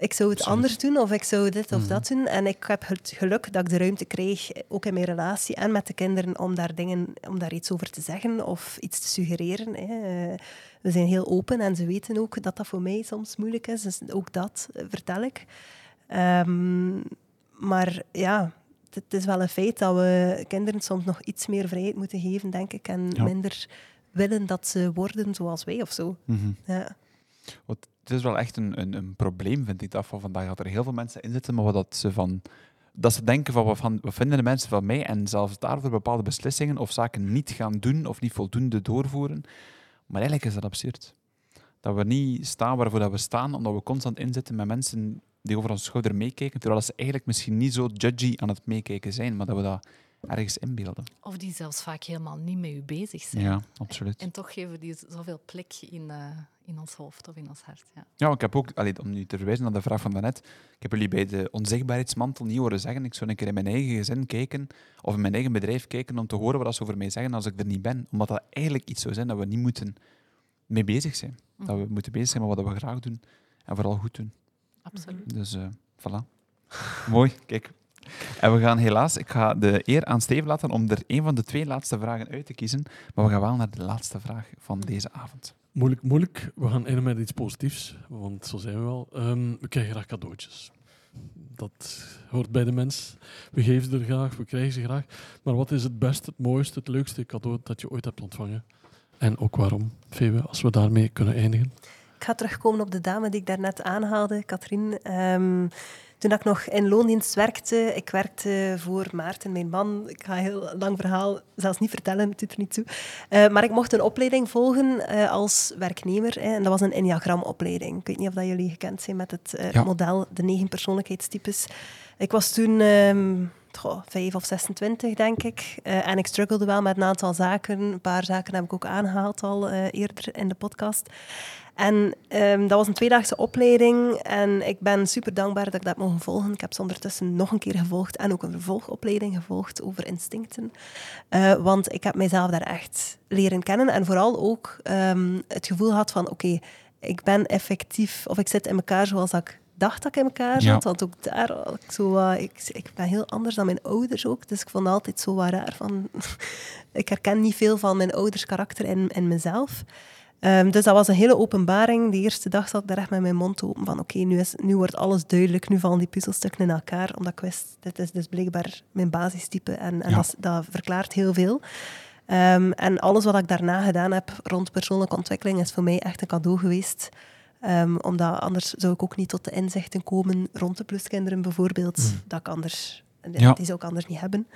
ik 0.02 0.14
zou 0.14 0.30
het 0.30 0.40
Absoluut. 0.40 0.56
anders 0.58 0.78
doen 0.78 0.98
of 0.98 1.12
ik 1.12 1.24
zou 1.24 1.50
dit 1.50 1.72
of 1.72 1.80
Mhm. 1.80 1.88
dat 1.90 2.08
doen. 2.08 2.28
En 2.28 2.48
ik 2.48 2.64
heb 2.68 2.88
het 2.88 3.14
geluk 3.16 3.54
dat 3.54 3.62
ik 3.62 3.70
de 3.70 3.78
ruimte 3.78 4.06
kreeg, 4.06 4.50
ook 4.68 4.86
in 4.86 4.94
mijn 4.94 5.06
relatie 5.06 5.56
en 5.56 5.72
met 5.72 5.88
de 5.88 5.94
kinderen, 5.94 6.40
om 6.40 6.56
daar, 6.56 6.76
dingen, 6.76 7.14
om 7.30 7.40
daar 7.40 7.54
iets 7.54 7.72
over 7.72 7.90
te 7.90 8.02
zeggen 8.02 8.46
of 8.46 8.78
iets 8.80 9.00
te 9.00 9.08
suggereren. 9.08 9.76
Hè. 9.76 10.32
Eh, 10.32 10.40
We 10.82 10.92
zijn 10.92 11.06
heel 11.08 11.28
open 11.28 11.60
en 11.60 11.76
ze 11.76 11.86
weten 11.86 12.18
ook 12.18 12.42
dat 12.44 12.56
dat 12.58 12.68
voor 12.68 12.82
mij 12.82 13.02
soms 13.02 13.36
moeilijk 13.36 13.68
is. 13.68 13.82
Dus 13.82 14.00
ook 14.10 14.34
dat 14.34 14.68
eh, 14.74 14.86
vertel 14.90 15.24
ik. 15.24 15.46
Ehm, 16.08 16.98
maar 17.52 18.02
ja, 18.12 18.52
het 18.94 19.04
is 19.14 19.26
wel 19.26 19.42
een 19.42 19.50
feit 19.50 19.78
dat 19.78 19.96
we 19.96 20.46
kinderen 20.48 20.82
soms 20.82 21.06
nog 21.06 21.22
iets 21.22 21.48
meer 21.48 21.68
vrijheid 21.68 21.96
moeten 21.96 22.20
geven, 22.20 22.50
denk 22.50 22.74
ik. 22.74 22.88
En 22.88 23.10
Ja. 23.14 23.24
minder 23.24 23.68
willen 24.12 24.46
dat 24.46 24.68
ze 24.68 24.92
worden 24.94 25.36
zoals 25.36 25.64
wij 25.64 25.82
of 25.82 25.92
zo. 25.92 26.16
Mhm. 26.26 26.52
Ja. 26.66 26.96
Want 27.66 27.88
het 28.12 28.20
is 28.20 28.26
wel 28.26 28.38
echt 28.38 28.58
een, 28.58 28.82
een, 28.82 28.94
een 28.94 29.16
probleem, 29.16 29.66
vind 29.66 29.82
ik, 29.82 29.92
dat 29.92 30.06
van 30.06 30.20
vandaag. 30.20 30.48
Dat 30.48 30.60
er 30.60 30.66
heel 30.66 30.84
veel 30.84 30.92
mensen 30.92 31.22
in 31.22 31.32
zitten, 31.32 31.54
maar 31.54 31.64
wat 31.64 31.74
dat 31.74 31.96
ze 31.96 32.12
van... 32.12 32.42
Dat 32.94 33.14
ze 33.14 33.24
denken 33.24 33.54
van, 33.54 33.66
wat, 33.66 33.78
van, 33.78 33.98
wat 34.02 34.14
vinden 34.14 34.38
de 34.38 34.44
mensen 34.44 34.70
van 34.70 34.86
mij? 34.86 35.06
En 35.06 35.28
zelfs 35.28 35.60
daarvoor 35.60 35.90
bepaalde 35.90 36.24
beslissingen 36.24 36.78
of 36.78 36.92
zaken 36.92 37.32
niet 37.32 37.52
gaan 37.52 37.72
doen 37.72 38.06
of 38.06 38.22
niet 38.22 38.34
voldoende 38.34 38.82
doorvoeren. 38.82 39.44
Maar 40.06 40.22
eigenlijk 40.22 40.46
is 40.46 40.54
dat 40.54 40.66
absurd. 40.66 41.16
Dat 41.80 41.96
we 41.96 42.04
niet 42.04 42.48
staan 42.48 42.78
waarvoor 42.78 43.00
dat 43.00 43.12
we 43.12 43.18
staan, 43.18 43.54
omdat 43.54 43.74
we 43.74 43.84
constant 43.84 44.20
inzitten 44.20 44.56
met 44.56 44.68
mensen 44.68 45.22
die 45.42 45.58
over 45.58 45.70
onze 45.70 45.84
schouder 45.84 46.16
meekijken, 46.16 46.60
terwijl 46.60 46.82
ze 46.82 46.94
eigenlijk 46.96 47.28
misschien 47.28 47.58
niet 47.58 47.74
zo 47.74 47.90
judgy 47.94 48.34
aan 48.36 48.50
het 48.50 48.66
meekijken 48.66 49.14
zijn, 49.14 49.36
maar 49.36 49.46
dat 49.46 49.56
we 49.56 49.62
dat 49.62 49.88
ergens 50.28 50.58
inbeelden. 50.58 51.04
Of 51.22 51.38
die 51.38 51.54
zelfs 51.54 51.84
vaak 51.84 52.04
helemaal 52.04 52.38
niet 52.38 52.58
met 52.58 52.72
u 52.72 52.82
bezig 52.82 53.22
zijn. 53.22 53.44
Ja, 53.44 53.62
absoluut. 53.78 54.22
En 54.22 54.32
toch 54.32 54.54
geven 54.54 54.80
die 54.80 54.96
zoveel 55.10 55.42
plek 55.46 55.74
in, 55.90 56.10
eh, 56.10 56.38
in 56.66 56.80
ons 56.80 56.94
hoofd 56.94 57.28
of 57.28 57.36
in 57.36 57.50
ons 57.50 57.62
hart. 57.62 57.86
Ja. 57.96 58.06
Ja, 58.16 58.32
ik 58.32 58.42
heb 58.42 58.56
ook, 58.56 58.72
allee, 58.74 59.00
om 59.00 59.10
nu 59.10 59.26
te 59.26 59.38
verwijzen 59.38 59.64
naar 59.64 59.74
de 59.74 59.82
vraag 59.82 60.02
van 60.02 60.12
daarnet, 60.12 60.38
ik 60.76 60.82
heb 60.82 60.92
jullie 60.92 61.08
bij 61.08 61.26
de 61.26 61.50
onzichtbaarheidsmantel 61.52 62.46
niet 62.46 62.58
horen 62.58 62.80
zeggen, 62.80 63.06
ik 63.06 63.14
zou 63.14 63.30
een 63.30 63.36
keer 63.36 63.48
in 63.48 63.54
mijn 63.54 63.68
eigen 63.68 63.96
gezin 63.96 64.26
kijken, 64.26 64.68
of 65.02 65.14
in 65.14 65.22
mijn 65.22 65.34
eigen 65.34 65.52
bedrijf 65.52 65.88
kijken, 65.88 66.18
om 66.18 66.28
te 66.28 66.36
horen 66.36 66.60
wat 66.60 66.76
ze 66.76 66.82
over 66.82 66.98
mij 66.98 67.10
zeggen 67.10 67.34
als 67.34 67.46
ik 67.46 67.60
er 67.60 67.66
niet 67.66 67.82
ben. 67.82 68.08
Omdat 68.12 68.28
dat 68.28 68.44
eigenlijk 68.50 68.90
iets 68.90 69.02
zou 69.02 69.14
zijn 69.14 69.28
dat 69.28 69.38
we 69.38 69.46
niet 69.46 69.60
moeten 69.60 69.96
mee 70.66 70.84
bezig 70.84 71.16
zijn. 71.16 71.38
Dat 71.58 71.78
we 71.78 71.86
moeten 71.90 72.12
bezig 72.12 72.30
zijn 72.30 72.48
met 72.48 72.56
wat 72.56 72.66
we 72.66 72.76
graag 72.76 73.00
doen, 73.00 73.22
en 73.66 73.76
vooral 73.76 73.96
goed 73.96 74.16
doen. 74.16 74.32
Absoluut. 74.82 75.34
Dus, 75.34 75.54
eh 75.54 75.68
voilà. 76.00 76.26
Mooi, 77.10 77.32
kijk. 77.46 77.72
En 78.40 78.54
we 78.54 78.60
gaan 78.60 78.78
helaas, 78.78 79.18
ik 79.18 79.30
ga 79.30 79.54
de 79.54 79.82
eer 79.84 80.06
aan 80.06 80.22
Steven 80.22 80.48
laten 80.48 80.70
om 80.70 80.90
er 80.90 81.04
een 81.08 81.24
van 81.24 81.36
de 81.36 81.44
twee 81.44 81.66
laatste 81.66 82.00
vragen 82.00 82.28
uit 82.28 82.46
te 82.46 82.54
kiezen, 82.54 82.84
maar 83.16 83.26
we 83.26 83.32
gaan 83.32 83.42
wel 83.42 83.56
naar 83.56 83.70
de 83.70 83.84
laatste 83.84 84.20
vraag 84.20 84.50
van 84.58 84.80
deze 84.80 85.12
avond. 85.12 85.56
Moeilijk, 85.72 86.02
moeilijk. 86.02 86.52
We 86.56 86.68
gaan 86.68 86.86
eindigen 86.86 87.04
met 87.04 87.20
iets 87.20 87.32
positiefs, 87.32 87.98
want 88.10 88.46
zo 88.46 88.58
zijn 88.58 88.76
we 88.76 88.82
wel. 88.82 89.08
Ehm, 89.14 89.52
we 89.60 89.68
krijgen 89.68 89.92
graag 89.92 90.06
cadeautjes. 90.06 90.72
Dat 91.36 92.06
hoort 92.30 92.52
bij 92.52 92.64
de 92.64 92.72
mens. 92.72 93.16
We 93.52 93.64
geven 93.64 93.90
ze 93.90 93.98
er 93.98 94.04
graag, 94.04 94.38
we 94.38 94.46
krijgen 94.46 94.72
ze 94.72 94.84
graag. 94.84 95.04
Maar 95.44 95.56
wat 95.56 95.72
is 95.72 95.84
het 95.84 96.00
beste, 96.00 96.30
het 96.30 96.46
mooiste, 96.46 96.80
het 96.80 96.88
leukste 96.88 97.26
cadeau 97.26 97.60
dat 97.64 97.82
je 97.82 97.90
ooit 97.90 98.06
hebt 98.06 98.22
ontvangen? 98.22 98.64
En 99.18 99.38
ook 99.38 99.56
waarom, 99.56 99.92
Febe, 100.10 100.42
als 100.42 100.62
we 100.62 100.72
daarmee 100.72 101.10
kunnen 101.10 101.36
eindigen? 101.36 101.74
Ik 102.16 102.24
ga 102.24 102.36
terugkomen 102.36 102.82
op 102.82 102.92
de 102.92 103.02
dame 103.02 103.30
die 103.30 103.40
ik 103.40 103.46
daarnet 103.46 103.84
aanhaalde, 103.84 104.44
Katrien. 104.44 105.00
Ehm, 105.02 105.68
toen 106.22 106.32
ik 106.32 106.44
nog 106.44 106.62
in 106.62 106.88
loondienst 106.88 107.34
werkte, 107.34 107.76
ik 107.96 108.10
werkte 108.10 108.76
voor 108.78 109.08
Maarten, 109.12 109.52
mijn 109.52 109.70
man. 109.70 110.04
Ik 110.10 110.24
ga 110.24 110.34
een 110.38 110.44
heel 110.44 110.70
lang 110.80 110.98
verhaal 111.00 111.40
zelfs 111.56 111.80
niet 111.80 111.90
vertellen, 111.90 112.30
het 112.30 112.40
doet 112.40 112.52
er 112.52 112.58
niet 112.60 112.74
toe. 112.74 112.86
Eh, 113.30 113.48
maar 113.48 113.64
ik 113.64 113.72
mocht 113.72 113.94
een 113.94 114.02
opleiding 114.02 114.50
volgen 114.50 115.08
eh, 115.08 115.32
als 115.32 115.74
werknemer. 115.78 116.34
Hè, 116.40 116.54
en 116.56 116.64
dat 116.64 116.72
was 116.72 116.82
een 116.82 116.92
Enneagram-opleiding. 116.94 118.00
Ik 118.00 118.08
weet 118.08 118.18
niet 118.18 118.28
of 118.28 118.34
dat 118.34 118.46
jullie 118.46 118.70
gekend 118.70 119.02
zijn 119.02 119.16
met 119.16 119.32
het 119.32 119.54
eh, 119.54 119.72
Ja. 119.72 119.84
model, 119.84 120.26
de 120.34 120.44
negen 120.44 120.68
persoonlijkheidstypes. 120.68 121.66
Ik 122.18 122.32
was 122.32 122.52
toen 122.52 122.80
ehm, 122.82 123.36
vijf 124.08 124.36
of 124.36 124.46
26, 124.46 125.14
denk 125.14 125.44
ik. 125.44 125.76
Eh, 125.84 126.08
en 126.08 126.18
ik 126.18 126.28
struggelde 126.28 126.66
wel 126.66 126.82
met 126.82 126.98
een 126.98 127.04
aantal 127.04 127.34
zaken. 127.34 127.80
Een 127.80 128.02
paar 128.02 128.26
zaken 128.26 128.56
heb 128.56 128.64
ik 128.64 128.74
ook 128.74 128.86
aangehaald 128.86 129.44
al 129.44 129.70
eh, 129.70 129.86
eerder 129.92 130.38
in 130.38 130.48
de 130.48 130.56
podcast. 130.56 131.10
En 131.76 132.16
ehm, 132.28 132.60
dat 132.60 132.78
was 132.78 132.88
een 132.88 132.94
tweedaagse 132.94 133.36
opleiding 133.36 134.14
en 134.14 134.68
ik 134.68 134.80
ben 134.80 135.08
super 135.08 135.34
dankbaar 135.34 135.66
dat 135.66 135.74
ik 135.74 135.84
dat 135.84 135.98
mogen 135.98 136.20
volgen. 136.20 136.54
Ik 136.54 136.62
heb 136.62 136.74
ze 136.74 136.82
ondertussen 136.82 137.36
nog 137.36 137.52
een 137.52 137.60
keer 137.60 137.78
gevolgd 137.78 138.18
en 138.18 138.32
ook 138.32 138.44
een 138.44 138.52
vervolgopleiding 138.52 139.36
gevolgd 139.36 139.82
over 139.82 140.08
instincten. 140.08 140.72
Eh, 141.30 141.54
want 141.54 141.94
ik 141.94 142.04
heb 142.04 142.16
mijzelf 142.16 142.52
daar 142.52 142.62
echt 142.62 143.18
leren 143.28 143.64
kennen 143.64 143.90
en 143.90 144.06
vooral 144.06 144.40
ook 144.40 144.78
ehm, 144.84 145.40
het 145.48 145.68
gevoel 145.68 145.94
had 145.94 146.12
van 146.12 146.30
oké, 146.30 146.60
ik 147.00 147.24
ben 147.24 147.46
effectief, 147.46 148.28
of 148.28 148.38
ik 148.38 148.48
zit 148.48 148.68
in 148.68 148.76
elkaar 148.76 149.08
zoals 149.08 149.32
ik 149.32 149.61
dacht 149.82 150.04
dat 150.04 150.16
ik 150.16 150.22
in 150.22 150.28
elkaar 150.28 150.62
Ja. 150.62 150.72
zat. 150.74 150.84
Want 150.84 151.04
ook 151.04 151.24
daar, 151.24 151.50
ik, 151.84 151.92
zo, 151.92 152.30
ik, 152.32 152.62
ik 152.68 152.92
ben 152.96 153.06
heel 153.06 153.26
anders 153.28 153.56
dan 153.56 153.66
mijn 153.66 153.82
ouders 153.82 154.26
ook, 154.26 154.48
dus 154.48 154.62
ik 154.62 154.70
vond 154.70 154.88
altijd 154.88 155.20
zo 155.20 155.34
wat 155.36 155.50
raar 155.50 155.74
van... 155.78 156.08
ik 156.92 157.10
herken 157.10 157.42
niet 157.42 157.56
veel 157.56 157.78
van 157.78 157.98
mijn 157.98 158.12
ouders 158.14 158.46
karakter 158.46 158.86
in, 158.86 159.08
in 159.08 159.28
mezelf. 159.28 159.84
Ehm, 160.40 160.70
dus 160.72 160.84
dat 160.84 160.94
was 160.94 161.08
een 161.08 161.16
hele 161.16 161.38
openbaring. 161.38 162.12
De 162.12 162.18
eerste 162.18 162.50
dag 162.50 162.70
zat 162.70 162.82
ik 162.82 162.88
daar 162.88 162.98
echt 162.98 163.10
met 163.10 163.22
mijn 163.22 163.36
mond 163.36 163.64
open 163.64 163.86
van 163.86 164.00
oké, 164.00 164.18
nu 164.18 164.40
is 164.40 164.54
nu 164.64 164.76
wordt 164.78 164.96
alles 164.96 165.26
duidelijk, 165.28 165.70
nu 165.70 165.80
vallen 165.80 165.98
die 165.98 166.08
puzzelstukken 166.08 166.62
in 166.64 166.70
elkaar, 166.70 167.14
omdat 167.18 167.32
ik 167.34 167.40
wist, 167.40 167.66
dit 167.80 168.00
is 168.00 168.12
dus 168.12 168.28
blijkbaar 168.28 168.82
mijn 168.92 169.10
basistype 169.10 169.72
en, 169.72 170.02
en 170.02 170.10
Ja. 170.10 170.16
dat, 170.16 170.26
is- 170.26 170.36
dat 170.38 170.66
verklaart 170.70 171.14
heel 171.14 171.34
veel. 171.34 171.62
Ehm, 172.26 172.72
en 172.72 173.00
alles 173.00 173.24
wat 173.26 173.38
ik 173.38 173.48
daarna 173.48 173.82
gedaan 173.82 174.12
heb 174.12 174.32
rond 174.44 174.72
persoonlijke 174.72 175.16
ontwikkeling 175.16 175.60
is 175.60 175.72
voor 175.72 175.84
mij 175.84 176.00
echt 176.00 176.22
een 176.22 176.28
cadeau 176.28 176.58
geweest. 176.58 177.10
Ehm, 177.62 177.96
omdat 177.96 178.40
anders 178.40 178.70
zou 178.70 178.94
ik 178.94 179.04
ook 179.04 179.16
niet 179.16 179.30
tot 179.30 179.44
de 179.44 179.52
inzichten 179.52 180.04
komen 180.04 180.48
rond 180.54 180.78
de 180.78 180.84
pluskinderen 180.84 181.42
bijvoorbeeld, 181.42 182.02
dat 182.28 182.40
ik 182.40 182.48
anders, 182.48 183.04
Ja. 183.32 183.54
die 183.54 183.66
zou 183.66 183.78
ik 183.78 183.84
anders 183.84 184.06
niet 184.06 184.20
hebben. 184.20 184.48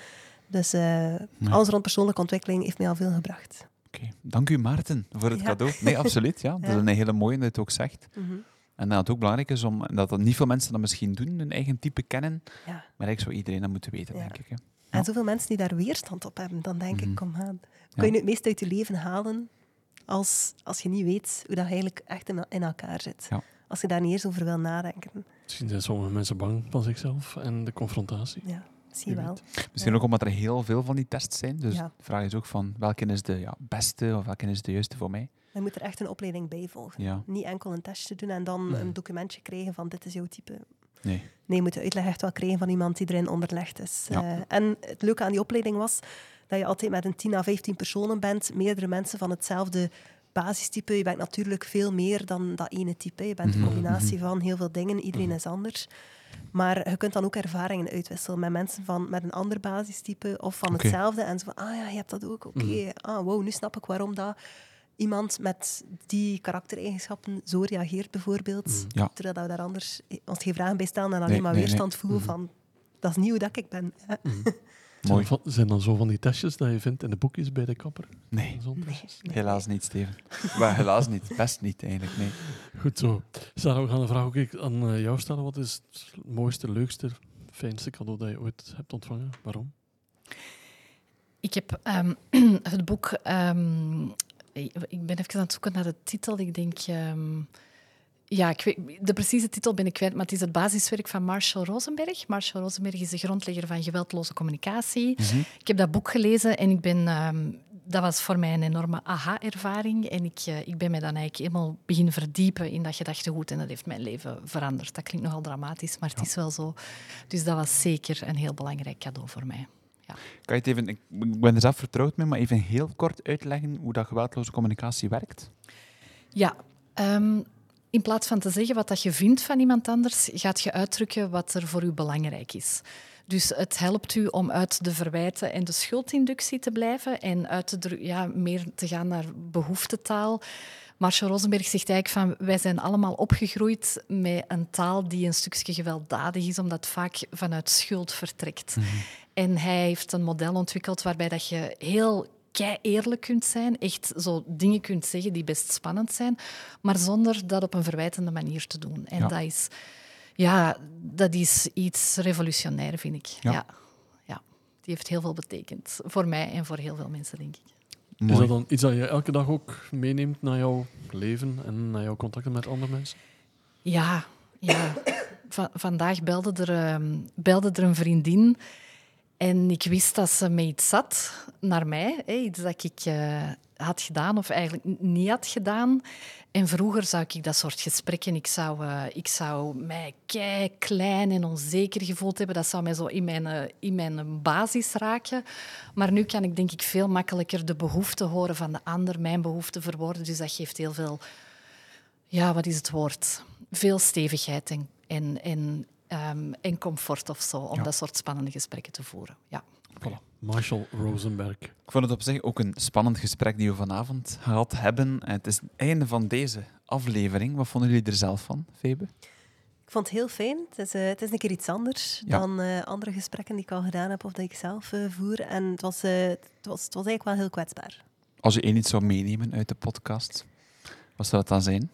Dus 0.47 0.74
eh, 0.74 1.16
alles 1.49 1.68
rond 1.70 1.82
persoonlijke 1.82 2.22
ontwikkeling 2.22 2.64
heeft 2.64 2.78
mij 2.78 2.89
al 2.89 2.95
veel 2.95 3.12
gebracht. 3.12 3.68
Oké, 3.88 4.10
dank 4.22 4.49
u 4.49 4.58
Maarten 4.58 5.06
voor 5.12 5.30
het 5.30 5.39
Ja. 5.39 5.45
cadeau. 5.45 5.74
Nee, 5.82 5.97
absoluut. 5.97 6.41
Ja. 6.41 6.58
Dat 6.62 6.70
is 6.70 6.76
een 6.76 6.88
hele 6.88 7.14
mooie 7.14 7.34
dat 7.36 7.41
je 7.43 7.47
het 7.49 7.60
ook 7.60 7.72
zegt. 7.72 8.08
En 8.76 8.89
dat 8.89 8.97
het 8.97 9.10
ook 9.10 9.18
belangrijk 9.20 9.51
is 9.51 9.64
om, 9.64 9.88
dat, 9.93 10.10
dat 10.10 10.20
niet 10.20 10.36
veel 10.36 10.45
mensen 10.45 10.72
dat 10.72 10.82
misschien 10.82 11.14
doen, 11.14 11.39
hun 11.39 11.51
eigen 11.51 11.80
type 11.80 12.01
kennen, 12.01 12.43
Ja. 12.45 12.53
maar 12.66 12.82
eigenlijk 13.08 13.20
zou 13.20 13.34
iedereen 13.36 13.62
dat 13.62 13.70
moeten 13.70 13.91
weten, 13.91 14.16
Ja. 14.16 14.22
denk 14.22 14.38
ik. 14.38 14.45
Hè. 14.49 14.56
En 14.89 15.03
zoveel 15.03 15.24
mensen 15.24 15.47
die 15.47 15.58
daar 15.58 15.76
weerstand 15.76 16.26
op 16.26 16.38
hebben, 16.38 16.62
dan 16.62 16.78
denk 16.78 16.99
Mhm. 17.01 17.10
ik, 17.10 17.16
kom 17.16 17.36
aan. 17.36 17.60
Kun 17.95 18.06
je 18.08 18.16
het 18.16 18.24
meest 18.26 18.45
uit 18.45 18.60
je 18.60 18.68
leven 18.68 18.95
halen 18.95 19.49
als, 20.06 20.53
als 20.64 20.82
je 20.82 20.89
niet 20.89 21.03
weet 21.06 21.43
hoe 21.47 21.56
dat 21.56 21.66
eigenlijk 21.66 22.01
echt 22.06 22.30
in, 22.30 22.45
in 22.49 22.64
elkaar 22.64 23.01
zit? 23.01 23.28
Ja. 23.30 23.41
Als 23.68 23.82
je 23.82 23.88
daar 23.88 24.01
niet 24.01 24.12
eens 24.12 24.26
over 24.26 24.45
wil 24.45 24.58
nadenken. 24.60 25.26
Misschien 25.43 25.70
zijn 25.70 25.82
sommige 25.82 26.12
mensen 26.12 26.38
bang 26.38 26.64
van 26.70 26.84
zichzelf 26.84 27.36
en 27.36 27.64
de 27.64 27.74
confrontatie. 27.74 28.41
Ja, 28.45 28.64
zie 28.91 29.16
wel. 29.16 29.26
weet. 29.28 29.70
Misschien 29.72 29.91
Ja. 29.93 29.97
ook 29.97 30.03
omdat 30.03 30.22
er 30.22 30.28
heel 30.28 30.64
veel 30.64 30.84
van 30.84 30.95
die 30.95 31.08
tests 31.08 31.38
zijn. 31.38 31.58
Dus 31.58 31.76
Ja. 31.76 31.91
de 31.97 32.03
vraag 32.03 32.24
is 32.26 32.34
ook 32.36 32.45
van 32.45 32.76
welke 32.78 33.06
is 33.06 33.22
de 33.22 33.39
ja, 33.39 33.56
beste 33.60 34.16
of 34.18 34.26
welke 34.26 34.45
is 34.45 34.62
de 34.62 34.72
juiste 34.72 34.97
voor 34.97 35.10
mij. 35.10 35.30
Je 35.53 35.62
moet 35.62 35.76
er 35.76 35.82
echt 35.82 35.99
een 35.99 36.10
opleiding 36.10 36.49
bij 36.49 36.68
volgen. 36.72 37.03
Ja. 37.03 37.24
Niet 37.26 37.43
enkel 37.43 37.74
een 37.74 37.82
testje 37.82 38.16
doen 38.16 38.30
en 38.30 38.43
dan 38.43 38.74
een 38.76 38.93
documentje 38.93 39.41
krijgen 39.41 39.74
van 39.74 39.89
dit 39.89 40.06
is 40.06 40.14
jouw 40.14 40.26
type. 40.26 40.60
Nee. 41.01 41.24
Nee, 41.45 41.58
je 41.58 41.62
moet 41.62 41.74
de 41.74 41.80
uitleg 41.82 42.06
echt 42.06 42.22
wel 42.22 42.32
krijgen 42.32 42.58
van 42.60 42.70
iemand 42.70 42.97
die 42.97 43.10
erin 43.10 43.28
onderlegd 43.30 43.80
is. 43.80 44.06
Ja. 44.10 44.22
Eh, 44.36 44.41
en 44.47 44.78
het 44.80 45.01
leuke 45.01 45.24
aan 45.24 45.32
die 45.32 45.39
opleiding 45.39 45.78
was 45.78 45.99
dat 46.47 46.59
je 46.59 46.65
altijd 46.65 46.91
met 46.91 47.05
een 47.05 47.15
10 47.15 47.33
à 47.33 47.43
15 47.43 47.75
personen 47.75 48.19
bent, 48.19 48.53
meerdere 48.53 48.87
mensen 48.87 49.19
van 49.19 49.29
hetzelfde 49.29 49.89
basistype. 50.31 50.93
Je 50.97 51.03
bent 51.03 51.17
natuurlijk 51.17 51.63
veel 51.63 51.93
meer 51.93 52.25
dan 52.25 52.55
dat 52.55 52.71
ene 52.71 52.97
type. 52.97 53.27
Je 53.27 53.33
bent 53.33 53.49
Mhm, 53.49 53.59
een 53.59 53.65
combinatie 53.65 54.17
mhm. 54.17 54.27
van 54.27 54.39
heel 54.39 54.57
veel 54.57 54.71
dingen. 54.71 54.99
Iedereen 54.99 55.31
is 55.31 55.45
anders. 55.45 55.87
Maar 56.51 56.89
je 56.89 56.97
kunt 56.97 57.13
dan 57.13 57.25
ook 57.25 57.35
ervaringen 57.35 57.89
uitwisselen 57.89 58.39
met 58.39 58.49
mensen 58.51 58.83
van, 58.85 59.09
met 59.09 59.23
een 59.23 59.31
ander 59.31 59.59
basistype 59.59 60.37
of 60.41 60.57
van 60.57 60.73
hetzelfde. 60.73 61.21
En 61.21 61.39
zo 61.39 61.45
van, 61.45 61.65
ah 61.65 61.75
ja, 61.75 61.87
je 61.89 61.95
hebt 61.95 62.09
dat 62.09 62.25
ook. 62.25 62.45
Oké, 62.45 62.63
Mhm. 62.63 62.89
ah, 62.95 63.23
wow, 63.23 63.43
nu 63.43 63.51
snap 63.51 63.77
ik 63.77 63.85
waarom 63.85 64.15
dat 64.15 64.37
iemand 64.95 65.39
met 65.39 65.83
die 66.05 66.39
karaktereigenschappen 66.39 67.41
zo 67.43 67.61
reageert, 67.61 68.11
bijvoorbeeld. 68.11 68.65
Mhm. 68.65 68.99
Ja. 68.99 69.09
Terwijl 69.13 69.47
we 69.47 69.55
daar 69.55 69.65
anders 69.65 70.01
ons 70.25 70.43
geen 70.43 70.53
vragen 70.53 70.77
bij 70.77 70.85
stellen 70.85 71.13
en 71.13 71.17
alleen 71.19 71.29
Nee, 71.31 71.41
maar 71.41 71.51
nee, 71.51 71.59
nee. 71.61 71.69
weerstand 71.69 71.95
voelen 71.95 72.19
Mhm. 72.19 72.27
van 72.29 72.49
dat 72.99 73.11
is 73.11 73.17
niet 73.17 73.29
hoe 73.29 73.39
dat 73.39 73.57
ik 73.57 73.69
ben. 73.69 73.93
Mooi. 75.08 75.26
van- 75.26 75.41
zijn 75.43 75.68
dan 75.68 75.82
zo 75.82 75.95
van 75.95 76.08
die 76.08 76.20
testjes 76.20 76.58
dat 76.58 76.72
je 76.72 76.80
vindt 76.80 77.03
in 77.03 77.10
de 77.10 77.16
boekjes 77.16 77.51
bij 77.51 77.66
de 77.66 77.76
kapper? 77.76 78.08
Nee, 78.30 78.60
helaas 79.22 79.66
niet, 79.68 79.84
Steven. 79.84 80.16
maar 80.60 80.76
helaas 80.76 81.08
niet. 81.08 81.30
Best 81.38 81.62
niet, 81.62 81.84
eigenlijk. 81.84 82.18
Nee. 82.18 82.30
Goed 82.80 82.97
zo. 82.99 83.22
Sarah, 83.56 83.84
we 83.84 83.89
gaan 83.89 83.99
de 83.99 84.08
vraag 84.08 84.24
ook 84.24 84.36
ik 84.36 84.56
aan 84.58 84.89
eh, 84.89 85.01
jou 85.01 85.20
stellen. 85.20 85.43
Wat 85.43 85.58
is 85.58 85.82
het 85.91 86.26
mooiste, 86.26 86.72
leukste, 86.72 87.10
fijnste 87.51 87.89
cadeau 87.89 88.18
dat 88.18 88.30
je 88.30 88.39
ooit 88.41 88.74
hebt 88.76 88.93
ontvangen? 88.93 89.30
Waarom? 89.43 89.72
Ik 91.39 91.53
heb 91.53 91.80
ehm, 91.84 92.14
het 92.74 92.86
boek. 92.86 93.06
ehm, 93.24 94.03
ik 94.53 95.06
ben 95.06 95.18
even 95.18 95.34
aan 95.36 95.41
het 95.41 95.51
zoeken 95.51 95.72
naar 95.74 95.84
de 95.84 95.95
titel. 96.03 96.39
Ik 96.39 96.53
denk. 96.53 96.80
ehm, 96.80 97.41
ja, 98.28 98.49
ik 98.49 98.61
weet, 98.61 98.78
de 99.01 99.13
precieze 99.13 99.49
titel 99.49 99.73
ben 99.73 99.86
ik 99.86 99.93
kwijt, 99.93 100.13
maar 100.13 100.21
het 100.21 100.32
is 100.32 100.39
het 100.39 100.51
basiswerk 100.51 101.07
van 101.07 101.23
Marshall 101.23 101.65
Rosenberg. 101.65 102.28
Marshall 102.28 102.63
Rosenberg 102.63 103.01
is 103.01 103.09
de 103.09 103.17
grondlegger 103.17 103.67
van 103.67 103.84
geweldloze 103.84 104.34
communicatie. 104.34 105.15
Mhm. 105.21 105.39
Ik 105.59 105.67
heb 105.67 105.78
dat 105.78 105.91
boek 105.91 106.09
gelezen 106.09 106.57
en 106.57 106.69
ik 106.69 106.82
ben, 106.82 107.07
ehm, 107.07 107.51
dat 107.84 108.01
was 108.01 108.21
voor 108.21 108.39
mij 108.39 108.53
een 108.53 108.63
enorme 108.63 108.99
aha-ervaring. 109.03 110.05
En 110.05 110.26
ik, 110.26 110.43
uh, 110.47 110.67
ik 110.67 110.78
ben 110.78 110.91
me 110.91 110.99
dan 110.99 111.15
eigenlijk 111.15 111.38
helemaal 111.38 111.78
beginnen 111.86 112.13
verdiepen 112.13 112.71
in 112.71 112.84
dat 112.84 112.95
gedachtegoed. 112.95 113.51
En 113.51 113.57
dat 113.57 113.67
heeft 113.67 113.86
mijn 113.86 114.01
leven 114.01 114.39
veranderd. 114.43 114.95
Dat 114.95 115.03
klinkt 115.03 115.28
nogal 115.28 115.41
dramatisch, 115.41 115.97
maar 115.99 116.09
het 116.09 116.21
is 116.21 116.36
wel 116.36 116.51
zo. 116.51 116.73
Dus 117.28 117.43
dat 117.43 117.55
was 117.55 117.82
zeker 117.82 118.28
een 118.28 118.36
heel 118.36 118.53
belangrijk 118.53 118.99
cadeau 118.99 119.30
voor 119.30 119.45
mij. 119.45 119.67
Ja. 119.99 120.13
Kan 120.41 120.55
je 120.55 120.61
het 120.61 120.67
even, 120.67 120.88
ik 120.88 120.99
ben 121.39 121.55
er 121.55 121.61
zelf 121.61 121.76
vertrouwd 121.76 122.17
mee, 122.17 122.28
maar 122.28 122.39
even 122.39 122.59
heel 122.59 122.89
kort 122.95 123.23
uitleggen 123.23 123.78
hoe 123.82 123.93
dat 123.93 124.07
geweldloze 124.07 124.51
communicatie 124.51 125.09
werkt? 125.09 125.51
Ja, 126.30 126.55
um, 126.99 127.45
in 127.95 128.01
plaats 128.01 128.27
van 128.27 128.39
te 128.39 128.49
zeggen 128.49 128.75
wat 128.75 128.87
dat 128.87 129.01
je 129.01 129.11
vindt 129.11 129.41
van 129.41 129.59
iemand 129.59 129.87
anders, 129.87 130.29
gaat 130.33 130.61
je 130.61 130.71
uitdrukken 130.71 131.29
wat 131.29 131.53
er 131.53 131.67
voor 131.67 131.83
u 131.83 131.91
belangrijk 131.91 132.53
is. 132.53 132.81
Dus 133.25 133.49
het 133.55 133.77
helpt 133.77 134.15
u 134.15 134.25
om 134.25 134.51
uit 134.51 134.83
de 134.83 134.91
verwijten 134.91 135.53
en 135.53 135.63
de 135.63 135.71
schuldinductie 135.71 136.59
te 136.59 136.71
blijven 136.71 137.19
en 137.21 137.49
uit 137.49 137.81
de, 137.81 137.97
ja, 138.03 138.29
meer 138.33 138.63
te 138.75 138.87
gaan 138.87 139.07
naar 139.07 139.25
behoeftetaal. 139.35 140.41
Marshall 140.97 141.29
Rosenberg 141.29 141.65
zegt 141.67 141.89
eigenlijk 141.89 142.37
van 142.37 142.47
wij 142.47 142.57
zijn 142.57 142.79
allemaal 142.79 143.13
opgegroeid 143.13 144.03
met 144.07 144.45
een 144.47 144.69
taal 144.69 145.07
die 145.07 145.25
een 145.25 145.33
stukje 145.33 145.73
gewelddadig 145.73 146.47
is, 146.47 146.59
omdat 146.59 146.85
het 146.85 146.93
vaak 146.93 147.19
vanuit 147.31 147.69
schuld 147.69 148.13
vertrekt. 148.13 148.75
Mhm. 148.75 148.85
En 149.33 149.57
hij 149.57 149.81
heeft 149.85 150.11
een 150.11 150.23
model 150.23 150.53
ontwikkeld 150.53 151.01
waarbij 151.01 151.29
dat 151.29 151.47
je 151.47 151.75
heel 151.77 152.27
kei 152.56 152.78
eerlijk 152.82 153.22
kunt 153.22 153.45
zijn, 153.45 153.78
echt 153.78 154.14
zo 154.18 154.43
dingen 154.47 154.82
kunt 154.82 155.06
zeggen 155.06 155.34
die 155.34 155.43
best 155.43 155.72
spannend 155.74 156.14
zijn, 156.14 156.38
maar 156.82 156.97
zonder 156.97 157.47
dat 157.47 157.64
op 157.64 157.74
een 157.74 157.84
verwijtende 157.84 158.32
manier 158.32 158.68
te 158.68 158.80
doen. 158.80 159.06
En 159.06 159.28
dat 159.28 159.41
is 159.41 159.68
ja, 160.36 160.78
dat 161.01 161.34
is 161.34 161.70
iets 161.74 162.18
revolutionair, 162.18 162.97
vind 162.97 163.16
ik. 163.16 163.28
Ja. 163.28 163.66
ja. 164.26 164.41
Die 164.82 164.93
heeft 164.93 165.08
heel 165.08 165.22
veel 165.22 165.34
betekend. 165.34 165.99
Voor 166.03 166.28
mij 166.28 166.51
en 166.51 166.66
voor 166.66 166.78
heel 166.78 166.95
veel 166.95 167.10
mensen, 167.10 167.38
denk 167.38 167.56
ik. 167.56 167.74
Is 168.30 168.38
dat 168.38 168.47
dan 168.47 168.66
iets 168.68 168.82
dat 168.82 168.93
je 168.93 169.08
elke 169.08 169.32
dag 169.32 169.47
ook 169.47 169.88
meeneemt 169.91 170.41
naar 170.41 170.58
jouw 170.58 170.86
leven 171.12 171.60
en 171.66 171.91
naar 171.91 172.03
jouw 172.03 172.16
contacten 172.16 172.51
met 172.51 172.68
andere 172.68 172.91
mensen? 172.91 173.18
Ja, 173.82 174.26
ja. 174.60 174.93
vandaag 175.74 176.24
belde 176.24 176.64
er, 176.64 176.93
um, 176.93 177.30
belde 177.34 177.70
er 177.72 177.84
een 177.84 177.95
vriendin 177.95 178.58
en 179.38 179.71
ik 179.71 179.83
wist 179.83 180.15
dat 180.15 180.29
ze 180.29 180.49
met 180.49 180.65
iets 180.65 180.89
zat 180.89 181.31
naar 181.59 181.88
mij. 181.88 182.23
Hè, 182.25 182.33
iets 182.33 182.61
dat 182.61 182.83
ik 182.83 183.05
uh, 183.07 183.51
had 183.75 184.01
gedaan 184.01 184.38
of 184.38 184.49
eigenlijk 184.49 184.83
niet 184.99 185.29
had 185.29 185.47
gedaan. 185.47 186.01
En 186.51 186.67
vroeger 186.67 187.03
zou 187.03 187.25
ik 187.27 187.43
dat 187.43 187.55
soort 187.55 187.81
gesprekken, 187.81 188.36
ik 188.36 188.47
zou, 188.47 188.86
uh, 188.86 189.03
ik 189.13 189.27
zou 189.27 189.75
mij 189.75 190.13
kei 190.25 190.77
klein 190.77 191.31
en 191.31 191.43
onzeker 191.43 192.03
gevoeld 192.03 192.38
hebben. 192.38 192.55
Dat 192.55 192.67
zou 192.67 192.83
mij 192.83 192.93
zo 192.93 193.05
in 193.05 193.23
mijn, 193.23 193.45
uh, 193.45 193.61
in 193.79 193.95
mijn 193.95 194.41
basis 194.41 194.93
raken. 194.93 195.43
Maar 195.93 196.11
nu 196.11 196.23
kan 196.23 196.43
ik 196.43 196.55
denk 196.55 196.71
ik 196.71 196.81
veel 196.81 197.07
makkelijker 197.07 197.65
de 197.65 197.75
behoeften 197.75 198.27
horen 198.27 198.55
van 198.55 198.71
de 198.71 198.79
ander, 198.83 199.19
mijn 199.19 199.41
behoeften 199.41 199.81
verwoorden. 199.81 200.23
Dus 200.23 200.38
dat 200.38 200.51
geeft 200.51 200.77
heel 200.77 200.93
veel, 200.93 201.19
ja, 202.27 202.53
wat 202.53 202.65
is 202.65 202.75
het 202.75 202.89
woord? 202.89 203.43
Veel 203.71 203.99
stevigheid 203.99 204.69
en, 204.69 204.89
en, 205.07 205.43
en, 205.43 205.88
um, 206.08 206.53
en 206.62 206.78
comfort 206.78 207.30
of 207.30 207.41
zo, 207.41 207.58
om 207.58 207.84
dat 207.84 207.95
soort 207.95 208.18
spannende 208.18 208.51
gesprekken 208.51 208.91
te 208.91 209.03
voeren. 209.03 209.38
Ja. 209.47 209.64
Voilà. 209.99 210.36
Marshall 210.39 210.88
Rosenberg. 210.91 211.58
Ik 211.60 211.74
vond 211.86 212.03
het 212.03 212.14
op 212.14 212.22
zich 212.22 212.41
ook 212.41 212.60
een 212.60 212.74
spannend 212.78 213.18
gesprek 213.18 213.58
die 213.58 213.70
we 213.70 213.76
vanavond 213.76 214.38
gehad 214.41 214.72
hebben. 214.72 215.20
Het 215.24 215.47
is 215.47 215.56
het 215.56 215.70
einde 215.76 216.08
van 216.08 216.28
deze 216.28 216.64
aflevering. 216.86 217.56
Wat 217.56 217.68
vonden 217.68 217.89
jullie 217.89 218.06
er 218.06 218.14
zelf 218.14 218.43
van, 218.43 218.66
Febe? 218.74 219.03
Ik 219.86 219.91
vond 219.91 220.08
het 220.08 220.18
heel 220.18 220.28
fijn. 220.28 220.58
Het 220.70 220.78
is, 220.80 220.95
uh, 220.95 221.08
het 221.08 221.22
is 221.22 221.32
een 221.32 221.38
keer 221.38 221.51
iets 221.51 221.70
anders 221.70 222.24
dan 222.28 222.62
uh, 222.62 222.84
andere 222.84 223.12
gesprekken 223.12 223.56
die 223.56 223.64
ik 223.64 223.72
al 223.72 223.82
gedaan 223.82 224.10
heb 224.10 224.24
of 224.24 224.32
dat 224.32 224.45
ik 224.45 224.53
zelf 224.53 224.91
uh, 224.91 225.10
voer. 225.10 225.39
En 225.39 225.64
het 225.64 225.82
was, 225.82 226.01
het, 226.01 226.49
was, 226.62 226.84
het 226.84 226.93
was 226.93 227.06
eigenlijk 227.06 227.24
wel 227.24 227.34
heel 227.34 227.49
kwetsbaar. 227.49 228.03
Als 228.39 228.53
je 228.53 228.62
één 228.62 228.76
iets 228.76 228.89
zou 228.89 229.06
meenemen 229.06 229.53
uit 229.53 229.68
de 229.68 229.76
podcast, 229.76 230.45
wat 231.16 231.28
zou 231.28 231.41
dat 231.41 231.47
dan 231.47 231.62
zijn? 231.62 231.89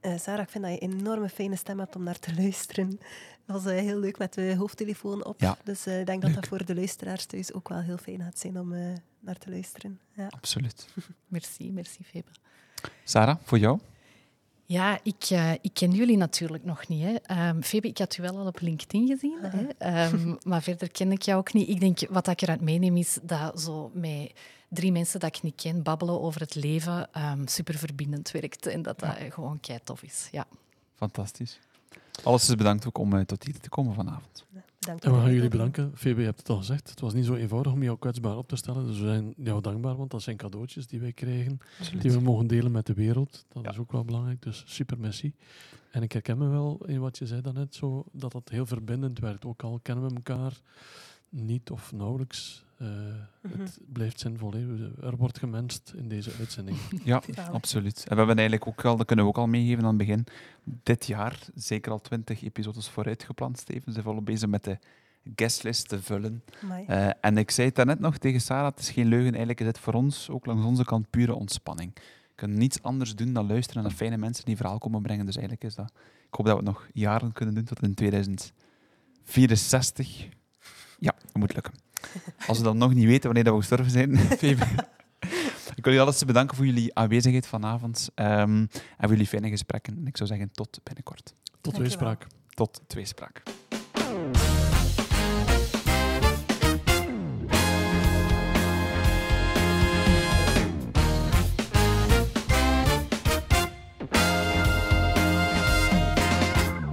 Sarah, 0.00 0.42
ik 0.42 0.48
vind 0.48 0.64
dat 0.64 0.72
je 0.72 0.82
een 0.82 0.98
enorme 0.98 1.28
fijne 1.28 1.56
stem 1.56 1.78
hebt 1.78 1.96
om 1.96 2.02
naar 2.02 2.18
te 2.18 2.34
luisteren. 2.34 3.00
Dat 3.46 3.62
was 3.62 3.72
uh, 3.72 3.78
heel 3.78 3.98
leuk 3.98 4.18
met 4.18 4.34
de 4.34 4.54
hoofdtelefoon 4.58 5.24
op. 5.24 5.40
Ja. 5.40 5.56
Dus 5.64 5.86
uh, 5.86 6.00
ik 6.00 6.06
denk 6.06 6.22
dat 6.22 6.34
dat 6.34 6.46
voor 6.46 6.64
de 6.64 6.74
luisteraars 6.74 7.24
thuis 7.24 7.52
ook 7.52 7.68
wel 7.68 7.80
heel 7.80 7.96
fijn 7.96 8.22
gaat 8.22 8.38
zijn 8.38 8.58
om 8.58 8.72
uh, 8.72 8.92
naar 9.20 9.38
te 9.38 9.50
luisteren. 9.50 10.00
Ja. 10.12 10.26
Absoluut. 10.30 10.88
merci, 11.28 11.72
merci 11.72 12.04
Febe. 12.04 12.30
Sarah, 13.04 13.36
voor 13.42 13.58
jou? 13.58 13.78
Ja, 14.64 14.98
ik, 15.02 15.30
ik 15.60 15.74
ken 15.74 15.90
jullie 15.90 16.16
natuurlijk 16.16 16.64
nog 16.64 16.88
niet. 16.88 17.02
Hè. 17.02 17.48
Um, 17.48 17.62
Febe, 17.62 17.88
ik 17.88 17.98
had 17.98 18.16
u 18.16 18.22
wel 18.22 18.38
al 18.38 18.46
op 18.46 18.60
LinkedIn 18.60 19.06
gezien, 19.06 19.38
hè. 19.42 20.06
Um, 20.06 20.38
maar 20.42 20.62
verder 20.62 20.90
ken 20.90 21.12
ik 21.12 21.22
jou 21.22 21.38
ook 21.38 21.52
niet. 21.52 21.68
Ik 21.68 21.80
denk, 21.80 21.98
wat 22.10 22.28
ik 22.28 22.40
eruit 22.40 22.60
meeneem 22.60 22.96
is 22.96 23.18
dat 23.22 23.60
zo 23.60 23.90
met 23.94 24.32
drie 24.70 24.92
mensen 24.92 25.20
dat 25.20 25.36
ik 25.36 25.42
niet 25.42 25.54
ken 25.54 25.82
babbelen 25.82 26.20
over 26.20 26.40
het 26.40 26.54
leven 26.54 27.08
um, 27.16 27.48
super 27.48 27.74
verbindend 27.74 28.30
werkt 28.30 28.66
en 28.66 28.82
dat 28.82 28.98
dat 28.98 29.16
gewoon 29.28 29.60
kei 29.60 29.78
tof 29.84 30.02
is. 30.02 30.28
Ja. 30.32 30.46
Fantastisch. 30.94 31.60
Alles 32.22 32.48
is 32.48 32.54
bedankt 32.54 32.86
ook 32.86 32.98
om 32.98 33.14
uh, 33.14 33.20
tot 33.20 33.44
hier 33.44 33.58
te 33.58 33.68
komen 33.68 33.94
vanavond. 33.94 34.44
Bedankt. 34.78 35.04
En 35.04 35.14
we 35.14 35.20
gaan 35.20 35.32
jullie 35.32 35.48
bedanken. 35.48 35.92
Febe, 35.94 36.20
je 36.20 36.26
hebt 36.26 36.38
het 36.38 36.48
al 36.48 36.56
gezegd. 36.56 36.90
Het 36.90 37.00
was 37.00 37.12
niet 37.12 37.24
zo 37.24 37.34
eenvoudig 37.34 37.72
om 37.72 37.82
jou 37.82 37.98
kwetsbaar 37.98 38.36
op 38.36 38.48
te 38.48 38.56
stellen. 38.56 38.86
Dus 38.86 38.98
we 38.98 39.06
zijn 39.06 39.34
jou 39.36 39.60
dankbaar, 39.60 39.96
want 39.96 40.10
dat 40.10 40.22
zijn 40.22 40.36
cadeautjes 40.36 40.86
die 40.86 41.00
wij 41.00 41.12
krijgen. 41.12 41.60
Die 42.00 42.12
we 42.12 42.20
mogen 42.20 42.46
delen 42.46 42.72
met 42.72 42.86
de 42.86 42.94
wereld. 42.94 43.44
Dat 43.48 43.66
is 43.66 43.78
ook 43.78 43.92
wel 43.92 44.04
belangrijk. 44.04 44.42
Dus 44.42 44.62
super 44.66 44.98
merci. 44.98 45.32
En 45.90 46.02
ik 46.02 46.12
herken 46.12 46.38
me 46.38 46.48
wel 46.48 46.80
in 46.86 47.00
wat 47.00 47.18
je 47.18 47.26
zei 47.26 47.40
daarnet, 47.40 47.74
zo, 47.74 48.04
dat 48.12 48.32
dat 48.32 48.48
heel 48.48 48.66
verbindend 48.66 49.18
werkt. 49.18 49.44
Ook 49.44 49.62
al 49.62 49.78
kennen 49.82 50.08
we 50.08 50.14
elkaar 50.14 50.60
niet 51.30 51.70
of 51.70 51.92
nauwelijks. 51.92 52.64
Uh, 52.82 52.88
Het 53.40 53.56
mhm. 53.56 53.92
blijft 53.92 54.20
zinvol. 54.20 54.52
Hè. 54.52 54.90
Er 55.02 55.16
wordt 55.16 55.38
gemenst 55.38 55.92
in 55.96 56.08
deze 56.08 56.30
uitzending. 56.38 56.78
Ja, 57.04 57.22
absoluut. 57.52 57.98
En 57.98 58.10
we 58.10 58.16
hebben 58.16 58.38
eigenlijk 58.38 58.66
ook 58.66 58.84
al, 58.84 58.96
dat 58.96 59.06
kunnen 59.06 59.24
we 59.24 59.30
ook 59.30 59.38
al 59.38 59.46
meegeven 59.46 59.82
aan 59.82 59.88
het 59.88 59.96
begin, 59.96 60.24
dit 60.64 61.06
jaar 61.06 61.38
zeker 61.54 61.92
al 61.92 62.00
twintig 62.00 62.42
episodes 62.42 62.88
vooruit 62.88 63.22
gepland, 63.22 63.58
Steven. 63.58 63.82
Ze 63.84 63.92
zijn 63.92 64.04
volop 64.04 64.24
bezig 64.24 64.48
met 64.48 64.64
de 64.64 64.78
guestlist 65.34 65.88
te 65.88 66.02
vullen. 66.02 66.44
Uh, 66.88 67.10
en 67.20 67.38
ik 67.38 67.50
zei 67.50 67.66
het 67.66 67.76
daarnet 67.76 68.00
nog 68.00 68.18
tegen 68.18 68.40
Sarah, 68.40 68.70
het 68.70 68.78
is 68.78 68.90
geen 68.90 69.06
leugen, 69.06 69.28
eigenlijk 69.28 69.60
is 69.60 69.66
het 69.66 69.78
voor 69.78 69.94
ons, 69.94 70.30
ook 70.30 70.46
langs 70.46 70.64
onze 70.64 70.84
kant, 70.84 71.10
pure 71.10 71.34
ontspanning. 71.34 71.94
We 71.94 72.00
kunnen 72.34 72.58
niets 72.58 72.82
anders 72.82 73.14
doen 73.14 73.32
dan 73.32 73.46
luisteren 73.46 73.82
naar 73.82 73.92
fijne 73.92 74.16
mensen 74.16 74.44
die 74.44 74.56
verhaal 74.56 74.78
komen 74.78 75.02
brengen. 75.02 75.26
Dus 75.26 75.36
eigenlijk 75.36 75.66
is 75.66 75.74
dat... 75.74 75.92
Ik 76.28 76.34
hoop 76.36 76.46
dat 76.46 76.58
we 76.58 76.64
het 76.64 76.74
nog 76.74 76.88
jaren 76.92 77.32
kunnen 77.32 77.54
doen, 77.54 77.64
tot 77.64 77.82
in 77.82 77.94
2064. 77.94 80.28
Ja, 81.00 81.14
dat 81.24 81.34
moet 81.34 81.54
lukken. 81.54 81.72
Als 82.46 82.58
we 82.58 82.64
dan 82.64 82.76
nog 82.78 82.94
niet 82.94 83.06
weten 83.06 83.32
wanneer 83.32 83.52
we 83.52 83.58
gestorven 83.58 83.90
zijn, 83.90 84.18
Ik 85.80 85.86
wil 85.86 85.94
jullie 85.94 86.00
alles 86.00 86.24
bedanken 86.24 86.56
voor 86.56 86.66
jullie 86.66 86.94
aanwezigheid 86.94 87.46
vanavond 87.46 88.10
um, 88.14 88.24
en 88.26 88.70
voor 88.98 89.10
jullie 89.10 89.26
fijne 89.26 89.48
gesprekken. 89.48 89.96
En 89.96 90.06
ik 90.06 90.16
zou 90.16 90.28
zeggen 90.28 90.50
tot 90.52 90.80
binnenkort. 90.82 91.34
Tot 91.60 91.74
tweespraak. 91.74 92.26
Tot 92.54 92.80
tweespraak. 92.86 93.42